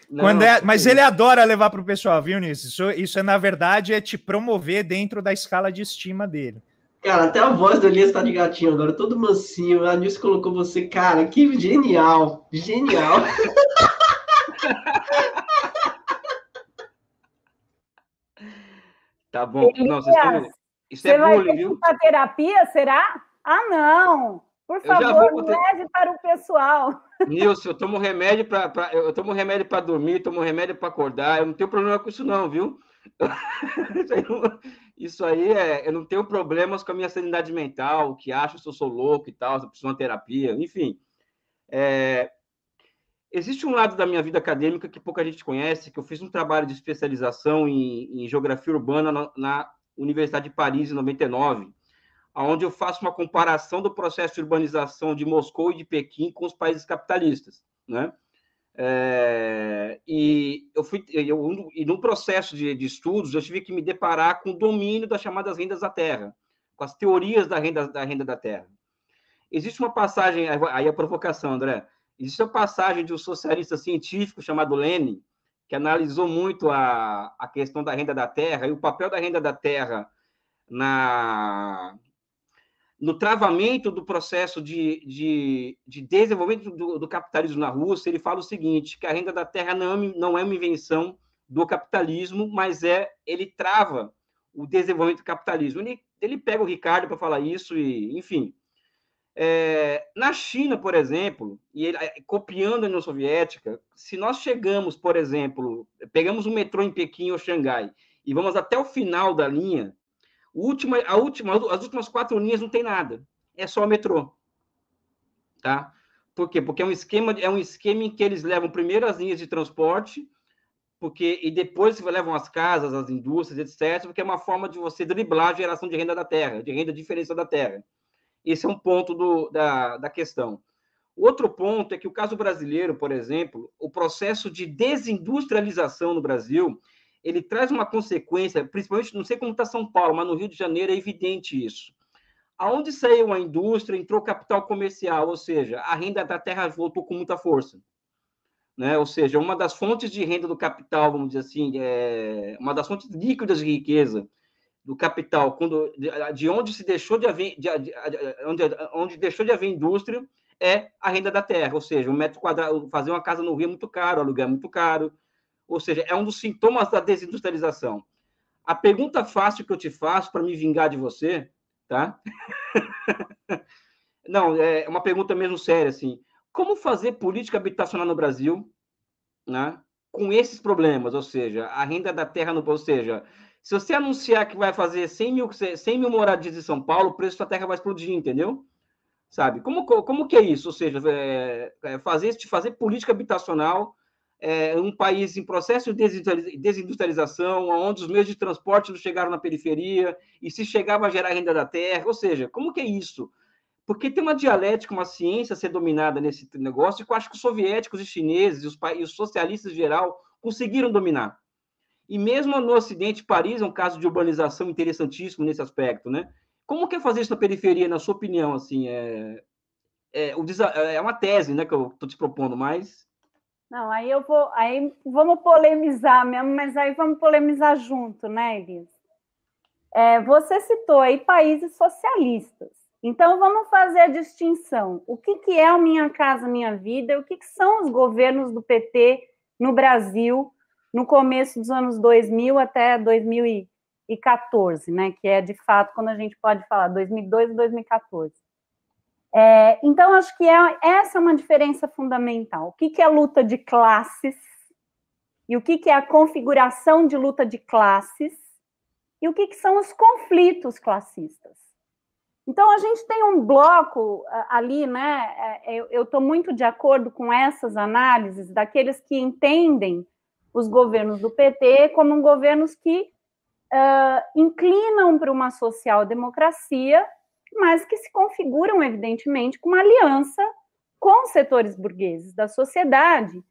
[0.07, 2.67] Não, Quando é, mas ele adora levar para o pessoal, viu, Nisso?
[2.67, 6.61] Isso, isso é, na verdade, é te promover dentro da escala de estima dele.
[7.01, 9.87] Cara, até a voz do Elias tá de gatinho agora, todo mansinho.
[9.87, 12.47] A Nilce colocou você, cara, que genial!
[12.51, 13.21] Genial!
[19.31, 19.69] tá bom.
[19.69, 20.51] Elias, não, vocês estão...
[20.91, 21.79] Isso é bullying, viu?
[22.01, 23.21] terapia, será?
[23.43, 24.48] Ah, não!
[24.69, 25.43] Por favor, vou...
[25.45, 27.03] leve para o pessoal.
[27.27, 31.39] Nilson, eu tomo remédio para eu tomo remédio para dormir, tomo remédio para acordar.
[31.39, 32.79] Eu não tenho problema com isso não, viu?
[34.95, 38.67] Isso aí é, eu não tenho problemas com a minha sanidade mental, que acho que
[38.67, 40.99] eu sou louco e tal, se eu preciso de uma terapia, enfim.
[41.69, 42.29] É,
[43.31, 46.29] existe um lado da minha vida acadêmica que pouca gente conhece, que eu fiz um
[46.29, 51.73] trabalho de especialização em, em geografia urbana na, na Universidade de Paris em 99
[52.35, 56.45] onde eu faço uma comparação do processo de urbanização de Moscou e de Pequim com
[56.45, 58.13] os países capitalistas, né?
[58.81, 63.81] É, e eu fui eu, e no processo de, de, estudos eu tive que me
[63.81, 66.33] deparar com o domínio das chamadas rendas da terra,
[66.77, 68.67] com as teorias da renda da renda da terra.
[69.51, 71.85] Existe uma passagem aí a provocação, André.
[72.17, 75.21] Existe uma passagem de um socialista científico chamado Lenin
[75.67, 79.39] que analisou muito a, a questão da renda da terra e o papel da renda
[79.39, 80.09] da terra
[80.67, 81.97] na
[82.99, 88.39] no travamento do processo de, de, de desenvolvimento do, do, capitalismo na Rússia, ele fala
[88.39, 91.17] o seguinte, que a renda da terra não, é não é uma invenção
[91.47, 94.13] do capitalismo, mas é ele trava
[94.53, 95.79] o desenvolvimento do capitalismo.
[95.79, 98.53] Ele, ele pega o Ricardo para falar isso, e enfim.
[99.33, 104.97] É, na China, por exemplo, e ele, é, copiando a União Soviética, se nós chegamos,
[104.97, 107.89] por exemplo, pegamos um metrô em Pequim ou Xangai
[108.25, 109.95] e vamos até o final da linha,
[110.59, 113.25] última, a última, as últimas quatro linhas não tem nada.
[113.55, 114.33] É só metrô.
[115.61, 115.93] Tá?
[116.35, 116.61] Por quê?
[116.61, 119.47] Porque é um esquema, é um esquema em que eles levam primeiro as linhas de
[119.47, 120.27] transporte,
[120.99, 125.05] porque e depois levam as casas, as indústrias, etc., porque é uma forma de você
[125.05, 127.83] driblar a geração de renda da terra, de renda diferencial da terra.
[128.43, 130.61] Esse é um ponto do, da, da questão.
[131.15, 136.79] Outro ponto é que o caso brasileiro, por exemplo, o processo de desindustrialização no Brasil,
[137.23, 140.55] ele traz uma consequência, principalmente, não sei como está São Paulo, mas no Rio de
[140.55, 141.93] Janeiro é evidente isso.
[142.57, 147.13] Aonde saiu a indústria, entrou capital comercial, ou seja, a renda da terra voltou com
[147.13, 147.79] muita força.
[148.77, 148.97] Né?
[148.97, 152.87] Ou seja, uma das fontes de renda do capital, vamos dizer assim, é uma das
[152.87, 154.27] fontes líquidas de riqueza
[154.83, 157.93] do capital, quando, de, de onde se deixou de haver, de, de,
[158.45, 158.63] onde,
[158.93, 160.25] onde deixou de haver indústria,
[160.59, 163.65] é a renda da terra, ou seja, um metro quadrado, fazer uma casa no Rio
[163.65, 165.13] é muito caro, alugar é muito caro,
[165.69, 168.03] ou seja, é um dos sintomas da desindustrialização.
[168.65, 171.49] A pergunta fácil que eu te faço para me vingar de você,
[171.87, 172.19] tá?
[174.27, 176.19] Não, é uma pergunta mesmo séria, assim.
[176.51, 178.71] Como fazer política habitacional no Brasil,
[179.47, 179.79] né?
[180.11, 183.23] Com esses problemas, ou seja, a renda da terra no, ou seja,
[183.61, 187.13] se você anunciar que vai fazer 100 mil, 100 mil moradias em São Paulo, o
[187.13, 188.65] preço da terra vai explodir, entendeu?
[189.29, 189.61] Sabe?
[189.61, 190.69] Como, como que é isso?
[190.69, 193.95] Ou seja, é, é fazer, fazer política habitacional
[194.39, 196.21] é, um país em processo de
[196.57, 201.29] desindustrialização, onde os meios de transporte não chegaram na periferia, e se chegava a gerar
[201.29, 203.29] renda da terra, ou seja, como que é isso?
[203.85, 207.35] Porque tem uma dialética, uma ciência a ser dominada nesse negócio, que eu acho que
[207.35, 211.37] os soviéticos e chineses, e os, e os socialistas em geral, conseguiram dominar.
[212.07, 216.31] E mesmo no Ocidente, Paris é um caso de urbanização interessantíssimo nesse aspecto, né?
[216.65, 218.53] Como que é fazer isso na periferia, na sua opinião?
[218.53, 219.43] Assim, é,
[220.13, 223.08] é, é uma tese, né, que eu estou te propondo, mas
[223.69, 228.89] não, aí eu vou, aí vamos polemizar mesmo, mas aí vamos polemizar junto, né, Elis?
[229.93, 232.69] É, você citou aí países socialistas.
[233.01, 235.03] Então vamos fazer a distinção.
[235.07, 237.17] O que, que é o Minha Casa Minha Vida?
[237.17, 239.29] O que, que são os governos do PT
[239.59, 240.51] no Brasil
[240.93, 245.13] no começo dos anos 2000 até 2014, né?
[245.13, 248.33] Que é de fato quando a gente pode falar 2002 e 2014.
[249.33, 252.69] É, então, acho que é, essa é uma diferença fundamental.
[252.69, 254.35] O que, que é luta de classes
[255.47, 258.33] e o que, que é a configuração de luta de classes
[259.21, 261.57] e o que, que são os conflitos classistas.
[262.47, 265.59] Então, a gente tem um bloco ali, né?
[265.65, 270.07] É, eu estou muito de acordo com essas análises daqueles que entendem
[270.51, 273.11] os governos do PT como governos que
[273.71, 277.05] uh, inclinam para uma social-democracia
[277.53, 280.43] mas que se configuram, evidentemente, com uma aliança
[280.99, 283.41] com setores burgueses da sociedade.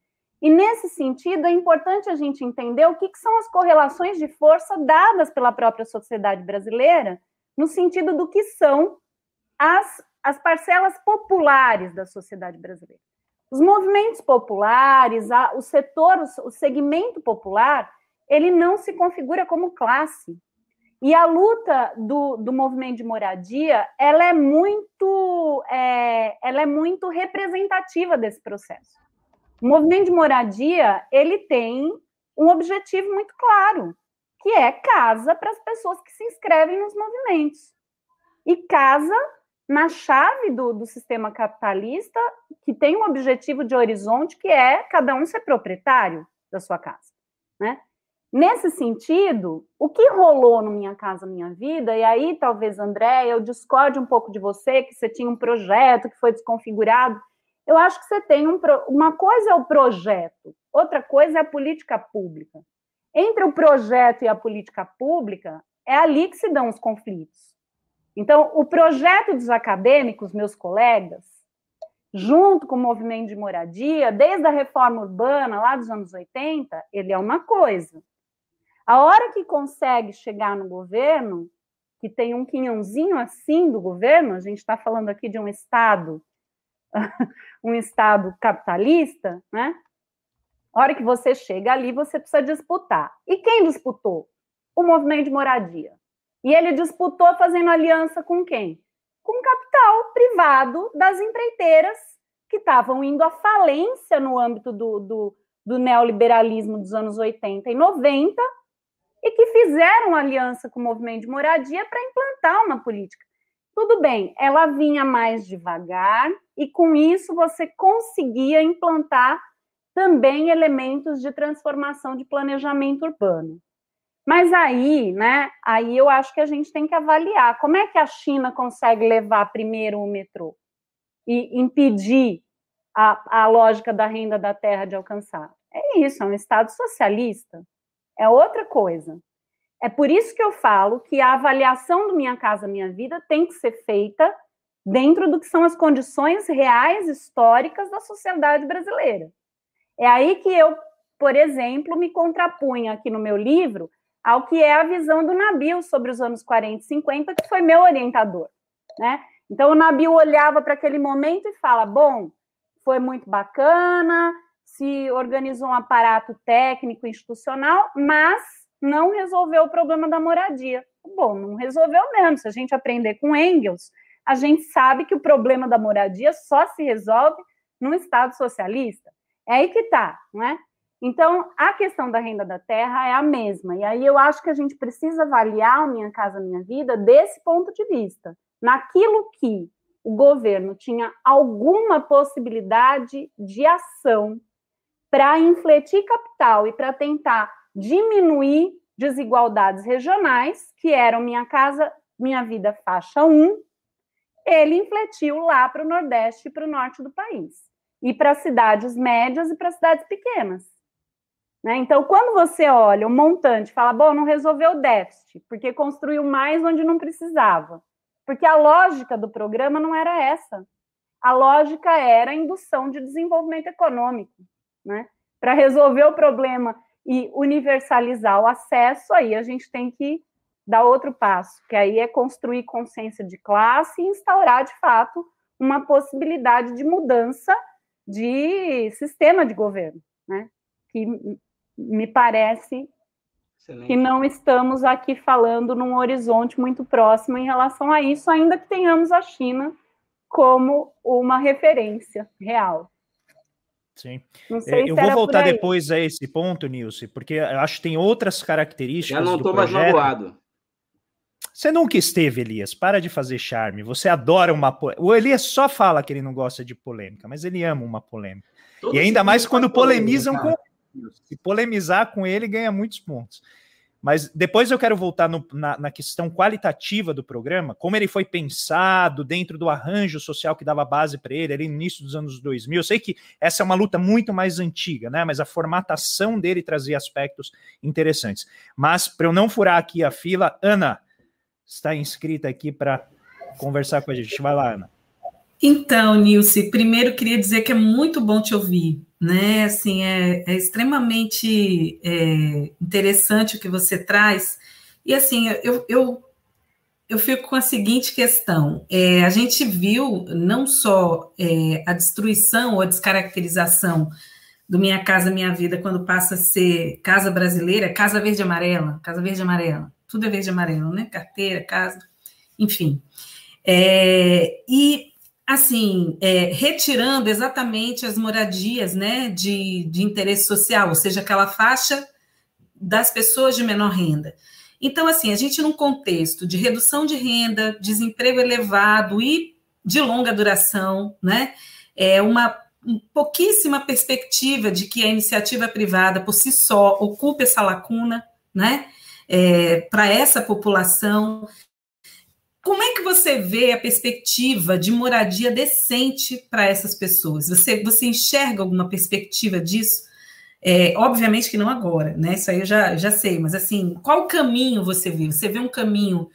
[0.41, 4.29] E, nesse sentido, é importante a gente entender o que, que são as correlações de
[4.29, 7.21] força dadas pela própria sociedade brasileira,
[7.57, 8.99] no sentido do que são
[9.59, 13.03] as, as parcelas populares da sociedade brasileira.
[13.51, 17.91] Os movimentos populares, a, o setor, o, o segmento popular,
[18.29, 20.39] ele não se configura como classe,
[21.01, 27.09] e a luta do, do movimento de moradia, ela é muito, é, ela é muito
[27.09, 28.99] representativa desse processo.
[29.63, 31.93] O movimento de moradia, ele tem
[32.37, 33.97] um objetivo muito claro,
[34.41, 37.73] que é casa para as pessoas que se inscrevem nos movimentos.
[38.45, 39.15] E casa
[39.69, 42.19] na chave do, do sistema capitalista,
[42.63, 47.13] que tem um objetivo de horizonte, que é cada um ser proprietário da sua casa.
[47.61, 47.79] Né?
[48.31, 53.41] Nesse sentido, o que rolou no Minha Casa Minha Vida, e aí talvez, André, eu
[53.41, 57.19] discorde um pouco de você, que você tinha um projeto que foi desconfigurado.
[57.67, 58.61] Eu acho que você tem um.
[58.87, 62.61] Uma coisa é o projeto, outra coisa é a política pública.
[63.15, 67.57] Entre o projeto e a política pública, é ali que se dão os conflitos.
[68.15, 71.25] Então, o projeto dos acadêmicos, meus colegas,
[72.13, 77.13] junto com o movimento de moradia, desde a reforma urbana lá dos anos 80, ele
[77.13, 78.03] é uma coisa.
[78.89, 81.51] A hora que consegue chegar no governo,
[82.01, 86.23] que tem um quinhãozinho assim do governo, a gente está falando aqui de um Estado,
[87.63, 89.75] um Estado capitalista, né?
[90.73, 93.13] A hora que você chega ali, você precisa disputar.
[93.27, 94.27] E quem disputou?
[94.75, 95.93] O movimento de moradia.
[96.43, 98.83] E ele disputou fazendo aliança com quem?
[99.23, 101.99] Com o capital privado das empreiteiras
[102.49, 105.37] que estavam indo à falência no âmbito do, do,
[105.67, 108.58] do neoliberalismo dos anos 80 e 90
[109.23, 113.25] e que fizeram aliança com o movimento de moradia para implantar uma política.
[113.75, 119.41] Tudo bem, ela vinha mais devagar e com isso você conseguia implantar
[119.95, 123.59] também elementos de transformação de planejamento urbano.
[124.27, 127.99] Mas aí, né, aí eu acho que a gente tem que avaliar como é que
[127.99, 130.57] a China consegue levar primeiro o metrô
[131.27, 132.43] e impedir
[132.95, 135.53] a, a lógica da renda da terra de alcançar.
[135.73, 137.65] É isso, é um Estado socialista
[138.19, 139.19] é outra coisa.
[139.83, 143.47] É por isso que eu falo que a avaliação do Minha Casa Minha Vida tem
[143.47, 144.35] que ser feita
[144.85, 149.31] dentro do que são as condições reais históricas da sociedade brasileira.
[149.99, 150.77] É aí que eu,
[151.19, 153.91] por exemplo, me contrapunha aqui no meu livro
[154.25, 157.61] ao que é a visão do Nabil sobre os anos 40 e 50, que foi
[157.61, 158.49] meu orientador,
[158.99, 159.23] né?
[159.51, 162.31] Então o Nabil olhava para aquele momento e fala: "Bom,
[162.85, 164.33] foi muito bacana,
[164.77, 168.43] se organizou um aparato técnico institucional, mas
[168.81, 170.85] não resolveu o problema da moradia.
[171.17, 172.39] Bom, não resolveu mesmo.
[172.39, 173.91] Se a gente aprender com Engels,
[174.27, 177.43] a gente sabe que o problema da moradia só se resolve
[177.81, 179.11] num Estado socialista.
[179.49, 180.59] É aí que está, não é?
[181.01, 183.77] Então, a questão da renda da terra é a mesma.
[183.77, 187.43] E aí eu acho que a gente precisa avaliar o Minha Casa Minha Vida desse
[187.43, 188.37] ponto de vista.
[188.61, 189.71] Naquilo que
[190.05, 194.41] o governo tinha alguma possibilidade de ação
[195.11, 202.77] para infletir capital e para tentar diminuir desigualdades regionais, que eram Minha Casa Minha Vida
[202.85, 203.63] faixa 1,
[204.45, 207.55] ele infletiu lá para o Nordeste e para o Norte do país.
[208.03, 210.65] E para cidades médias e para cidades pequenas.
[211.63, 211.77] Né?
[211.77, 216.65] Então, quando você olha o montante fala, bom, não resolveu o déficit, porque construiu mais
[216.65, 217.83] onde não precisava.
[218.25, 220.67] Porque a lógica do programa não era essa.
[221.21, 224.33] A lógica era a indução de desenvolvimento econômico.
[224.85, 225.07] Né?
[225.41, 226.77] Para resolver o problema
[227.07, 230.23] e universalizar o acesso, aí a gente tem que
[230.67, 235.25] dar outro passo, que aí é construir consciência de classe e instaurar, de fato,
[235.59, 237.57] uma possibilidade de mudança
[238.07, 240.49] de sistema de governo, né?
[240.91, 241.07] Que
[241.77, 242.89] me parece
[243.59, 243.87] Excelente.
[243.87, 248.69] que não estamos aqui falando num horizonte muito próximo em relação a isso, ainda que
[248.69, 249.75] tenhamos a China
[250.29, 252.91] como uma referência real.
[254.01, 254.21] Sim.
[254.67, 258.43] É, eu vou voltar depois a esse ponto, Nilce, porque eu acho que tem outras
[258.43, 259.19] características.
[259.19, 260.37] Já não estou mais magoado.
[261.53, 262.73] Você nunca esteve, Elias.
[262.73, 263.83] Para de fazer charme.
[263.83, 264.79] Você adora uma.
[264.97, 268.49] O Elias só fala que ele não gosta de polêmica, mas ele ama uma polêmica.
[268.81, 270.63] Todo e ainda mais quando polemizam polêmica,
[270.95, 273.43] com se polemizar com ele, ganha muitos pontos.
[274.01, 278.25] Mas depois eu quero voltar no, na, na, questão qualitativa do programa, como ele foi
[278.25, 282.41] pensado dentro do arranjo social que dava base para ele ali no início dos anos
[282.41, 282.79] 2000.
[282.79, 285.25] Eu sei que essa é uma luta muito mais antiga, né?
[285.25, 287.51] Mas a formatação dele trazia aspectos
[287.83, 288.47] interessantes.
[288.77, 291.01] Mas para eu não furar aqui a fila, Ana
[291.67, 293.07] está inscrita aqui para
[293.59, 294.41] conversar com a gente.
[294.41, 294.98] Vai lá, Ana.
[295.61, 299.65] Então, Nilce, primeiro queria dizer que é muito bom te ouvir, né?
[299.65, 304.59] Assim, é, é extremamente é, interessante o que você traz.
[305.05, 306.23] E assim, eu, eu,
[307.09, 312.75] eu fico com a seguinte questão: é, a gente viu não só é, a destruição
[312.75, 314.11] ou a descaracterização
[314.69, 319.21] do Minha Casa Minha Vida quando passa a ser Casa Brasileira, Casa Verde Amarela, Casa
[319.21, 321.05] Verde Amarela, tudo é verde amarelo, né?
[321.05, 321.99] Carteira, casa,
[322.59, 323.03] enfim.
[323.65, 325.13] É, e
[325.49, 332.07] assim, é, retirando exatamente as moradias né, de, de interesse social, ou seja, aquela faixa
[332.79, 334.35] das pessoas de menor renda.
[334.79, 340.35] Então, assim, a gente num contexto de redução de renda, desemprego elevado e de longa
[340.35, 341.55] duração, né,
[341.97, 342.55] é uma
[343.15, 348.23] pouquíssima perspectiva de que a iniciativa privada por si só ocupe essa lacuna,
[348.55, 348.85] né,
[349.27, 351.49] é, para essa população.
[352.63, 357.49] Como é que você vê a perspectiva de moradia decente para essas pessoas?
[357.49, 360.03] Você, você enxerga alguma perspectiva disso?
[360.61, 362.35] É, obviamente que não agora, né?
[362.35, 365.27] Isso aí eu já, já sei, mas assim, qual caminho você vê?
[365.27, 366.29] Você vê um caminho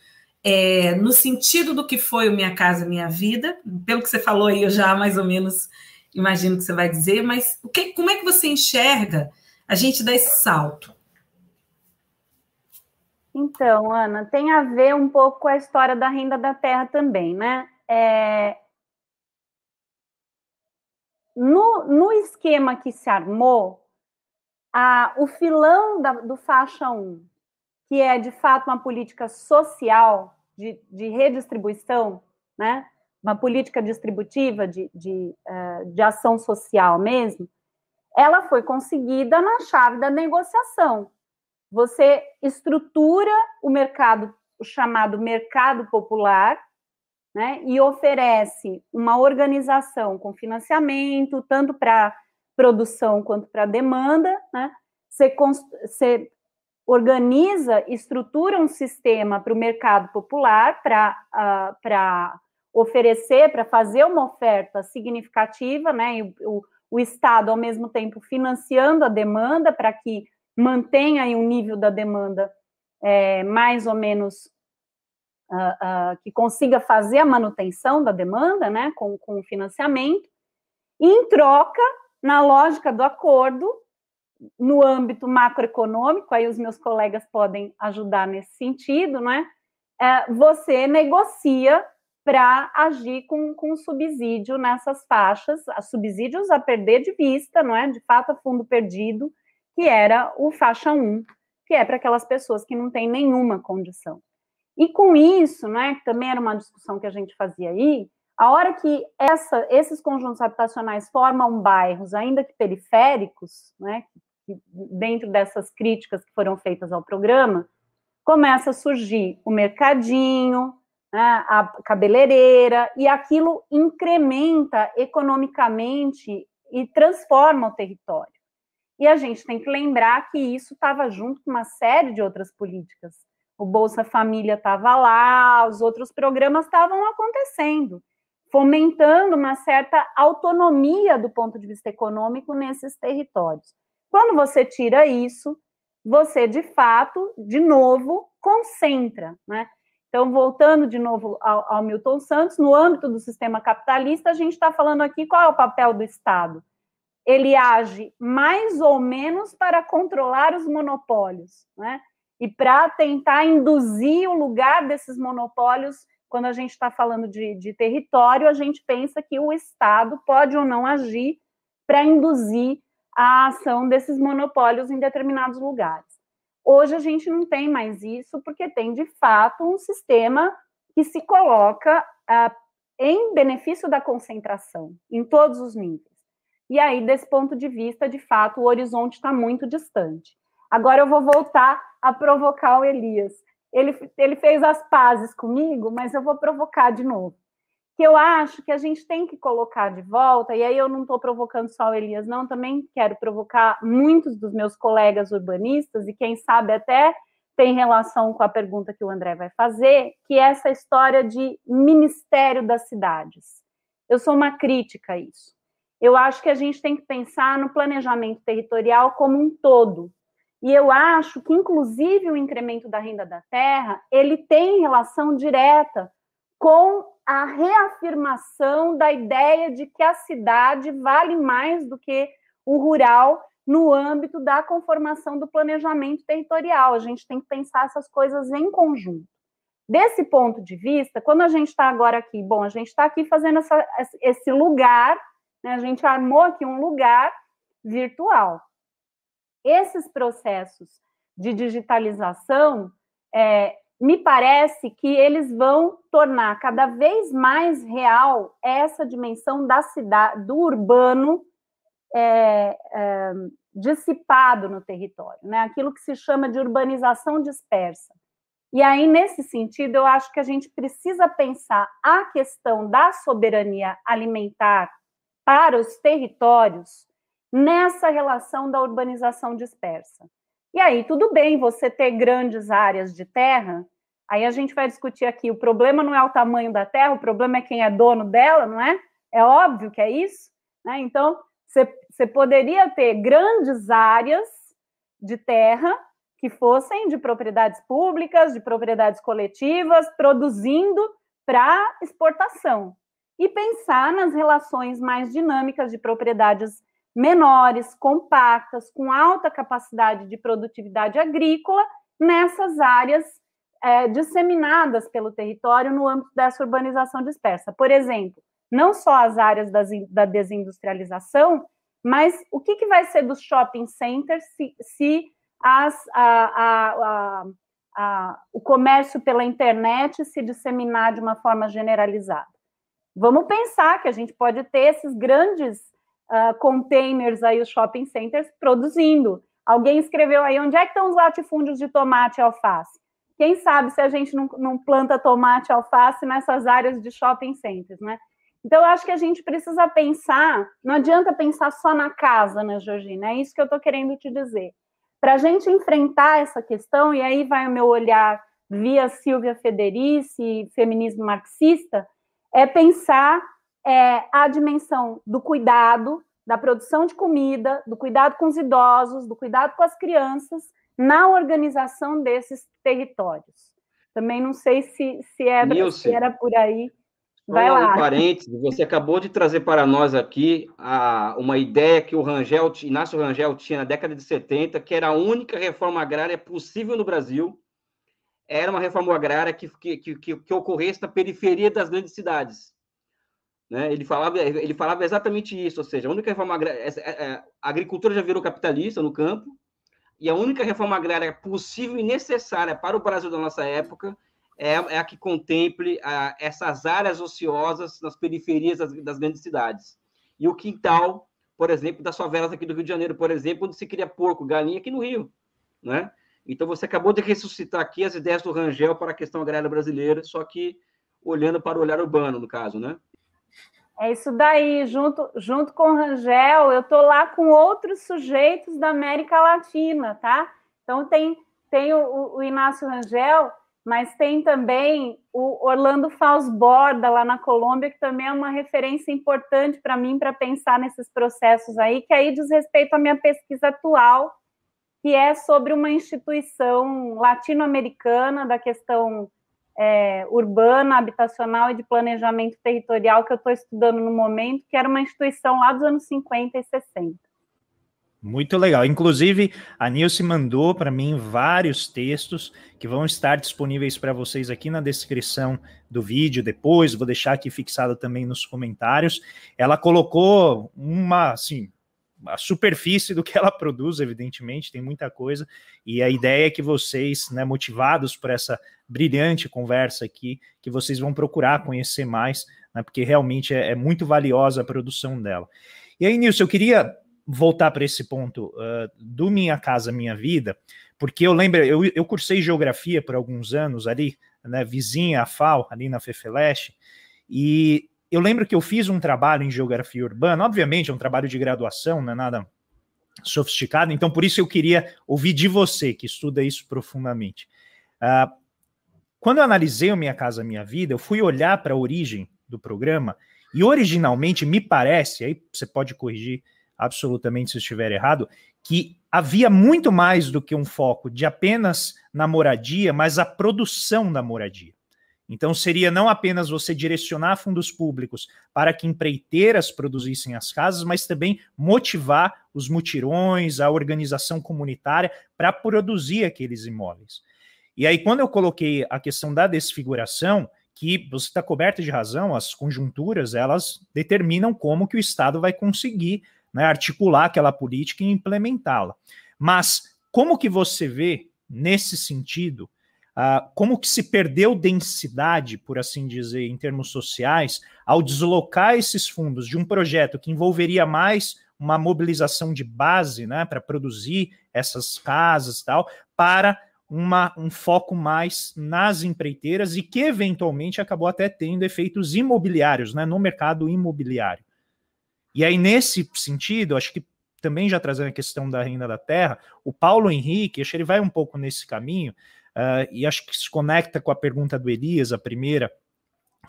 [0.43, 3.57] é, no sentido do que foi o Minha Casa Minha Vida?
[3.85, 5.69] Pelo que você falou aí, eu já mais ou menos
[6.13, 9.29] imagino que você vai dizer, mas o que, como é que você enxerga
[9.67, 10.92] a gente dar esse salto?
[13.33, 17.35] Então, Ana, tem a ver um pouco com a história da renda da terra também,
[17.35, 17.67] né?
[17.87, 18.57] É...
[21.35, 23.83] No, no esquema que se armou,
[24.71, 27.25] a, o filão da, do faixa 1,
[27.89, 32.21] que é de fato uma política social de, de redistribuição,
[32.55, 32.87] né?
[33.23, 37.49] uma política distributiva de, de, uh, de ação social mesmo,
[38.15, 41.09] ela foi conseguida na chave da negociação
[41.73, 43.31] você estrutura
[43.63, 46.59] o mercado, o chamado mercado popular,
[47.33, 52.15] né, e oferece uma organização com financiamento, tanto para
[52.55, 54.71] produção quanto para demanda, né,
[55.09, 55.35] você,
[55.81, 56.31] você
[56.85, 62.39] organiza, estrutura um sistema para o mercado popular, para uh,
[62.71, 69.03] oferecer, para fazer uma oferta significativa, né, e o, o Estado, ao mesmo tempo, financiando
[69.03, 72.51] a demanda para que mantenha aí um nível da demanda
[73.01, 74.49] é, mais ou menos
[75.51, 80.29] uh, uh, que consiga fazer a manutenção da demanda, né, com, o financiamento,
[80.99, 81.81] em troca,
[82.21, 83.69] na lógica do acordo,
[84.57, 89.45] no âmbito macroeconômico, aí os meus colegas podem ajudar nesse sentido, né,
[90.01, 91.85] é, você negocia
[92.23, 97.87] para agir com, com subsídio nessas faixas, subsídios a perder de vista, não é?
[97.89, 99.31] De fato, a fundo perdido,
[99.75, 101.23] que era o faixa 1,
[101.65, 104.21] que é para aquelas pessoas que não têm nenhuma condição.
[104.77, 108.51] E com isso, né, que também era uma discussão que a gente fazia aí, a
[108.51, 114.03] hora que essa, esses conjuntos habitacionais formam bairros, ainda que periféricos, né,
[114.65, 117.67] dentro dessas críticas que foram feitas ao programa,
[118.23, 120.73] começa a surgir o mercadinho,
[121.13, 128.33] né, a cabeleireira, e aquilo incrementa economicamente e transforma o território.
[128.99, 132.51] E a gente tem que lembrar que isso estava junto com uma série de outras
[132.51, 133.15] políticas.
[133.57, 138.01] O Bolsa Família estava lá, os outros programas estavam acontecendo,
[138.51, 143.73] fomentando uma certa autonomia do ponto de vista econômico nesses territórios.
[144.09, 145.57] Quando você tira isso,
[146.05, 149.67] você de fato, de novo, concentra, né?
[150.09, 154.53] Então, voltando de novo ao, ao Milton Santos, no âmbito do sistema capitalista, a gente
[154.53, 156.63] está falando aqui qual é o papel do Estado.
[157.25, 162.01] Ele age mais ou menos para controlar os monopólios, né?
[162.39, 165.97] E para tentar induzir o lugar desses monopólios,
[166.27, 170.57] quando a gente está falando de, de território, a gente pensa que o Estado pode
[170.57, 171.37] ou não agir
[171.87, 172.79] para induzir
[173.15, 176.13] a ação desses monopólios em determinados lugares.
[176.65, 180.51] Hoje a gente não tem mais isso, porque tem de fato um sistema
[180.95, 182.55] que se coloca ah,
[182.97, 186.12] em benefício da concentração, em todos os níveis.
[186.73, 190.35] E aí, desse ponto de vista, de fato, o horizonte está muito distante.
[190.71, 193.31] Agora eu vou voltar a provocar o Elias.
[193.71, 197.37] Ele, ele fez as pazes comigo, mas eu vou provocar de novo
[197.95, 201.03] que eu acho que a gente tem que colocar de volta, e aí eu não
[201.03, 206.13] estou provocando só o Elias, não, também quero provocar muitos dos meus colegas urbanistas, e
[206.15, 207.13] quem sabe até
[207.55, 211.59] tem relação com a pergunta que o André vai fazer, que é essa história de
[211.67, 213.61] Ministério das Cidades.
[214.09, 215.53] Eu sou uma crítica a isso.
[216.03, 220.11] Eu acho que a gente tem que pensar no planejamento territorial como um todo.
[220.61, 226.11] E eu acho que, inclusive, o incremento da renda da terra, ele tem relação direta
[226.59, 232.29] com a reafirmação da ideia de que a cidade vale mais do que
[232.65, 236.95] o rural no âmbito da conformação do planejamento territorial.
[236.95, 239.23] A gente tem que pensar essas coisas em conjunto.
[239.87, 243.23] Desse ponto de vista, quando a gente está agora aqui, bom, a gente está aqui
[243.23, 243.87] fazendo essa,
[244.21, 245.17] esse lugar,
[245.63, 247.31] né, a gente armou aqui um lugar
[247.83, 248.61] virtual.
[249.63, 250.89] Esses processos
[251.37, 252.91] de digitalização,
[253.33, 260.45] é, me parece que eles vão tornar cada vez mais real essa dimensão da cidade,
[260.45, 261.41] do urbano
[262.13, 263.33] é, é,
[263.73, 265.59] dissipado no território, né?
[265.59, 268.13] aquilo que se chama de urbanização dispersa.
[268.73, 273.97] E aí, nesse sentido, eu acho que a gente precisa pensar a questão da soberania
[274.05, 274.91] alimentar
[275.45, 277.07] para os territórios
[277.51, 280.25] nessa relação da urbanização dispersa.
[280.73, 283.85] E aí, tudo bem você ter grandes áreas de terra
[284.29, 287.19] Aí a gente vai discutir aqui: o problema não é o tamanho da terra, o
[287.19, 288.99] problema é quem é dono dela, não é?
[289.31, 290.49] É óbvio que é isso.
[290.83, 290.99] Né?
[290.99, 294.47] Então, você poderia ter grandes áreas
[295.21, 295.95] de terra
[296.39, 301.01] que fossem de propriedades públicas, de propriedades coletivas, produzindo
[301.45, 302.95] para exportação.
[303.39, 306.83] E pensar nas relações mais dinâmicas de propriedades
[307.15, 311.83] menores, compactas, com alta capacidade de produtividade agrícola,
[312.19, 313.25] nessas áreas
[313.83, 317.73] é, disseminadas pelo território no âmbito dessa urbanização dispersa.
[317.73, 318.41] Por exemplo,
[318.71, 321.65] não só as áreas das, da desindustrialização,
[322.03, 325.25] mas o que, que vai ser dos shopping centers se, se
[325.61, 327.43] as, a, a,
[327.95, 332.47] a, o comércio pela internet se disseminar de uma forma generalizada?
[333.15, 335.79] Vamos pensar que a gente pode ter esses grandes
[336.31, 339.43] uh, containers aí, os shopping centers, produzindo.
[339.65, 342.99] Alguém escreveu aí, onde é que estão os latifúndios de tomate e alface?
[343.37, 347.99] Quem sabe se a gente não, não planta tomate, alface nessas áreas de shopping centers,
[347.99, 348.17] né?
[348.65, 352.79] Então, eu acho que a gente precisa pensar, não adianta pensar só na casa, né,
[352.79, 353.31] Georgina?
[353.31, 354.71] É isso que eu estou querendo te dizer.
[355.19, 360.69] Para a gente enfrentar essa questão, e aí vai o meu olhar via Silvia Federici,
[360.73, 362.07] feminismo marxista,
[362.53, 363.41] é pensar
[363.85, 369.35] é, a dimensão do cuidado, da produção de comida, do cuidado com os idosos, do
[369.35, 370.63] cuidado com as crianças,
[370.97, 373.73] na organização desses territórios.
[374.13, 376.91] Também não sei se, se, era, é Nilce, se era por aí.
[377.47, 377.93] Vai lá.
[377.93, 382.71] Um parênteses, você acabou de trazer para nós aqui a, uma ideia que o Rangel,
[382.83, 387.03] Inácio Rangel tinha na década de 70, que era a única reforma agrária possível no
[387.03, 387.59] Brasil.
[388.47, 392.73] Era uma reforma agrária que, que, que, que ocorresse na periferia das grandes cidades.
[393.69, 393.91] Né?
[393.91, 396.79] Ele, falava, ele falava exatamente isso, ou seja, a única reforma agrária.
[396.79, 399.57] É, é, a agricultura já virou capitalista no campo,
[400.19, 404.15] e a única reforma agrária possível e necessária para o Brasil da nossa época
[404.57, 409.97] é, é a que contemple a, essas áreas ociosas nas periferias das, das, grandes cidades.
[410.39, 413.75] E o quintal, por exemplo, das favelas aqui do Rio de Janeiro, por exemplo, onde
[413.75, 415.31] se cria porco, galinha aqui no Rio,
[415.81, 416.11] né?
[416.45, 420.23] Então você acabou de ressuscitar aqui as ideias do Rangel para a questão agrária brasileira,
[420.23, 420.77] só que
[421.23, 422.97] olhando para o olhar urbano, no caso, né?
[423.99, 428.89] É isso daí, junto, junto com o Rangel, eu estou lá com outros sujeitos da
[428.89, 430.51] América Latina, tá?
[430.83, 431.37] Então tem,
[431.69, 433.51] tem o, o Inácio Rangel,
[433.85, 439.79] mas tem também o Orlando Fausborda, lá na Colômbia, que também é uma referência importante
[439.79, 444.33] para mim para pensar nesses processos aí, que aí diz respeito à minha pesquisa atual,
[445.03, 449.29] que é sobre uma instituição latino-americana da questão
[449.77, 454.87] é, urbana, habitacional e de planejamento territorial que eu estou estudando no momento, que era
[454.87, 457.15] uma instituição lá dos anos 50 e 60.
[458.21, 458.85] Muito legal.
[458.85, 464.69] Inclusive, a Nilce mandou para mim vários textos que vão estar disponíveis para vocês aqui
[464.69, 465.59] na descrição
[465.91, 466.93] do vídeo depois.
[466.93, 469.19] Vou deixar aqui fixado também nos comentários.
[469.57, 471.69] Ela colocou uma, assim,
[472.27, 475.47] a superfície do que ela produz, evidentemente, tem muita coisa.
[475.85, 480.99] E a ideia é que vocês, né, motivados por essa brilhante conversa aqui, que vocês
[480.99, 485.47] vão procurar conhecer mais, né, porque realmente é, é muito valiosa a produção dela.
[485.99, 486.95] E aí, Nilson, eu queria
[487.25, 490.57] voltar para esse ponto uh, do Minha Casa Minha Vida,
[490.97, 495.67] porque eu lembro, eu, eu cursei geografia por alguns anos ali, né, vizinha a FAO,
[495.71, 496.73] ali na FEFELESH,
[497.29, 501.27] e eu lembro que eu fiz um trabalho em geografia urbana, obviamente é um trabalho
[501.27, 502.47] de graduação, não é nada
[503.23, 507.47] sofisticado, então por isso eu queria ouvir de você, que estuda isso profundamente.
[508.01, 508.31] Uh,
[509.19, 512.59] quando eu analisei o Minha Casa Minha Vida, eu fui olhar para a origem do
[512.59, 513.17] programa,
[513.51, 516.43] e originalmente me parece, aí você pode corrigir
[516.77, 518.29] absolutamente se estiver errado,
[518.63, 524.11] que havia muito mais do que um foco de apenas na moradia, mas a produção
[524.13, 524.73] da moradia.
[525.33, 531.07] Então, seria não apenas você direcionar fundos públicos para que empreiteiras produzissem as casas, mas
[531.07, 537.23] também motivar os mutirões, a organização comunitária para produzir aqueles imóveis.
[537.75, 542.35] E aí, quando eu coloquei a questão da desfiguração, que você está coberta de razão,
[542.35, 546.21] as conjunturas elas determinam como que o Estado vai conseguir
[546.53, 548.93] né, articular aquela política e implementá-la.
[549.39, 552.69] Mas como que você vê nesse sentido?
[553.15, 559.07] Uh, como que se perdeu densidade, por assim dizer, em termos sociais, ao deslocar esses
[559.07, 564.97] fundos de um projeto que envolveria mais uma mobilização de base, né, para produzir essas
[564.97, 566.59] casas e tal, para
[566.89, 573.05] uma, um foco mais nas empreiteiras e que eventualmente acabou até tendo efeitos imobiliários, né,
[573.05, 574.43] no mercado imobiliário.
[575.33, 577.05] E aí, nesse sentido, acho que
[577.41, 580.83] também já trazendo a questão da renda da terra, o Paulo Henrique, acho que ele
[580.83, 582.13] vai um pouco nesse caminho,
[582.57, 585.71] uh, e acho que se conecta com a pergunta do Elias, a primeira,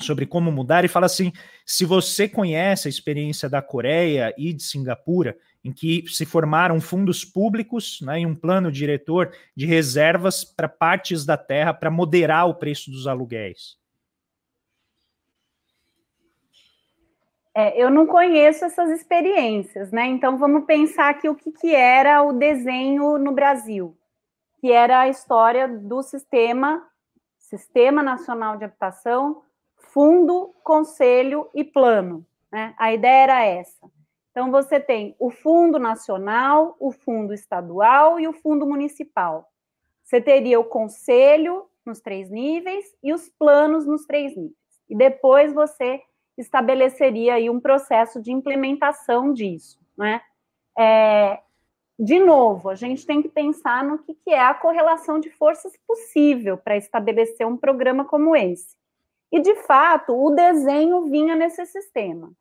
[0.00, 1.32] sobre como mudar, e fala assim:
[1.64, 7.24] se você conhece a experiência da Coreia e de Singapura, em que se formaram fundos
[7.24, 12.54] públicos né, e um plano diretor de reservas para partes da terra para moderar o
[12.54, 13.78] preço dos aluguéis.
[17.56, 20.06] É, eu não conheço essas experiências, né?
[20.06, 23.96] Então vamos pensar aqui o que, que era o desenho no Brasil,
[24.64, 26.82] que era a história do sistema,
[27.36, 29.42] Sistema Nacional de Habitação,
[29.76, 32.26] Fundo, Conselho e Plano.
[32.50, 32.74] Né?
[32.78, 33.86] A ideia era essa.
[34.30, 39.52] Então você tem o Fundo Nacional, o Fundo Estadual e o Fundo Municipal.
[40.02, 44.56] Você teria o Conselho nos três níveis e os planos nos três níveis.
[44.88, 46.00] E depois você
[46.38, 50.22] estabeleceria aí um processo de implementação disso, né?
[50.78, 51.42] É,
[51.98, 55.72] de novo, a gente tem que pensar no que, que é a correlação de forças
[55.86, 58.76] possível para estabelecer um programa como esse.
[59.30, 62.32] E, de fato, o desenho vinha nesse sistema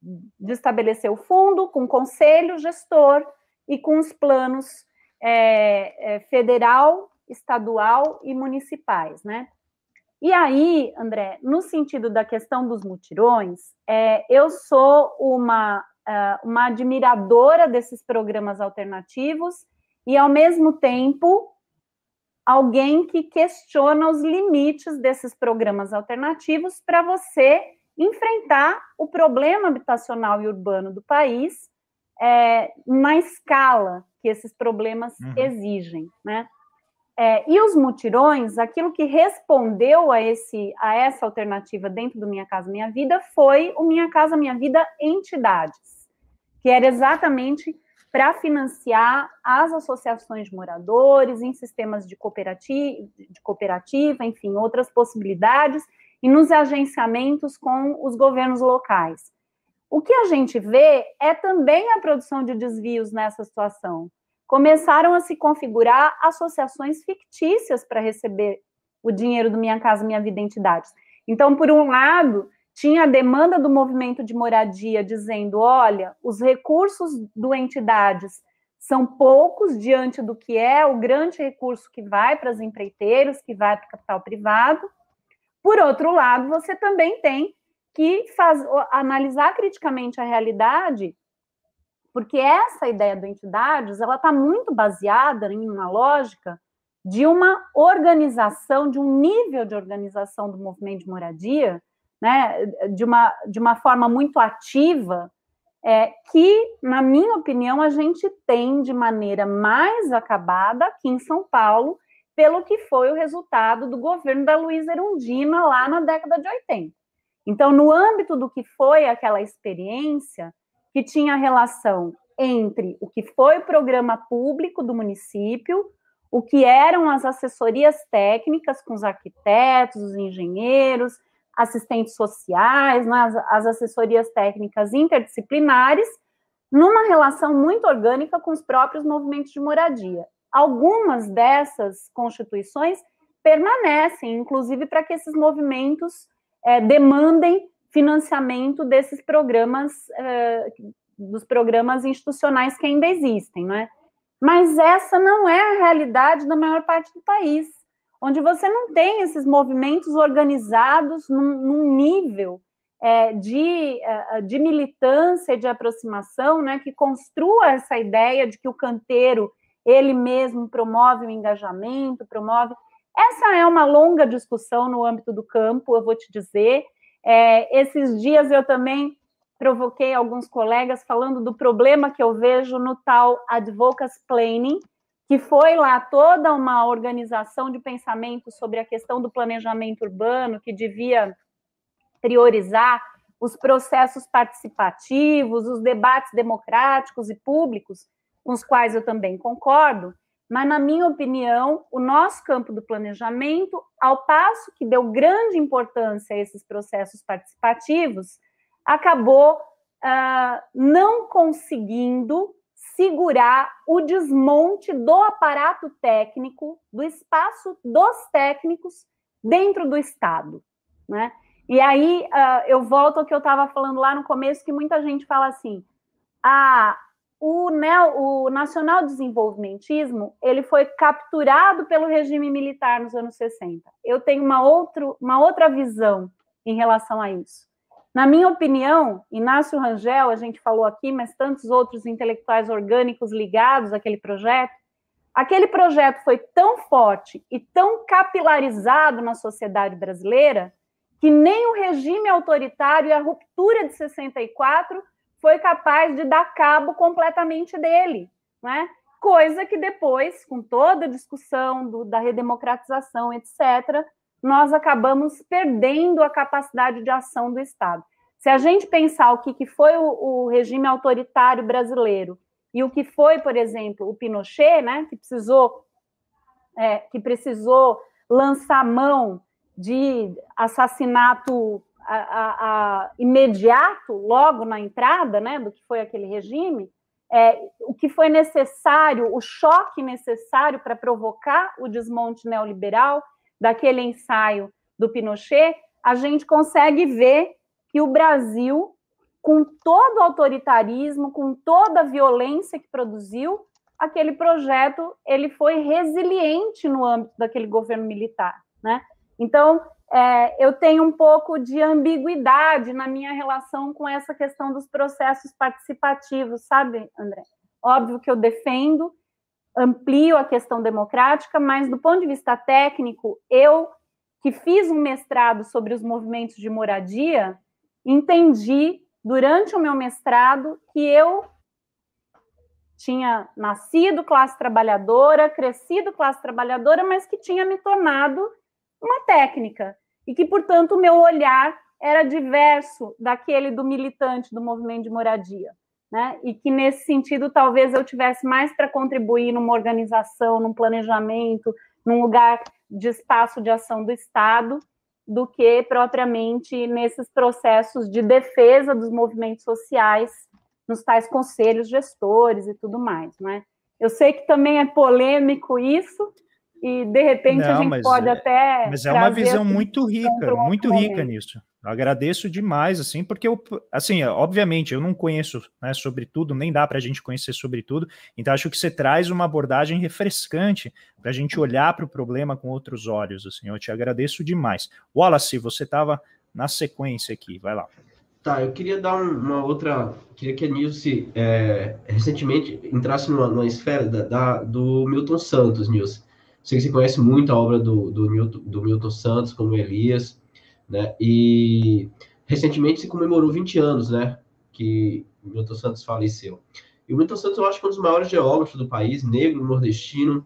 [0.00, 3.26] de estabelecer o fundo com conselho gestor
[3.66, 4.66] e com os planos
[5.22, 9.48] é, é, federal, estadual e municipais, né?
[10.20, 16.66] E aí, André, no sentido da questão dos mutirões, é, eu sou uma, uh, uma
[16.66, 19.54] admiradora desses programas alternativos
[20.06, 21.50] e, ao mesmo tempo,
[22.44, 27.62] alguém que questiona os limites desses programas alternativos para você
[27.96, 31.70] enfrentar o problema habitacional e urbano do país
[32.20, 35.34] é, na escala que esses problemas uhum.
[35.36, 36.46] exigem, né?
[37.16, 42.44] É, e os mutirões, aquilo que respondeu a, esse, a essa alternativa dentro do Minha
[42.44, 45.78] Casa Minha Vida foi o Minha Casa Minha Vida Entidades,
[46.64, 47.78] que era exatamente
[48.10, 55.84] para financiar as associações de moradores em sistemas de cooperativa, de cooperativa, enfim, outras possibilidades,
[56.22, 59.30] e nos agenciamentos com os governos locais.
[59.90, 64.10] O que a gente vê é também a produção de desvios nessa situação.
[64.46, 68.62] Começaram a se configurar associações fictícias para receber
[69.02, 70.90] o dinheiro do Minha Casa Minha Vida Entidades.
[71.28, 77.12] Então, por um lado, tinha a demanda do movimento de moradia dizendo: olha, os recursos
[77.34, 78.42] do entidades
[78.78, 83.54] são poucos diante do que é o grande recurso que vai para as empreiteiras, que
[83.54, 84.90] vai para o capital privado.
[85.62, 87.54] Por outro lado, você também tem
[87.94, 91.16] que faz, analisar criticamente a realidade,
[92.12, 96.60] porque essa ideia do entidades ela está muito baseada em uma lógica
[97.04, 101.80] de uma organização, de um nível de organização do movimento de moradia
[102.24, 102.64] né,
[102.94, 105.30] de, uma, de uma forma muito ativa,
[105.84, 111.44] é, que, na minha opinião, a gente tem de maneira mais acabada aqui em São
[111.50, 111.98] Paulo,
[112.34, 116.94] pelo que foi o resultado do governo da Luísa Erundina lá na década de 80.
[117.46, 120.50] Então, no âmbito do que foi aquela experiência,
[120.94, 125.84] que tinha relação entre o que foi o programa público do município,
[126.30, 131.12] o que eram as assessorias técnicas com os arquitetos, os engenheiros,
[131.56, 136.08] assistentes sociais, né, as, as assessorias técnicas interdisciplinares,
[136.70, 140.24] numa relação muito orgânica com os próprios movimentos de moradia.
[140.50, 142.98] Algumas dessas constituições
[143.42, 146.26] permanecem, inclusive para que esses movimentos
[146.64, 150.72] é, demandem financiamento desses programas, é,
[151.16, 153.88] dos programas institucionais que ainda existem, não é?
[154.40, 157.68] Mas essa não é a realidade da maior parte do país
[158.24, 162.58] onde você não tem esses movimentos organizados num, num nível
[162.98, 168.72] é, de, é, de militância, de aproximação, né, que construa essa ideia de que o
[168.72, 169.52] canteiro
[169.84, 172.74] ele mesmo promove o engajamento, promove.
[173.14, 176.82] Essa é uma longa discussão no âmbito do campo, eu vou te dizer.
[177.22, 179.18] É, esses dias eu também
[179.58, 184.80] provoquei alguns colegas falando do problema que eu vejo no tal advocacy planning,
[185.26, 190.72] que foi lá toda uma organização de pensamento sobre a questão do planejamento urbano, que
[190.72, 191.34] devia
[192.20, 193.02] priorizar
[193.40, 198.06] os processos participativos, os debates democráticos e públicos,
[198.42, 200.14] com os quais eu também concordo,
[200.48, 206.36] mas, na minha opinião, o nosso campo do planejamento, ao passo que deu grande importância
[206.36, 208.38] a esses processos participativos,
[208.84, 212.54] acabou uh, não conseguindo
[212.96, 219.06] segurar o desmonte do aparato técnico, do espaço dos técnicos
[219.42, 220.62] dentro do Estado,
[221.08, 221.32] né?
[221.68, 225.02] E aí uh, eu volto ao que eu estava falando lá no começo, que muita
[225.02, 225.84] gente fala assim,
[226.42, 226.96] ah,
[227.40, 233.90] o, neo, o nacional desenvolvimentismo ele foi capturado pelo regime militar nos anos 60.
[234.04, 236.30] Eu tenho uma, outro, uma outra visão
[236.66, 237.66] em relação a isso.
[238.14, 243.92] Na minha opinião, Inácio Rangel, a gente falou aqui, mas tantos outros intelectuais orgânicos ligados
[243.92, 244.72] àquele projeto,
[245.34, 250.72] aquele projeto foi tão forte e tão capilarizado na sociedade brasileira
[251.20, 255.02] que nem o regime autoritário e a ruptura de 64
[255.40, 258.30] foi capaz de dar cabo completamente dele,
[258.62, 258.88] né?
[259.20, 264.04] Coisa que depois, com toda a discussão do, da redemocratização, etc.,
[264.44, 268.04] nós acabamos perdendo a capacidade de ação do Estado.
[268.38, 272.38] Se a gente pensar o que, que foi o, o regime autoritário brasileiro
[272.74, 275.86] e o que foi, por exemplo, o Pinochet, né, que precisou,
[276.76, 277.98] é, que precisou
[278.28, 279.40] lançar mão
[279.78, 286.90] de assassinato a, a, a, imediato, logo na entrada, né, do que foi aquele regime,
[287.32, 293.22] é, o que foi necessário, o choque necessário para provocar o desmonte neoliberal
[293.64, 297.54] daquele ensaio do Pinochet, a gente consegue ver
[297.88, 298.94] que o Brasil,
[299.40, 303.58] com todo o autoritarismo, com toda a violência que produziu,
[303.98, 309.00] aquele projeto ele foi resiliente no âmbito daquele governo militar, né?
[309.38, 309.80] Então
[310.12, 315.52] é, eu tenho um pouco de ambiguidade na minha relação com essa questão dos processos
[315.58, 317.42] participativos, sabe, André?
[317.82, 319.10] Óbvio que eu defendo
[319.76, 323.88] amplio a questão democrática, mas do ponto de vista técnico, eu
[324.42, 327.58] que fiz um mestrado sobre os movimentos de moradia,
[328.04, 331.44] entendi durante o meu mestrado que eu
[332.96, 338.40] tinha nascido classe trabalhadora, crescido classe trabalhadora, mas que tinha me tornado
[339.02, 339.96] uma técnica
[340.26, 345.72] e que, portanto, o meu olhar era diverso daquele do militante do movimento de moradia.
[346.14, 346.38] Né?
[346.44, 351.74] E que nesse sentido talvez eu tivesse mais para contribuir numa organização, num planejamento,
[352.06, 354.78] num lugar de espaço de ação do Estado,
[355.26, 360.30] do que propriamente nesses processos de defesa dos movimentos sociais,
[360.88, 363.64] nos tais conselhos gestores e tudo mais, né?
[363.98, 366.32] Eu sei que também é polêmico isso,
[366.80, 368.86] e de repente Não, a gente pode é, até.
[368.88, 371.60] Mas é uma visão muito rica, muito rica nisso.
[371.84, 373.62] Eu agradeço demais, assim, porque eu,
[373.92, 377.82] assim, obviamente, eu não conheço né, sobre tudo, nem dá para a gente conhecer sobre
[377.82, 378.08] tudo,
[378.38, 382.56] então acho que você traz uma abordagem refrescante para a gente olhar para o problema
[382.56, 384.88] com outros olhos, assim, eu te agradeço demais.
[385.14, 386.18] Wallace, você estava
[386.54, 387.86] na sequência aqui, vai lá.
[388.42, 393.66] Tá, eu queria dar uma outra, queria que a Nilce é, recentemente entrasse numa, numa
[393.66, 396.22] esfera da, da, do Milton Santos, Nilce.
[396.62, 400.40] Sei que você conhece muito a obra do, do, do Milton Santos, como Elias,
[400.88, 401.14] né?
[401.20, 402.08] E
[402.46, 404.38] recentemente se comemorou 20 anos, né?
[404.72, 406.60] Que Milton Santos faleceu.
[407.08, 409.64] E o Milton Santos, eu acho que é um dos maiores geógrafos do país, negro,
[409.64, 410.44] nordestino,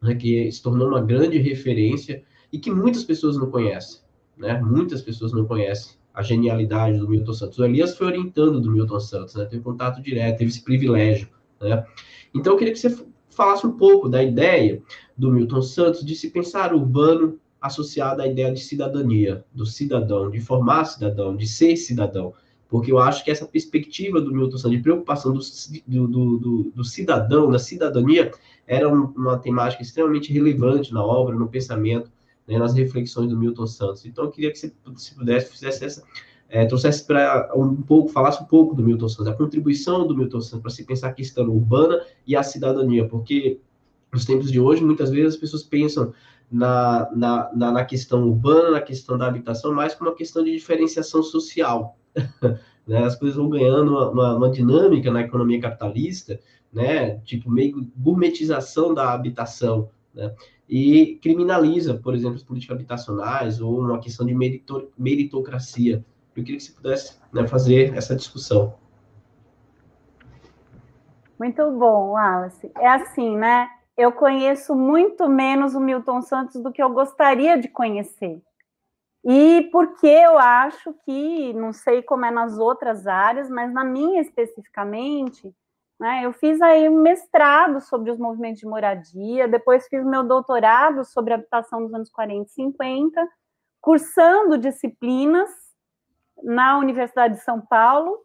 [0.00, 4.00] né, que se tornou uma grande referência e que muitas pessoas não conhecem,
[4.36, 4.60] né?
[4.60, 7.58] Muitas pessoas não conhecem a genialidade do Milton Santos.
[7.58, 9.44] O Elias foi orientando do Milton Santos, né?
[9.44, 11.28] Teve contato direto, teve esse privilégio,
[11.60, 11.86] né?
[12.34, 12.94] Então, eu queria que você
[13.30, 14.82] falasse um pouco da ideia
[15.16, 20.40] do Milton Santos de se pensar urbano associada à ideia de cidadania, do cidadão, de
[20.40, 22.34] formar cidadão, de ser cidadão.
[22.68, 25.40] Porque eu acho que essa perspectiva do Milton Santos, de preocupação do,
[25.86, 28.32] do, do, do cidadão, da cidadania,
[28.66, 32.10] era uma temática extremamente relevante na obra, no pensamento,
[32.48, 34.04] né, nas reflexões do Milton Santos.
[34.06, 36.02] Então, eu queria que você, se pudesse, fizesse essa,
[36.48, 40.40] é, trouxesse para um pouco, falasse um pouco do Milton Santos, a contribuição do Milton
[40.40, 43.60] Santos para se pensar a questão urbana e a cidadania, porque
[44.12, 46.12] nos tempos de hoje, muitas vezes as pessoas pensam
[46.52, 50.52] na, na, na, na questão urbana, na questão da habitação, mais como uma questão de
[50.52, 51.96] diferenciação social.
[52.86, 53.04] né?
[53.04, 56.38] As coisas vão ganhando uma, uma, uma, dinâmica na economia capitalista,
[56.70, 57.18] né?
[57.20, 60.34] tipo meio gourmetização da habitação, né?
[60.68, 64.34] e criminaliza, por exemplo, as políticas habitacionais ou uma questão de
[64.98, 66.04] meritocracia.
[66.36, 68.74] Eu queria que você pudesse né, fazer essa discussão.
[71.38, 72.70] Muito bom, Wallace.
[72.78, 73.68] É assim, né?
[73.96, 78.42] Eu conheço muito menos o Milton Santos do que eu gostaria de conhecer.
[79.24, 84.20] E porque eu acho que, não sei como é nas outras áreas, mas na minha
[84.20, 85.54] especificamente,
[86.00, 91.04] né, eu fiz aí um mestrado sobre os movimentos de moradia, depois fiz meu doutorado
[91.04, 93.28] sobre habitação dos anos 40 e 50,
[93.80, 95.48] cursando disciplinas
[96.42, 98.18] na Universidade de São Paulo,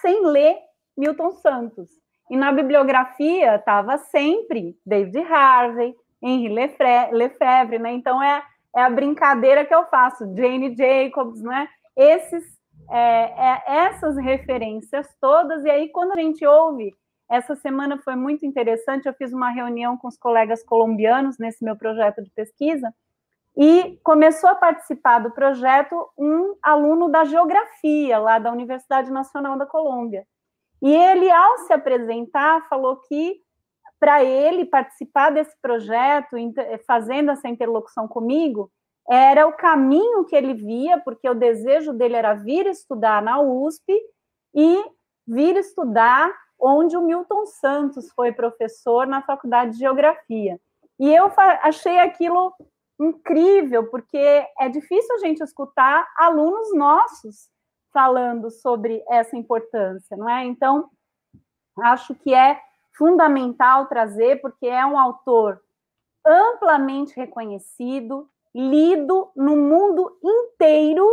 [0.00, 0.56] sem ler
[0.96, 1.99] Milton Santos.
[2.30, 7.92] E na bibliografia estava sempre David Harvey, Henri Lefebvre, né?
[7.92, 8.40] Então é,
[8.76, 11.68] é a brincadeira que eu faço, Jane Jacobs, né?
[11.96, 12.44] Esses,
[12.88, 15.64] é, é, essas referências todas.
[15.64, 16.94] E aí, quando a gente ouve,
[17.28, 19.06] essa semana foi muito interessante.
[19.06, 22.94] Eu fiz uma reunião com os colegas colombianos nesse meu projeto de pesquisa.
[23.56, 29.66] E começou a participar do projeto um aluno da geografia, lá da Universidade Nacional da
[29.66, 30.24] Colômbia.
[30.82, 33.40] E ele, ao se apresentar, falou que
[33.98, 36.36] para ele participar desse projeto,
[36.86, 38.70] fazendo essa interlocução comigo,
[39.08, 43.92] era o caminho que ele via, porque o desejo dele era vir estudar na USP
[44.54, 44.84] e
[45.26, 50.58] vir estudar onde o Milton Santos foi professor na Faculdade de Geografia.
[50.98, 51.30] E eu
[51.62, 52.54] achei aquilo
[53.00, 54.18] incrível, porque
[54.58, 57.48] é difícil a gente escutar alunos nossos
[57.92, 60.44] falando sobre essa importância, não é?
[60.44, 60.88] Então,
[61.78, 62.60] acho que é
[62.96, 65.60] fundamental trazer, porque é um autor
[66.26, 71.06] amplamente reconhecido, lido no mundo inteiro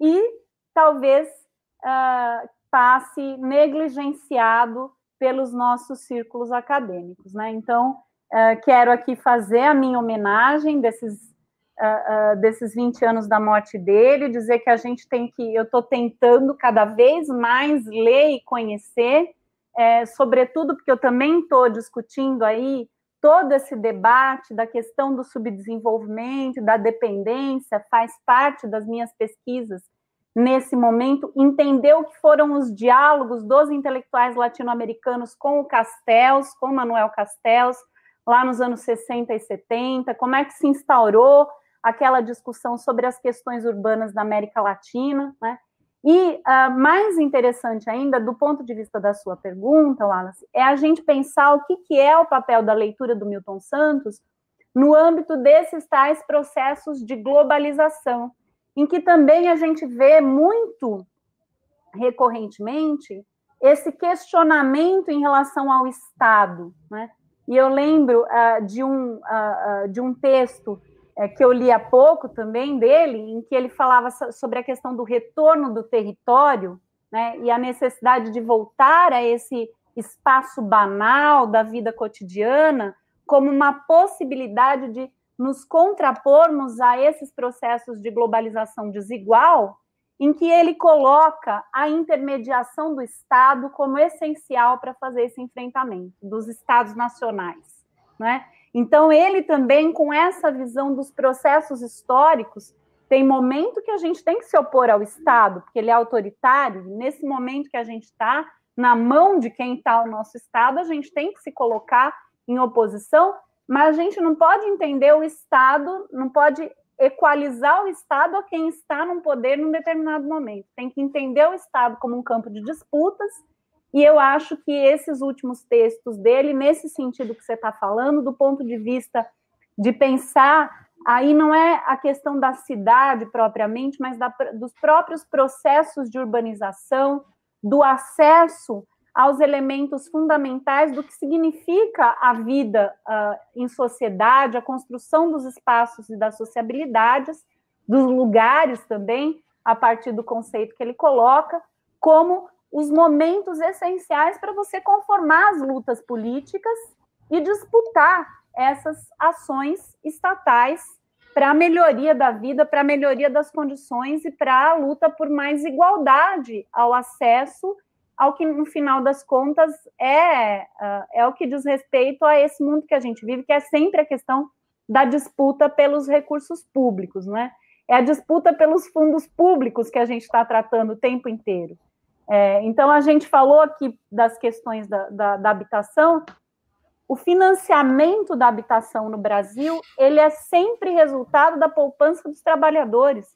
[0.00, 0.40] e
[0.74, 1.28] talvez
[1.82, 7.50] uh, passe negligenciado pelos nossos círculos acadêmicos, né?
[7.50, 7.98] Então,
[8.32, 11.34] uh, quero aqui fazer a minha homenagem desses
[11.78, 15.82] uh, desses 20 anos da morte dele, dizer que a gente tem que, eu estou
[15.82, 19.30] tentando cada vez mais ler e conhecer,
[19.76, 22.88] é, sobretudo porque eu também estou discutindo aí
[23.20, 29.82] todo esse debate da questão do subdesenvolvimento, da dependência, faz parte das minhas pesquisas
[30.34, 36.68] nesse momento, entender o que foram os diálogos dos intelectuais latino-americanos com o Castells, com
[36.68, 37.78] Manuel Castells,
[38.26, 41.48] lá nos anos 60 e 70, como é que se instaurou
[41.86, 45.56] aquela discussão sobre as questões urbanas da América Latina, né?
[46.04, 50.74] E uh, mais interessante ainda, do ponto de vista da sua pergunta, Wallace, é a
[50.74, 54.20] gente pensar o que, que é o papel da leitura do Milton Santos
[54.74, 58.32] no âmbito desses tais processos de globalização,
[58.76, 61.06] em que também a gente vê muito
[61.94, 63.24] recorrentemente
[63.60, 66.74] esse questionamento em relação ao Estado.
[66.90, 67.10] Né?
[67.46, 70.80] E eu lembro uh, de, um, uh, de um texto
[71.16, 74.94] é, que eu li há pouco também dele, em que ele falava sobre a questão
[74.94, 76.80] do retorno do território
[77.10, 82.94] né, e a necessidade de voltar a esse espaço banal da vida cotidiana
[83.24, 89.78] como uma possibilidade de nos contrapormos a esses processos de globalização desigual,
[90.18, 96.48] em que ele coloca a intermediação do Estado como essencial para fazer esse enfrentamento dos
[96.48, 97.84] Estados nacionais,
[98.18, 98.46] né?
[98.78, 102.74] Então ele também com essa visão dos processos históricos
[103.08, 106.84] tem momento que a gente tem que se opor ao Estado, porque ele é autoritário.
[106.84, 108.46] Nesse momento que a gente está
[108.76, 112.14] na mão de quem está o nosso Estado, a gente tem que se colocar
[112.46, 113.34] em oposição,
[113.66, 118.68] mas a gente não pode entender o Estado, não pode equalizar o Estado a quem
[118.68, 120.66] está no poder num determinado momento.
[120.76, 123.32] Tem que entender o Estado como um campo de disputas,
[123.96, 128.30] e eu acho que esses últimos textos dele, nesse sentido que você está falando, do
[128.30, 129.26] ponto de vista
[129.78, 136.10] de pensar, aí não é a questão da cidade propriamente, mas da, dos próprios processos
[136.10, 137.24] de urbanização,
[137.62, 145.32] do acesso aos elementos fundamentais do que significa a vida uh, em sociedade, a construção
[145.32, 147.42] dos espaços e das sociabilidades,
[147.88, 151.62] dos lugares também, a partir do conceito que ele coloca,
[151.98, 156.78] como os momentos essenciais para você conformar as lutas políticas
[157.30, 160.82] e disputar essas ações estatais
[161.32, 165.30] para a melhoria da vida, para a melhoria das condições e para a luta por
[165.30, 167.74] mais igualdade ao acesso
[168.14, 172.62] ao que, no final das contas, é, uh, é o que diz respeito a esse
[172.62, 174.50] mundo que a gente vive, que é sempre a questão
[174.86, 177.50] da disputa pelos recursos públicos, não é?
[177.88, 181.78] É a disputa pelos fundos públicos que a gente está tratando o tempo inteiro.
[182.28, 186.24] É, então, a gente falou aqui das questões da, da, da habitação,
[187.08, 193.26] o financiamento da habitação no Brasil, ele é sempre resultado da poupança dos trabalhadores.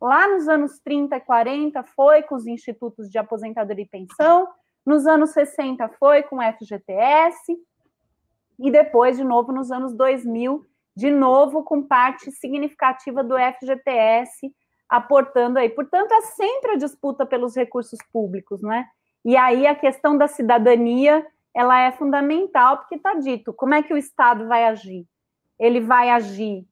[0.00, 4.48] Lá nos anos 30 e 40 foi com os institutos de aposentadoria e pensão,
[4.84, 7.56] nos anos 60 foi com o FGTS,
[8.58, 10.66] e depois, de novo, nos anos 2000,
[10.96, 14.52] de novo com parte significativa do FGTS
[14.92, 15.70] aportando aí.
[15.70, 18.86] Portanto, é sempre a disputa pelos recursos públicos, né?
[19.24, 23.94] E aí a questão da cidadania, ela é fundamental, porque está dito, como é que
[23.94, 25.06] o Estado vai agir?
[25.58, 26.66] Ele vai agir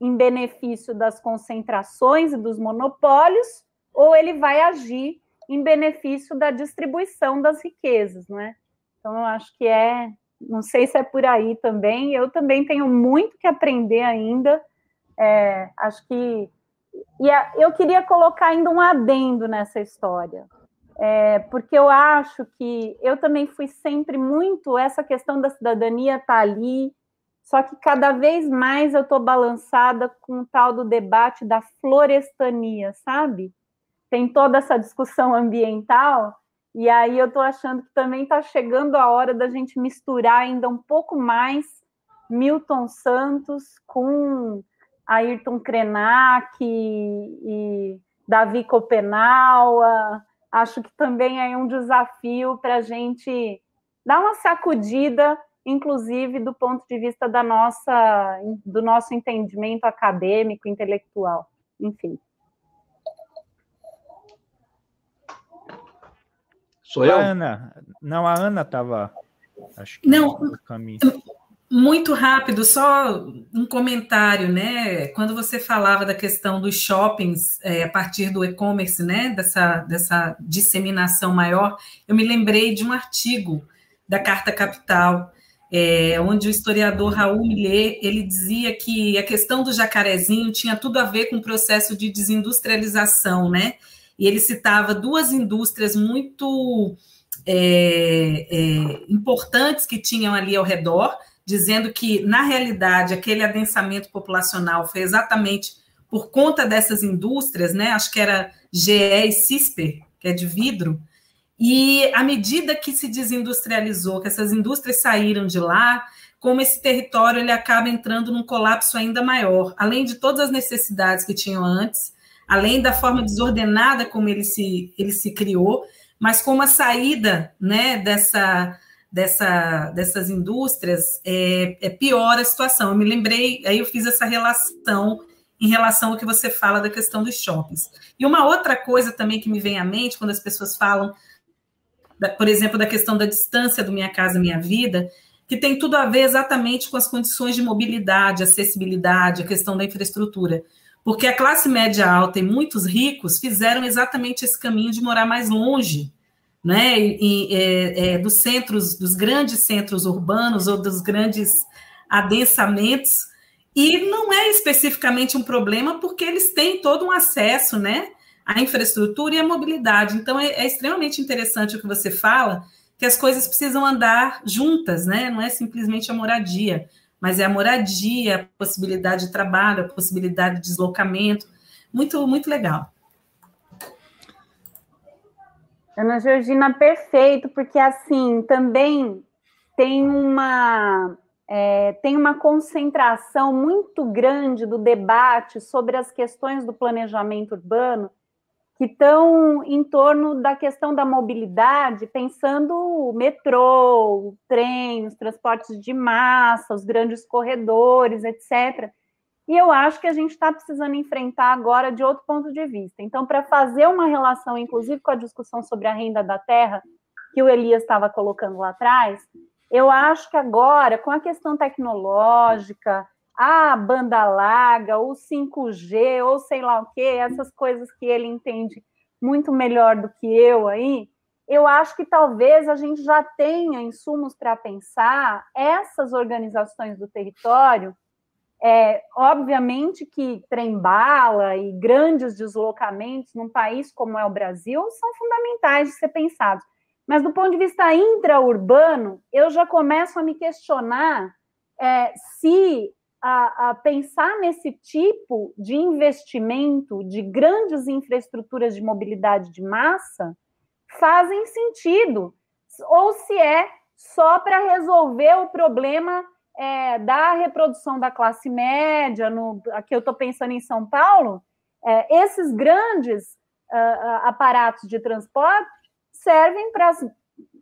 [0.00, 3.46] em benefício das concentrações e dos monopólios,
[3.92, 8.54] ou ele vai agir em benefício da distribuição das riquezas, não é?
[8.98, 10.10] Então, eu acho que é,
[10.40, 14.62] não sei se é por aí também, eu também tenho muito que aprender ainda,
[15.18, 16.48] é, acho que,
[17.20, 20.46] e eu queria colocar ainda um adendo nessa história,
[20.98, 26.38] é, porque eu acho que eu também fui sempre muito, essa questão da cidadania está
[26.38, 26.92] ali,
[27.42, 32.92] só que cada vez mais eu estou balançada com o tal do debate da florestania,
[33.04, 33.52] sabe?
[34.10, 36.34] Tem toda essa discussão ambiental,
[36.74, 40.68] e aí eu estou achando que também está chegando a hora da gente misturar ainda
[40.68, 41.64] um pouco mais
[42.28, 44.62] Milton Santos com
[45.06, 49.80] Ayrton Krenak e, e Davi Copenau.
[50.50, 53.60] Acho que também é um desafio para a gente
[54.04, 61.50] dar uma sacudida inclusive do ponto de vista da nossa, do nosso entendimento acadêmico, intelectual,
[61.80, 62.18] enfim.
[66.82, 67.16] Sou eu?
[67.16, 67.84] A Ana.
[68.00, 69.12] Não, a Ana estava.
[69.76, 70.38] Acho que não.
[70.38, 71.00] No caminho.
[71.70, 75.08] Muito rápido, só um comentário, né?
[75.08, 79.30] Quando você falava da questão dos shoppings é, a partir do e-commerce, né?
[79.30, 81.76] Dessa, dessa disseminação maior,
[82.06, 83.66] eu me lembrei de um artigo
[84.08, 85.32] da Carta Capital
[85.76, 91.00] é, onde o historiador Raul Millet ele dizia que a questão do jacarezinho tinha tudo
[91.00, 93.74] a ver com o processo de desindustrialização, né?
[94.16, 96.96] E ele citava duas indústrias muito
[97.44, 101.12] é, é, importantes que tinham ali ao redor,
[101.46, 105.76] dizendo que, na realidade, aquele adensamento populacional foi exatamente
[106.08, 107.90] por conta dessas indústrias, né?
[107.90, 111.00] Acho que era GE e CISPER, que é de vidro,
[111.58, 116.04] e à medida que se desindustrializou, que essas indústrias saíram de lá,
[116.40, 121.24] como esse território ele acaba entrando num colapso ainda maior, além de todas as necessidades
[121.24, 122.12] que tinham antes,
[122.46, 125.84] além da forma desordenada como ele se, ele se criou,
[126.18, 128.78] mas com a saída né, dessa,
[129.14, 132.88] dessa, dessas indústrias, é, é pior a situação.
[132.88, 135.20] Eu me lembrei, aí eu fiz essa relação
[135.60, 137.88] em relação ao que você fala da questão dos shoppings.
[138.18, 141.14] E uma outra coisa também que me vem à mente quando as pessoas falam
[142.18, 145.08] da, por exemplo, da questão da distância do Minha Casa Minha Vida,
[145.46, 149.84] que tem tudo a ver exatamente com as condições de mobilidade, acessibilidade, a questão da
[149.84, 150.64] infraestrutura.
[151.04, 155.48] Porque a classe média alta e muitos ricos fizeram exatamente esse caminho de morar mais
[155.48, 156.12] longe,
[156.64, 161.52] né, e, é, é, dos centros, dos grandes centros urbanos ou dos grandes
[162.08, 163.26] adensamentos,
[163.76, 168.08] e não é especificamente um problema porque eles têm todo um acesso, né,
[168.46, 170.16] à infraestrutura e à mobilidade.
[170.16, 172.64] Então é, é extremamente interessante o que você fala,
[172.96, 175.28] que as coisas precisam andar juntas, né?
[175.28, 176.88] Não é simplesmente a moradia,
[177.20, 181.46] mas é a moradia, a possibilidade de trabalho, a possibilidade de deslocamento.
[181.92, 182.93] Muito, muito legal.
[185.96, 189.24] Ana Georgina, perfeito, porque assim também
[189.76, 191.16] tem uma
[191.48, 198.10] é, tem uma concentração muito grande do debate sobre as questões do planejamento urbano
[198.76, 205.80] que estão em torno da questão da mobilidade, pensando o metrô, o trem, os transportes
[205.80, 208.90] de massa, os grandes corredores, etc.
[209.46, 213.02] E eu acho que a gente está precisando enfrentar agora de outro ponto de vista.
[213.02, 216.82] Então, para fazer uma relação, inclusive com a discussão sobre a renda da terra,
[217.34, 219.20] que o Elias estava colocando lá atrás,
[219.70, 223.06] eu acho que agora, com a questão tecnológica,
[223.36, 228.82] a banda larga, ou 5G, ou sei lá o que, essas coisas que ele entende
[229.20, 231.08] muito melhor do que eu aí,
[231.48, 237.94] eu acho que talvez a gente já tenha insumos para pensar essas organizações do território.
[238.66, 245.88] É, obviamente que trem-bala e grandes deslocamentos num país como é o Brasil são fundamentais
[245.88, 246.64] de ser pensados.
[247.06, 251.30] Mas do ponto de vista intraurbano, eu já começo a me questionar
[251.78, 252.90] é, se
[253.22, 260.34] a, a, pensar nesse tipo de investimento de grandes infraestruturas de mobilidade de massa
[260.98, 262.34] fazem sentido,
[262.88, 266.24] ou se é só para resolver o problema
[266.56, 271.42] é, da reprodução da classe média, no, aqui eu estou pensando em São Paulo,
[271.84, 273.36] é, esses grandes
[273.72, 275.70] uh, aparatos de transporte
[276.12, 277.04] servem para as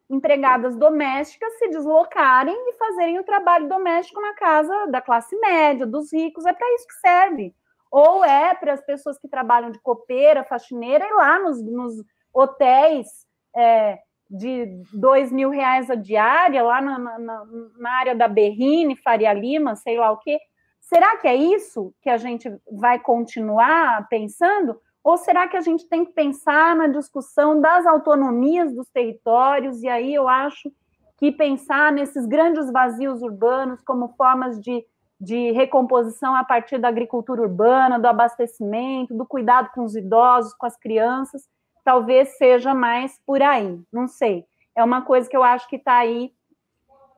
[0.09, 6.13] empregadas domésticas se deslocarem e fazerem o trabalho doméstico na casa da classe média, dos
[6.13, 7.55] ricos, é para isso que serve.
[7.91, 11.95] Ou é para as pessoas que trabalham de copeira, faxineira, ir lá nos, nos
[12.33, 13.09] hotéis
[13.57, 13.99] é,
[14.33, 17.45] de dois mil reais a diária, lá na, na,
[17.77, 20.39] na área da Berrine, Faria Lima, sei lá o quê.
[20.81, 24.81] Será que é isso que a gente vai continuar pensando?
[25.05, 29.83] Ou será que a gente tem que pensar na discussão das autonomias dos territórios?
[29.83, 30.73] E aí eu acho
[31.19, 34.85] que pensar nesses grandes vazios urbanos como formas de,
[35.21, 40.67] de recomposição a partir da agricultura urbana, do abastecimento, do cuidado com os idosos, com
[40.67, 41.47] as crianças,
[41.85, 43.81] talvez seja mais por aí.
[43.93, 44.45] Não sei.
[44.75, 46.33] É uma coisa que eu acho que está aí.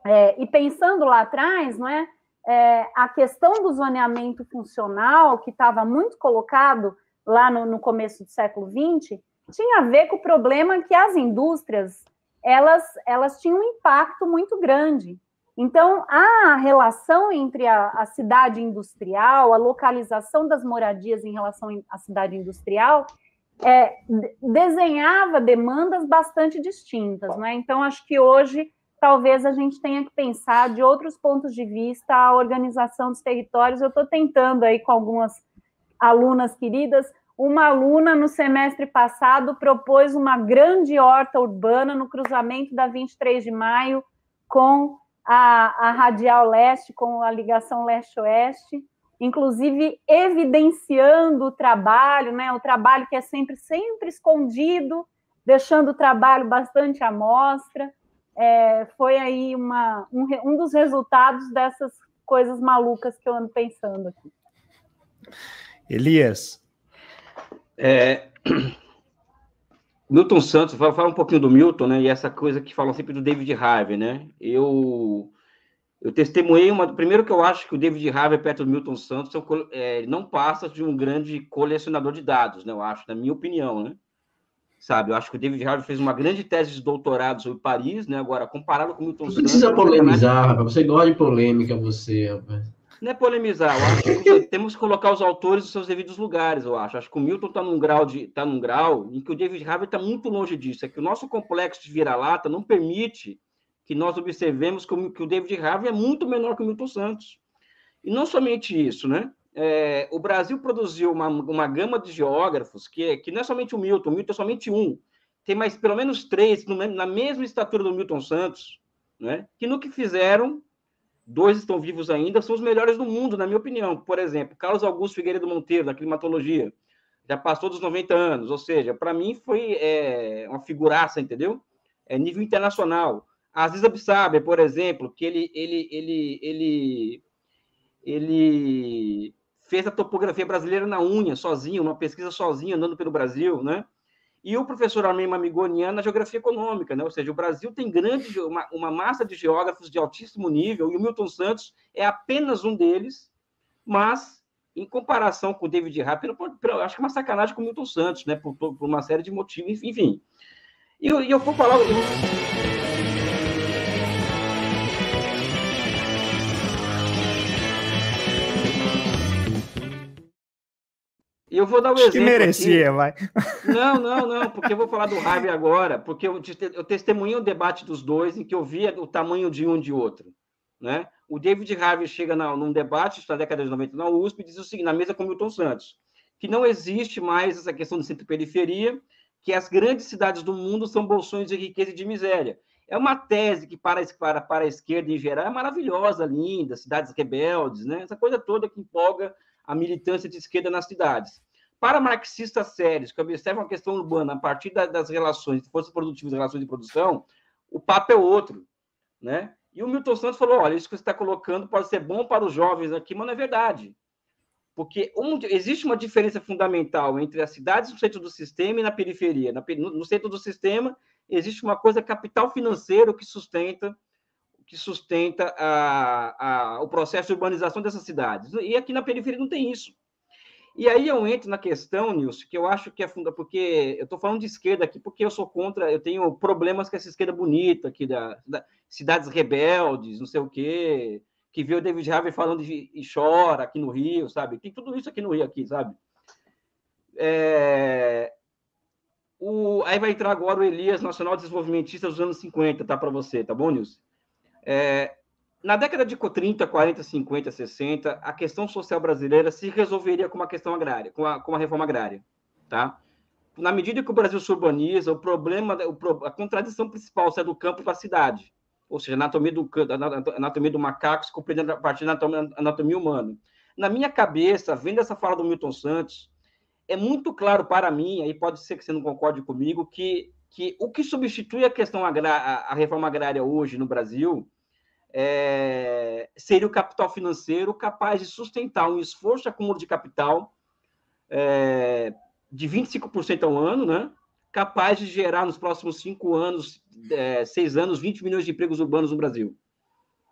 [0.05, 2.07] É, e pensando lá atrás, não é?
[2.47, 2.89] é?
[2.95, 8.67] A questão do zoneamento funcional, que estava muito colocado lá no, no começo do século
[8.67, 9.19] XX,
[9.51, 12.03] tinha a ver com o problema que as indústrias
[12.43, 15.19] elas, elas tinham um impacto muito grande.
[15.57, 21.97] Então, a relação entre a, a, cidade industrial, a localização das moradias em relação à
[21.97, 23.07] cidade industrial,
[23.63, 23.93] é,
[24.41, 27.35] desenhava demandas bastante distintas.
[27.37, 27.53] Né?
[27.53, 32.15] Então, acho que hoje talvez a gente tenha que pensar de outros pontos de vista
[32.15, 33.81] a organização dos territórios.
[33.81, 35.33] Eu estou tentando aí com algumas
[35.99, 37.05] alunas queridas,
[37.37, 43.51] uma aluna no semestre passado propôs uma grande horta urbana no cruzamento da 23 de
[43.51, 44.03] maio
[44.47, 48.81] com a, a Radial Leste, com a ligação leste-oeste,
[49.19, 55.07] inclusive evidenciando o trabalho, né, o trabalho que é sempre, sempre escondido,
[55.45, 57.91] deixando o trabalho bastante à mostra.
[58.37, 61.93] É, foi aí uma, um, um dos resultados dessas
[62.25, 64.31] coisas malucas que eu ando pensando aqui.
[65.89, 66.61] Elias.
[67.77, 68.29] É,
[70.09, 72.01] Milton Santos, fala um pouquinho do Milton, né?
[72.01, 74.27] E essa coisa que falam sempre do David Harvey, né?
[74.39, 75.31] Eu
[76.05, 76.93] eu testemunhei uma.
[76.93, 79.33] Primeiro que eu acho que o David Harvey perto do Milton Santos
[79.71, 82.71] é, não passa de um grande colecionador de dados, né?
[82.71, 83.95] Eu acho, na minha opinião, né?
[84.77, 88.05] Sabe, eu acho que o David Harvey fez uma grande tese de doutorado sobre Paris,
[88.05, 88.19] né?
[88.19, 89.35] Agora, comparado com o Milton Santos.
[89.37, 90.73] Não precisa polemizar, rapaz.
[90.73, 92.71] Você gosta de polêmica, você, rapaz.
[93.01, 96.65] Não é polemizar, eu acho que temos que colocar os autores nos seus devidos lugares,
[96.65, 96.97] eu acho.
[96.97, 99.67] Acho que o Milton está num grau de tá num grau em que o David
[99.67, 100.85] Harvey está muito longe disso.
[100.85, 103.39] É que o nosso complexo de vira-lata não permite
[103.85, 107.39] que nós observemos que o David Harvey é muito menor que o Milton Santos.
[108.03, 109.31] E não somente isso, né?
[109.53, 113.77] É, o Brasil produziu uma, uma gama de geógrafos que, que não é somente o
[113.77, 114.99] Milton, o Milton é somente um,
[115.45, 118.81] tem mais pelo menos três na mesma estatura do Milton Santos,
[119.17, 119.47] né?
[119.57, 120.61] que no que fizeram,
[121.25, 123.95] dois estão vivos ainda, são os melhores do mundo, na minha opinião.
[123.95, 126.73] Por exemplo, Carlos Augusto Figueiredo Monteiro, da climatologia,
[127.29, 131.61] já passou dos 90 anos, ou seja, para mim foi é, uma figuraça, entendeu?
[132.05, 133.25] É nível internacional.
[133.55, 137.23] Aziz Absaber, por exemplo, que ele, ele, ele, ele,
[138.03, 143.85] ele fez a topografia brasileira na unha, sozinho, uma pesquisa sozinho, andando pelo Brasil, né?
[144.43, 147.03] E o professor Armin Mamigonian na geografia econômica, né?
[147.05, 150.97] Ou seja, o Brasil tem grande, uma, uma massa de geógrafos de altíssimo nível, e
[150.97, 153.31] o Milton Santos é apenas um deles,
[153.85, 154.43] mas
[154.75, 156.27] em comparação com o David Rapp,
[156.83, 158.35] acho que é uma sacanagem com o Milton Santos, né?
[158.35, 160.21] Por, por uma série de motivos, enfim.
[160.99, 161.77] E, e eu vou falar.
[161.79, 162.64] Eu...
[171.55, 172.11] E eu vou dar o um exemplo.
[172.11, 172.97] Que merecia, aqui.
[172.97, 173.13] vai.
[173.63, 176.41] Não, não, não, porque eu vou falar do Harvey agora, porque eu,
[176.73, 179.93] eu testemunhei o debate dos dois em que eu via o tamanho de um de
[179.93, 180.33] outro.
[180.81, 181.07] Né?
[181.29, 184.57] O David Harvey chega na, num debate na década de 90 na USP e diz
[184.57, 185.95] o seguinte, na mesa com Milton Santos,
[186.37, 188.99] que não existe mais essa questão de centro-periferia,
[189.41, 192.59] que as grandes cidades do mundo são bolsões de riqueza e de miséria.
[192.85, 197.13] É uma tese que, para, para, para a esquerda em geral, é maravilhosa, linda, cidades
[197.15, 198.01] rebeldes, né?
[198.01, 199.33] essa coisa toda que empolga
[199.63, 201.41] a militância de esquerda nas cidades.
[201.85, 205.93] Para marxistas sérios, que observam a questão urbana a partir da, das relações de forças
[205.93, 207.23] produtivas e relações de produção,
[207.69, 208.65] o papo é outro.
[209.21, 209.53] Né?
[209.71, 212.43] E o Milton Santos falou: olha, isso que você está colocando pode ser bom para
[212.43, 213.95] os jovens aqui, mas não é verdade.
[214.73, 218.91] Porque onde, existe uma diferença fundamental entre as cidades no centro do sistema e na
[218.91, 219.53] periferia.
[219.53, 220.97] Na, no, no centro do sistema
[221.29, 223.95] existe uma coisa capital financeiro que sustenta
[224.65, 228.53] que sustenta a, a, o processo de urbanização dessas cidades.
[228.53, 229.93] E aqui na periferia não tem isso.
[230.77, 234.03] E aí eu entro na questão, Nilson, que eu acho que é funda, porque eu
[234.03, 237.31] estou falando de esquerda aqui, porque eu sou contra, eu tenho problemas com essa esquerda
[237.31, 241.21] bonita aqui, da, da cidades rebeldes, não sei o quê,
[241.53, 244.59] que vê o David Harvey falando de, e chora aqui no Rio, sabe?
[244.59, 245.95] Tem tudo isso aqui no Rio, aqui, sabe?
[247.17, 248.33] É...
[249.39, 249.81] O...
[249.85, 253.53] Aí vai entrar agora o Elias, Nacional Desenvolvimentista dos anos 50, tá para você, tá
[253.53, 253.97] bom, Nilson?
[254.65, 255.15] É,
[255.65, 260.45] na década de 30, 40, 50, 60, a questão social brasileira se resolveria com uma
[260.45, 262.23] questão agrária, com a, com reforma agrária,
[262.69, 263.01] tá?
[263.57, 265.75] Na medida que o Brasil se urbaniza, o problema,
[266.23, 268.53] a contradição principal sai do campo para a cidade,
[268.87, 269.67] ou seja, anatomia do,
[270.35, 273.35] anatomia do macaco se compreende a partir da anatomia, anatomia humana.
[273.75, 276.29] Na minha cabeça, vendo essa fala do Milton Santos,
[276.87, 280.77] é muito claro para mim, aí pode ser que você não concorde comigo, que, que
[280.79, 284.47] o que substitui a questão agrária, a reforma agrária hoje no Brasil
[285.17, 290.53] é, seria o capital financeiro capaz de sustentar um esforço de acúmulo de capital
[291.29, 292.13] é,
[292.51, 294.11] de 25% ao ano, né?
[294.51, 299.11] capaz de gerar nos próximos cinco anos, é, seis anos, 20 milhões de empregos urbanos
[299.11, 299.57] no Brasil.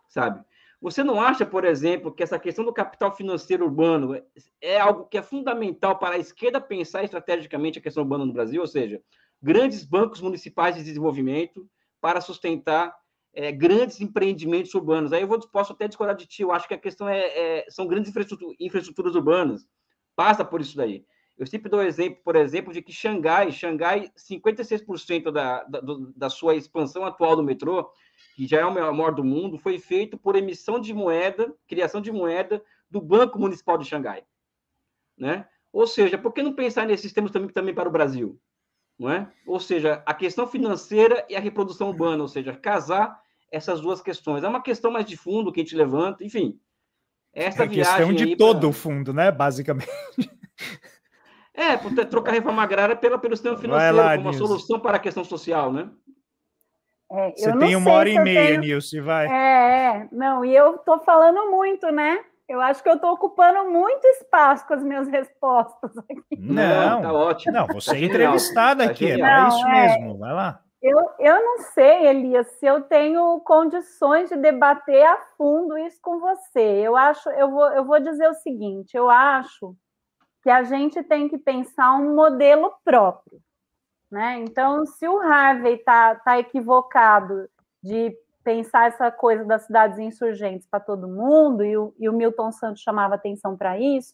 [0.10, 0.43] Sabe?
[0.81, 4.22] Você não acha, por exemplo, que essa questão do capital financeiro urbano
[4.60, 8.60] é algo que é fundamental para a esquerda pensar estrategicamente a questão urbana no Brasil?
[8.60, 9.01] Ou seja,
[9.41, 11.69] grandes bancos municipais de desenvolvimento
[12.01, 12.93] para sustentar
[13.34, 15.11] é, grandes empreendimentos urbanos.
[15.11, 17.65] Aí eu vou, posso até discordar de ti, eu acho que a questão é, é
[17.69, 19.68] são grandes infraestrutura, infraestruturas urbanas,
[20.15, 21.05] passa por isso daí.
[21.35, 25.81] Eu sempre dou exemplo, por exemplo, de que Xangai, Xangai, 56% da, da,
[26.15, 27.91] da sua expansão atual do metrô,
[28.35, 32.11] que já é o maior do mundo, foi feito por emissão de moeda, criação de
[32.11, 34.23] moeda do Banco Municipal de Xangai.
[35.18, 35.47] Né?
[35.72, 38.39] Ou seja, por que não pensar nesses sistemas também, também para o Brasil?
[38.97, 39.31] Não é?
[39.47, 43.23] Ou seja, a questão financeira e a reprodução urbana, ou seja, casar
[43.54, 44.44] essas duas questões.
[44.44, 46.60] É uma questão mais de fundo que a gente levanta, enfim.
[47.32, 48.70] Essa é questão de todo pra...
[48.70, 49.32] o fundo, né?
[49.32, 49.90] Basicamente.
[51.56, 54.98] É, por trocar a reforma agrária pela, pelo sistema financeiro lá, como uma solução para
[54.98, 55.88] a questão social, né?
[57.12, 58.62] É, Você tem uma hora e meia, tenho...
[58.62, 59.28] Nilce, vai.
[59.28, 62.26] É, é, não, e eu estou falando muito, né?
[62.50, 66.40] Eu acho que eu estou ocupando muito espaço com as minhas respostas aqui.
[66.40, 67.54] Não, tá ótimo.
[67.54, 69.72] Não, você tá é entrevistada tá aqui, é para isso é...
[69.72, 70.18] mesmo.
[70.18, 70.62] Vai lá.
[70.84, 76.19] Eu, eu não sei, Elias, se eu tenho condições de debater a fundo isso com
[76.19, 76.60] você.
[76.60, 79.73] Eu acho, eu vou, eu vou dizer o seguinte: eu acho
[80.41, 83.39] que a gente tem que pensar um modelo próprio.
[84.11, 84.39] Né?
[84.39, 87.49] Então, se o Harvey está tá equivocado
[87.81, 92.51] de pensar essa coisa das cidades insurgentes para todo mundo, e o, e o, Milton
[92.51, 94.14] Santos chamava atenção para isso,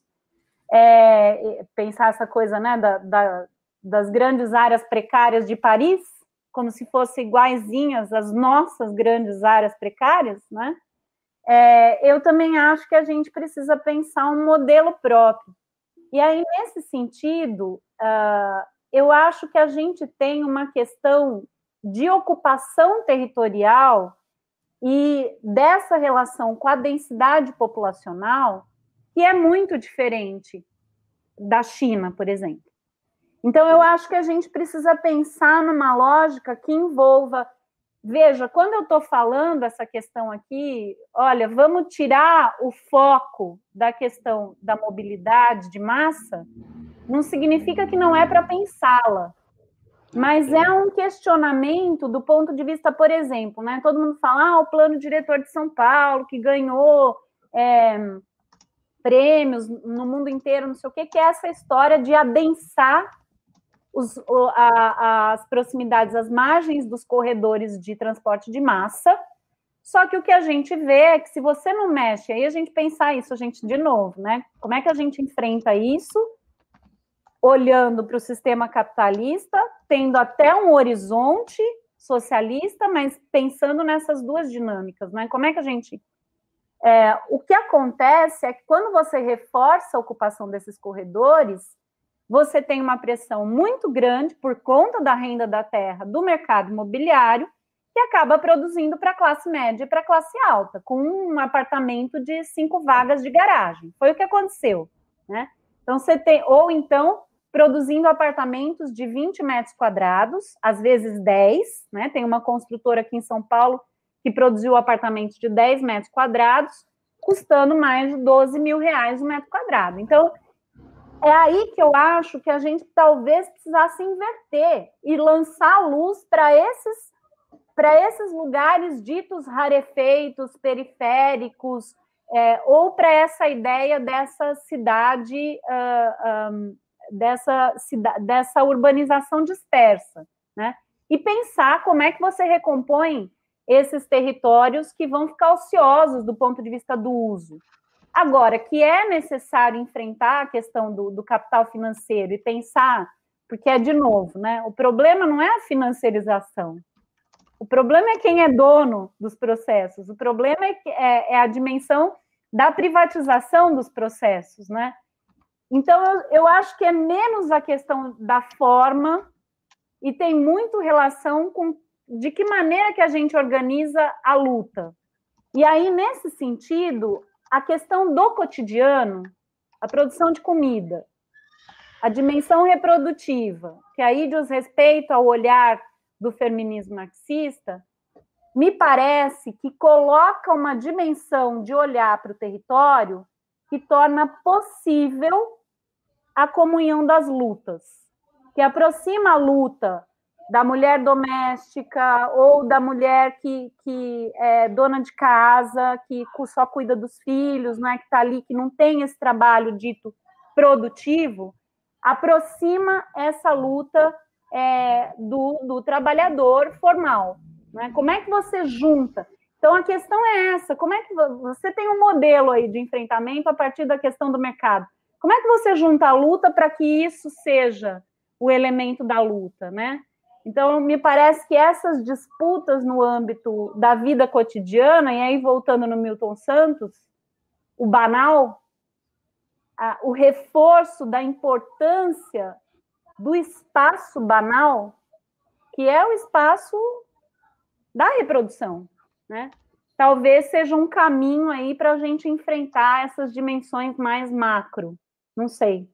[0.72, 3.48] é, pensar essa coisa né, da, da,
[3.84, 6.19] das grandes áreas precárias de Paris,
[6.60, 10.76] como se fossem iguaizinhas às nossas grandes áreas precárias, né?
[11.48, 15.56] É, eu também acho que a gente precisa pensar um modelo próprio.
[16.12, 21.46] E aí, nesse sentido, uh, eu acho que a gente tem uma questão
[21.82, 24.18] de ocupação territorial
[24.84, 28.66] e dessa relação com a densidade populacional
[29.14, 30.62] que é muito diferente
[31.40, 32.69] da China, por exemplo.
[33.44, 37.48] Então, eu acho que a gente precisa pensar numa lógica que envolva.
[38.04, 44.56] Veja, quando eu estou falando essa questão aqui, olha, vamos tirar o foco da questão
[44.62, 46.46] da mobilidade de massa,
[47.08, 49.34] não significa que não é para pensá-la,
[50.14, 53.80] mas é um questionamento do ponto de vista, por exemplo, né?
[53.84, 57.18] Todo mundo fala, ah, o plano diretor de São Paulo, que ganhou
[57.54, 57.98] é,
[59.04, 63.20] prêmios no mundo inteiro, não sei o que, que é essa história de adensar
[63.94, 64.18] os,
[64.56, 69.18] a, as proximidades, as margens dos corredores de transporte de massa.
[69.84, 72.50] Só que o que a gente vê é que se você não mexe, aí a
[72.50, 74.44] gente pensar isso, a gente, de novo, né?
[74.60, 76.20] Como é que a gente enfrenta isso?
[77.42, 79.58] Olhando para o sistema capitalista,
[79.88, 81.64] tendo até um horizonte
[81.98, 85.28] socialista, mas pensando nessas duas dinâmicas, né?
[85.28, 86.02] Como é que a gente.
[86.84, 91.76] É, o que acontece é que quando você reforça a ocupação desses corredores,
[92.30, 97.50] você tem uma pressão muito grande por conta da renda da terra do mercado imobiliário,
[97.92, 102.24] que acaba produzindo para a classe média e para a classe alta, com um apartamento
[102.24, 103.92] de cinco vagas de garagem.
[103.98, 104.88] Foi o que aconteceu,
[105.28, 105.48] né?
[105.82, 112.10] Então você tem, ou então produzindo apartamentos de 20 metros quadrados, às vezes 10, né?
[112.10, 113.82] Tem uma construtora aqui em São Paulo
[114.24, 116.86] que produziu apartamentos de 10 metros quadrados,
[117.20, 120.00] custando mais de 12 mil reais o metro quadrado.
[120.00, 120.32] Então,
[121.24, 126.54] é aí que eu acho que a gente talvez precisasse inverter e lançar luz para
[126.56, 127.10] esses
[127.76, 131.96] para esses lugares ditos rarefeitos, periféricos,
[132.34, 136.78] é, ou para essa ideia dessa cidade, uh, um,
[137.10, 137.74] dessa,
[138.20, 140.28] dessa urbanização dispersa,
[140.58, 140.76] né?
[141.10, 143.32] E pensar como é que você recompõe
[143.66, 147.60] esses territórios que vão ficar ociosos do ponto de vista do uso.
[148.20, 153.10] Agora, que é necessário enfrentar a questão do, do capital financeiro e pensar,
[153.48, 154.62] porque é de novo, né?
[154.66, 156.76] O problema não é a financiarização.
[157.58, 160.10] O problema é quem é dono dos processos.
[160.10, 162.14] O problema é, é, é a dimensão
[162.52, 164.94] da privatização dos processos, né?
[165.72, 169.32] Então, eu, eu acho que é menos a questão da forma
[170.02, 171.74] e tem muito relação com
[172.06, 174.94] de que maneira que a gente organiza a luta.
[175.56, 179.24] E aí, nesse sentido, a questão do cotidiano,
[179.82, 181.06] a produção de comida,
[182.02, 185.82] a dimensão reprodutiva, que aí diz respeito ao olhar
[186.20, 187.84] do feminismo marxista,
[188.56, 193.26] me parece que coloca uma dimensão de olhar para o território
[193.70, 195.60] que torna possível
[196.36, 197.84] a comunhão das lutas,
[198.56, 200.06] que aproxima a luta
[200.50, 206.96] da mulher doméstica ou da mulher que, que é dona de casa, que só cuida
[206.96, 210.14] dos filhos, né, que está ali, que não tem esse trabalho dito
[210.56, 211.54] produtivo,
[212.02, 214.16] aproxima essa luta
[214.52, 217.38] é, do, do trabalhador formal.
[217.74, 217.92] Né?
[217.94, 219.28] Como é que você junta?
[219.58, 223.48] Então a questão é essa: como é que você tem um modelo aí de enfrentamento
[223.50, 224.88] a partir da questão do mercado?
[225.20, 228.02] Como é que você junta a luta para que isso seja
[228.40, 230.00] o elemento da luta, né?
[230.50, 235.96] Então, me parece que essas disputas no âmbito da vida cotidiana, e aí voltando no
[235.96, 236.92] Milton Santos,
[237.78, 238.60] o banal,
[239.78, 242.56] a, o reforço da importância
[243.20, 244.96] do espaço banal,
[245.76, 246.76] que é o espaço
[247.94, 248.90] da reprodução,
[249.30, 249.52] né?
[249.96, 254.98] Talvez seja um caminho aí para a gente enfrentar essas dimensões mais macro.
[255.38, 255.88] Não sei.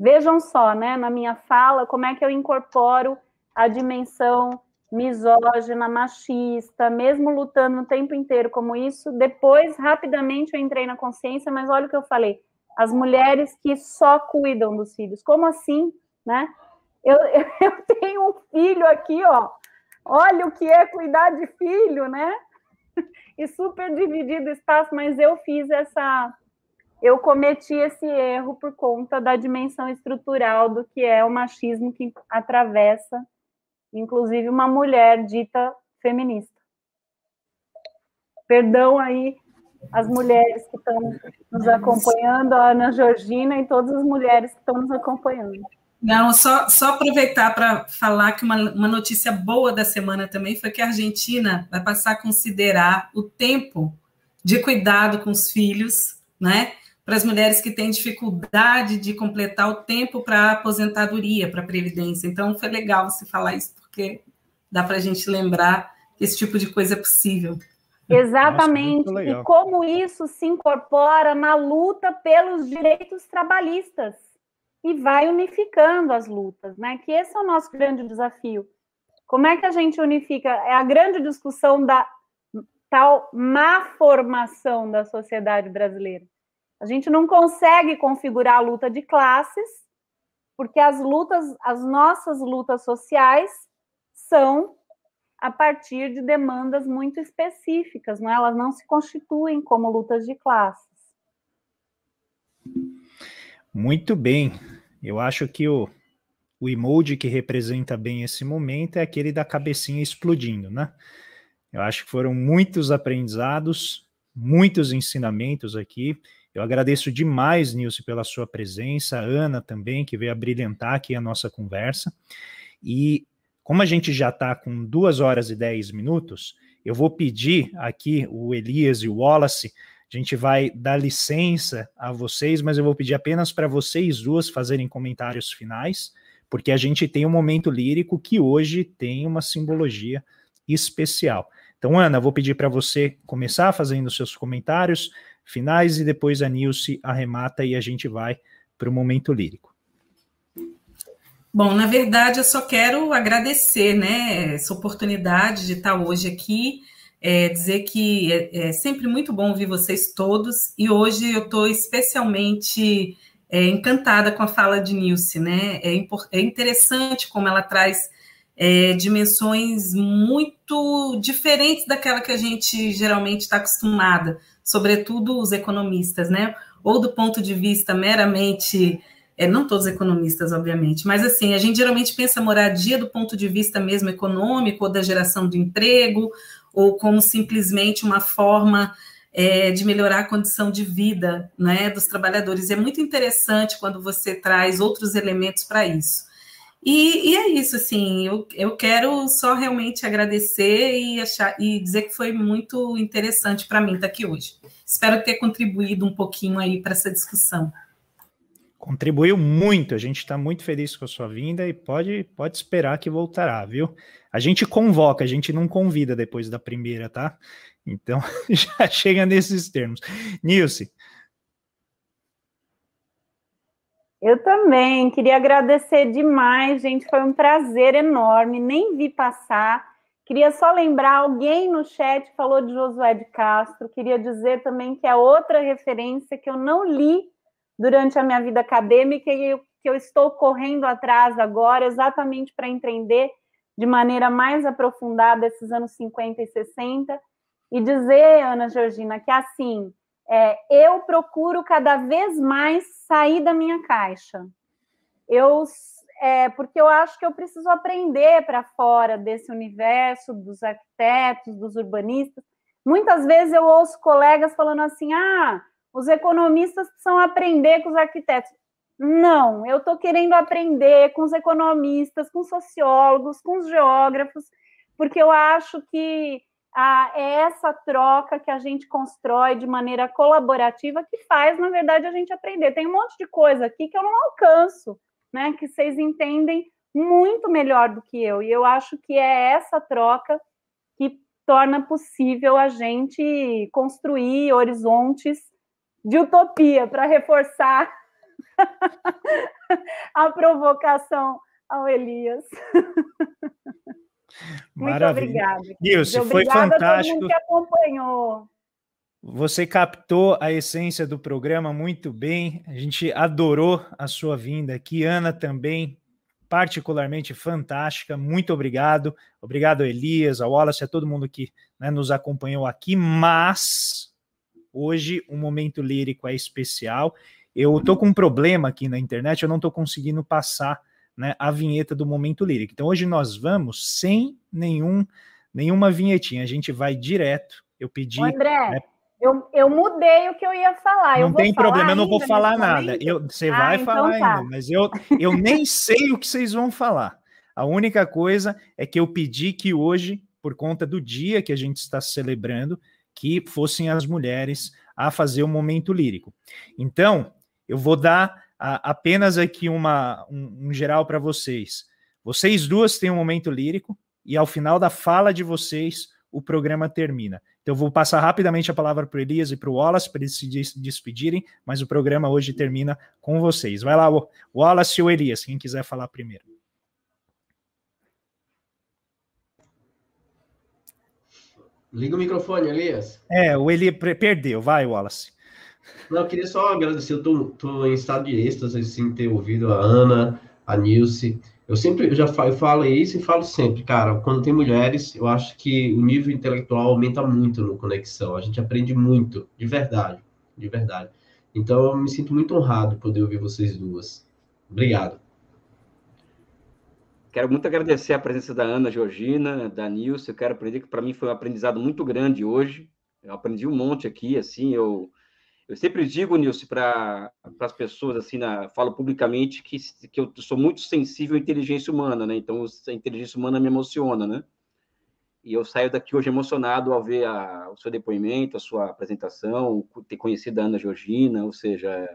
[0.00, 3.16] Vejam só, né, na minha fala, como é que eu incorporo
[3.54, 4.60] a dimensão
[4.92, 9.10] misógina, machista, mesmo lutando o tempo inteiro como isso.
[9.12, 12.40] Depois, rapidamente, eu entrei na consciência, mas olha o que eu falei:
[12.76, 15.22] as mulheres que só cuidam dos filhos.
[15.22, 15.92] Como assim,
[16.24, 16.46] né?
[17.02, 17.16] Eu,
[17.60, 19.50] eu tenho um filho aqui, ó.
[20.04, 22.32] Olha o que é cuidar de filho, né?
[23.38, 26.34] E super dividido o espaço, mas eu fiz essa.
[27.02, 32.12] Eu cometi esse erro por conta da dimensão estrutural do que é o machismo que
[32.28, 33.26] atravessa
[33.92, 36.52] inclusive uma mulher dita feminista.
[38.46, 39.36] Perdão aí
[39.92, 40.98] as mulheres que estão
[41.50, 45.60] nos acompanhando, a Ana Georgina e todas as mulheres que estão nos acompanhando.
[46.00, 50.70] Não, só, só aproveitar para falar que uma, uma notícia boa da semana também foi
[50.70, 53.96] que a Argentina vai passar a considerar o tempo
[54.44, 56.72] de cuidado com os filhos, né,
[57.04, 61.66] para as mulheres que têm dificuldade de completar o tempo para a aposentadoria, para a
[61.66, 62.26] previdência.
[62.26, 64.24] Então, foi legal você falar isso, porque
[64.70, 67.58] dá para a gente lembrar que esse tipo de coisa é possível.
[68.08, 69.04] Exatamente.
[69.04, 74.16] Nossa, e como isso se incorpora na luta pelos direitos trabalhistas
[74.82, 76.98] e vai unificando as lutas, né?
[77.04, 78.66] Que esse é o nosso grande desafio.
[79.26, 80.48] Como é que a gente unifica?
[80.48, 82.08] É a grande discussão da
[82.90, 86.26] tal má formação da sociedade brasileira.
[86.80, 89.68] A gente não consegue configurar a luta de classes,
[90.56, 93.50] porque as lutas, as nossas lutas sociais
[94.32, 94.76] são
[95.36, 98.34] a partir de demandas muito específicas, não é?
[98.34, 100.88] elas não se constituem como lutas de classes.
[103.74, 104.52] Muito bem.
[105.02, 105.86] Eu acho que o,
[106.58, 110.90] o emoji que representa bem esse momento é aquele da cabecinha explodindo, né?
[111.70, 116.18] Eu acho que foram muitos aprendizados, muitos ensinamentos aqui.
[116.54, 121.14] Eu agradeço demais, Nilce, pela sua presença, a Ana também, que veio a brilhantar aqui
[121.14, 122.14] a nossa conversa.
[122.82, 123.26] E
[123.62, 128.26] como a gente já está com duas horas e dez minutos, eu vou pedir aqui
[128.30, 129.72] o Elias e o Wallace,
[130.12, 134.48] a gente vai dar licença a vocês, mas eu vou pedir apenas para vocês duas
[134.48, 136.12] fazerem comentários finais,
[136.50, 140.22] porque a gente tem um momento lírico que hoje tem uma simbologia
[140.68, 141.48] especial.
[141.78, 145.10] Então, Ana, vou pedir para você começar fazendo seus comentários
[145.44, 148.38] finais e depois a Nilce arremata e a gente vai
[148.76, 149.71] para o momento lírico.
[151.54, 156.80] Bom, na verdade, eu só quero agradecer né, essa oportunidade de estar hoje aqui,
[157.20, 161.66] é, dizer que é, é, sempre muito bom ouvir vocês todos, e hoje eu estou
[161.66, 163.18] especialmente
[163.50, 165.78] é, encantada com a fala de Nilce, né?
[165.82, 165.94] É,
[166.32, 168.08] é interessante como ela traz
[168.56, 176.54] é, dimensões muito diferentes daquela que a gente geralmente está acostumada, sobretudo os economistas, né?
[176.82, 179.02] Ou do ponto de vista meramente,
[179.42, 183.48] é, não todos economistas, obviamente, mas assim, a gente geralmente pensa moradia do ponto de
[183.48, 186.30] vista mesmo econômico, ou da geração do emprego,
[186.72, 188.94] ou como simplesmente uma forma
[189.32, 192.70] é, de melhorar a condição de vida né, dos trabalhadores.
[192.70, 196.30] É muito interessante quando você traz outros elementos para isso.
[196.84, 202.02] E, e, é isso, assim, eu, eu quero só realmente agradecer e, achar, e dizer
[202.02, 204.54] que foi muito interessante para mim estar aqui hoje.
[204.86, 207.72] Espero ter contribuído um pouquinho aí para essa discussão.
[208.82, 212.98] Contribuiu muito, a gente está muito feliz com a sua vinda e pode, pode esperar
[212.98, 213.94] que voltará, viu?
[214.32, 217.38] A gente convoca, a gente não convida depois da primeira, tá?
[217.86, 218.18] Então
[218.50, 220.00] já chega nesses termos.
[220.42, 220.92] Nilce,
[224.20, 227.08] Eu também queria agradecer demais, gente.
[227.08, 228.58] Foi um prazer enorme.
[228.58, 229.84] Nem vi passar.
[230.26, 233.88] Queria só lembrar: alguém no chat falou de Josué de Castro.
[233.88, 237.31] Queria dizer também que é outra referência que eu não li
[237.82, 243.28] durante a minha vida acadêmica e que eu estou correndo atrás agora, exatamente para entender
[243.76, 247.20] de maneira mais aprofundada esses anos 50 e 60.
[247.72, 249.92] E dizer, Ana Georgina, que assim
[250.30, 254.46] é, eu procuro cada vez mais sair da minha caixa.
[255.28, 255.64] Eu,
[256.20, 261.74] é, porque eu acho que eu preciso aprender para fora desse universo dos arquitetos, dos
[261.74, 262.44] urbanistas.
[262.86, 265.60] Muitas vezes eu ouço colegas falando assim: ah,
[265.92, 268.50] os economistas precisam aprender com os arquitetos.
[268.98, 274.44] Não, eu estou querendo aprender com os economistas, com os sociólogos, com os geógrafos,
[274.96, 276.40] porque eu acho que
[276.74, 282.06] ah, é essa troca que a gente constrói de maneira colaborativa que faz, na verdade,
[282.06, 282.72] a gente aprender.
[282.72, 284.98] Tem um monte de coisa aqui que eu não alcanço,
[285.32, 285.52] né?
[285.58, 288.42] Que vocês entendem muito melhor do que eu.
[288.42, 290.40] E eu acho que é essa troca
[290.96, 295.51] que torna possível a gente construir horizontes
[296.04, 297.90] de utopia para reforçar
[300.14, 302.44] a provocação ao Elias.
[304.74, 305.62] Muito obrigada.
[305.80, 306.86] Nilce, foi fantástico.
[306.86, 308.48] A todo mundo que acompanhou.
[309.22, 312.64] Você captou a essência do programa muito bem.
[312.66, 315.04] A gente adorou a sua vinda aqui.
[315.04, 315.96] Ana também,
[316.48, 318.16] particularmente fantástica.
[318.16, 319.14] Muito obrigado.
[319.40, 322.96] Obrigado, Elias, ao Wallace, a todo mundo que né, nos acompanhou aqui.
[322.96, 324.11] Mas
[324.72, 327.14] hoje o momento lírico é especial.
[327.54, 330.80] Eu estou com um problema aqui na internet, eu não estou conseguindo passar
[331.16, 332.72] né, a vinheta do momento lírico.
[332.72, 335.06] Então hoje nós vamos sem nenhum
[335.52, 337.62] nenhuma vinhetinha, a gente vai direto.
[337.78, 338.22] Eu pedi.
[338.22, 338.80] André, né,
[339.22, 341.20] eu, eu mudei o que eu ia falar.
[341.20, 342.96] Não tem problema, eu não vou falar nada.
[343.00, 344.36] Eu, você ah, vai então falar tá.
[344.36, 344.90] ainda, mas eu,
[345.20, 347.16] eu nem sei o que vocês vão falar.
[347.54, 351.56] A única coisa é que eu pedi que hoje, por conta do dia que a
[351.56, 352.80] gente está celebrando,
[353.14, 356.32] que fossem as mulheres a fazer o momento lírico.
[356.78, 357.32] Então,
[357.68, 361.86] eu vou dar a, apenas aqui uma, um, um geral para vocês.
[362.24, 366.88] Vocês duas têm um momento lírico e ao final da fala de vocês, o programa
[366.88, 367.42] termina.
[367.62, 370.22] Então, eu vou passar rapidamente a palavra para o Elias e para o Wallace para
[370.22, 373.82] eles se despedirem, mas o programa hoje termina com vocês.
[373.82, 374.08] Vai lá,
[374.54, 376.51] Wallace ou Elias, quem quiser falar primeiro.
[381.92, 383.22] Liga o microfone, Elias.
[383.30, 384.60] É, o Elias perdeu.
[384.60, 385.32] Vai, Wallace.
[386.10, 387.14] Não, eu queria só agradecer.
[387.14, 391.40] Eu tô, tô em estado de êxtase, assim, ter ouvido a Ana, a Nilce.
[391.68, 395.14] Eu sempre eu já falo, eu falo isso e falo sempre, cara, quando tem mulheres,
[395.14, 398.36] eu acho que o nível intelectual aumenta muito no Conexão.
[398.36, 400.20] A gente aprende muito, de verdade,
[400.56, 401.10] de verdade.
[401.54, 404.26] Então, eu me sinto muito honrado poder ouvir vocês duas.
[404.70, 405.21] Obrigado.
[407.32, 410.28] Quero muito agradecer a presença da Ana Georgina, da Nilce.
[410.28, 412.90] Eu quero aprender que para mim foi um aprendizado muito grande hoje.
[413.22, 415.10] Eu aprendi um monte aqui, assim, eu
[415.68, 419.78] eu sempre digo, Nilce, para as pessoas, assim, na, falo publicamente que,
[420.08, 422.36] que eu sou muito sensível à inteligência humana, né?
[422.36, 424.44] Então, a inteligência humana me emociona, né?
[425.42, 429.88] E eu saio daqui hoje emocionado ao ver a, o seu depoimento, a sua apresentação,
[430.06, 432.06] ter conhecido a Ana Georgina, ou seja,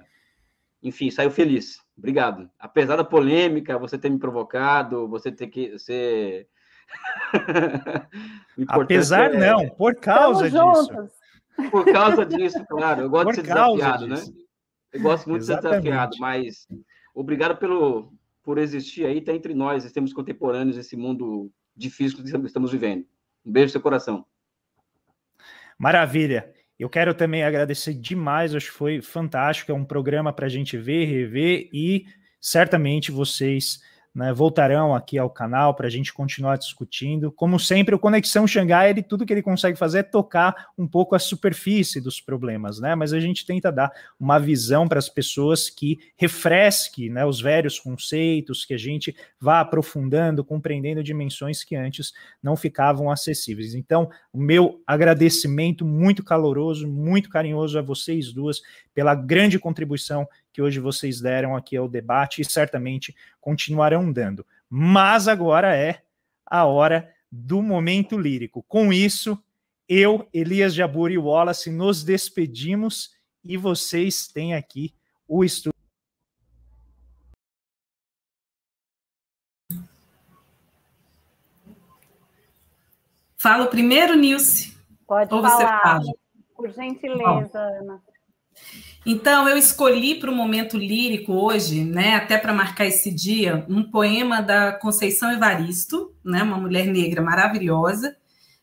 [0.84, 1.87] enfim, saio feliz.
[1.98, 2.50] Obrigado.
[2.60, 6.48] Apesar da polêmica, você ter me provocado, você ter que ser.
[8.68, 9.38] Apesar é...
[9.38, 10.94] não, por causa Estamos disso.
[10.94, 11.18] Juntos.
[11.72, 13.02] Por causa disso, claro.
[13.02, 14.16] Eu gosto Por de ser desafiado, né?
[14.16, 14.32] disso.
[14.32, 14.38] né?
[14.94, 15.82] Eu gosto muito Exatamente.
[15.82, 16.68] de ser desafiado, mas
[17.16, 18.14] obrigado pelo,
[18.44, 23.06] por existir aí, tá entre nós, temos contemporâneos, esse mundo difícil que estamos vivendo.
[23.46, 24.26] Um beijo no seu coração.
[25.78, 26.54] Maravilha.
[26.80, 30.78] Eu quero também agradecer demais, acho que foi fantástico, é um programa para a gente
[30.78, 32.06] ver, rever e
[32.40, 33.80] certamente vocês
[34.18, 37.32] né, voltarão aqui ao canal para a gente continuar discutindo.
[37.32, 41.14] Como sempre, o Conexão Xangai, ele, tudo que ele consegue fazer é tocar um pouco
[41.14, 42.96] a superfície dos problemas, né?
[42.96, 47.80] Mas a gente tenta dar uma visão para as pessoas que refresque né, os velhos
[47.80, 53.76] conceitos, que a gente vá aprofundando, compreendendo dimensões que antes não ficavam acessíveis.
[53.76, 58.64] Então, o meu agradecimento muito caloroso, muito carinhoso a vocês duas
[58.96, 64.44] pela grande contribuição que hoje vocês deram aqui ao debate e certamente continuarão dando.
[64.68, 66.02] Mas agora é
[66.44, 68.64] a hora do momento lírico.
[68.64, 69.40] Com isso,
[69.88, 74.96] eu, Elias Jabur e Wallace nos despedimos e vocês têm aqui
[75.28, 75.78] o estúdio.
[83.38, 84.76] Fala primeiro, Nilce.
[85.06, 86.02] Pode Ou falar,
[86.56, 87.92] por gentileza, Bom.
[87.92, 88.07] Ana.
[89.06, 93.82] Então, eu escolhi para o momento lírico hoje, né, até para marcar esse dia, um
[93.84, 98.18] poema da Conceição Evaristo, né, uma mulher negra maravilhosa,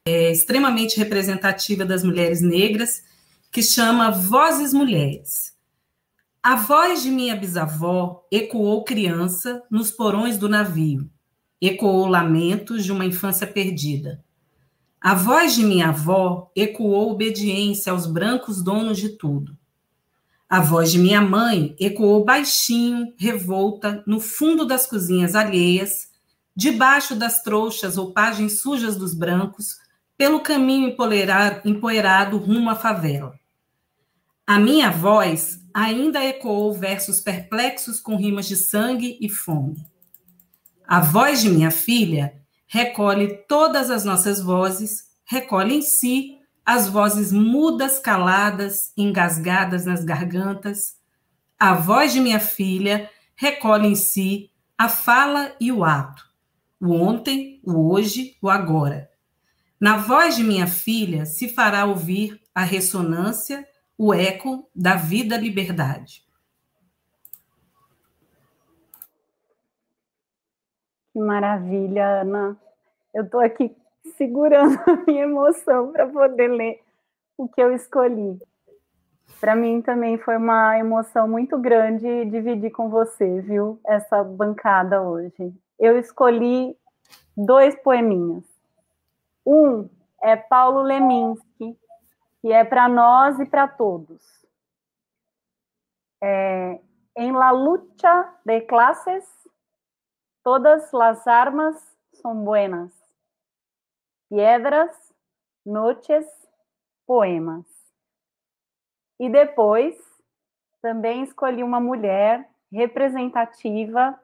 [0.07, 3.03] é, extremamente representativa das mulheres negras,
[3.51, 5.55] que chama Vozes Mulheres.
[6.43, 11.09] A voz de minha bisavó ecoou criança nos porões do navio,
[11.59, 14.23] ecoou lamentos de uma infância perdida.
[15.01, 19.57] A voz de minha avó ecoou obediência aos brancos donos de tudo.
[20.55, 26.11] A voz de minha mãe ecoou baixinho, revolta, no fundo das cozinhas alheias,
[26.55, 29.79] debaixo das trouxas roupagens sujas dos brancos,
[30.17, 30.95] pelo caminho
[31.65, 33.35] empoeirado rumo à favela.
[34.47, 39.85] A minha voz ainda ecoou versos perplexos com rimas de sangue e fome.
[40.87, 42.33] A voz de minha filha
[42.69, 46.34] recolhe todas as nossas vozes, recolhe em si
[46.65, 50.97] as vozes mudas, caladas, engasgadas nas gargantas.
[51.59, 56.25] A voz de minha filha recolhe em si a fala e o ato,
[56.81, 59.11] o ontem, o hoje, o agora.
[59.79, 63.69] Na voz de minha filha se fará ouvir a ressonância,
[63.99, 66.25] o eco da vida-liberdade.
[71.13, 72.57] Que maravilha, Ana.
[73.13, 73.77] Eu estou aqui
[74.13, 76.83] segurando a minha emoção para poder ler
[77.37, 78.39] o que eu escolhi.
[79.41, 83.81] Para mim também foi uma emoção muito grande dividir com você, viu?
[83.85, 85.53] Essa bancada hoje.
[85.79, 86.77] Eu escolhi
[87.37, 88.45] dois poeminhas.
[89.45, 89.89] Um
[90.23, 91.77] é Paulo Leminski,
[92.41, 94.23] que é para nós e para todos.
[96.23, 96.81] É,
[97.17, 99.25] em la lucha de clases,
[100.43, 101.77] todas las armas
[102.15, 103.04] son buenas
[104.35, 104.91] piedras,
[105.65, 106.27] noches,
[107.07, 107.65] poemas.
[109.21, 109.97] E depois
[110.83, 114.21] também escolhi uma mulher representativa,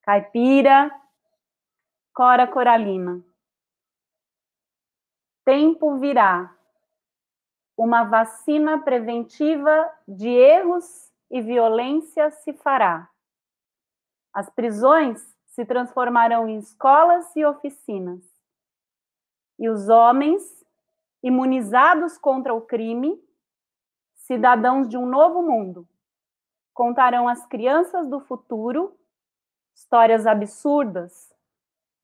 [0.00, 0.90] caipira,
[2.14, 3.22] Cora Coralina.
[5.44, 6.56] Tempo virá.
[7.76, 13.10] uma vacina preventiva de erros e violência se fará.
[14.34, 18.29] As prisões se transformarão em escolas e oficinas.
[19.60, 20.64] E os homens,
[21.22, 23.22] imunizados contra o crime,
[24.14, 25.86] cidadãos de um novo mundo,
[26.72, 28.98] contarão às crianças do futuro
[29.74, 31.30] histórias absurdas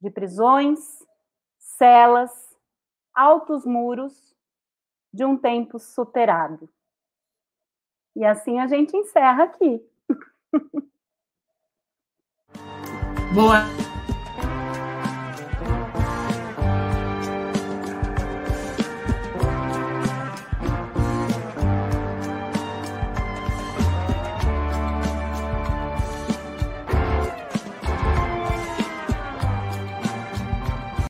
[0.01, 1.03] de prisões,
[1.59, 2.55] celas,
[3.15, 4.35] altos muros
[5.13, 6.69] de um tempo soterrado.
[8.15, 9.83] E assim a gente encerra aqui.
[13.35, 13.86] Boa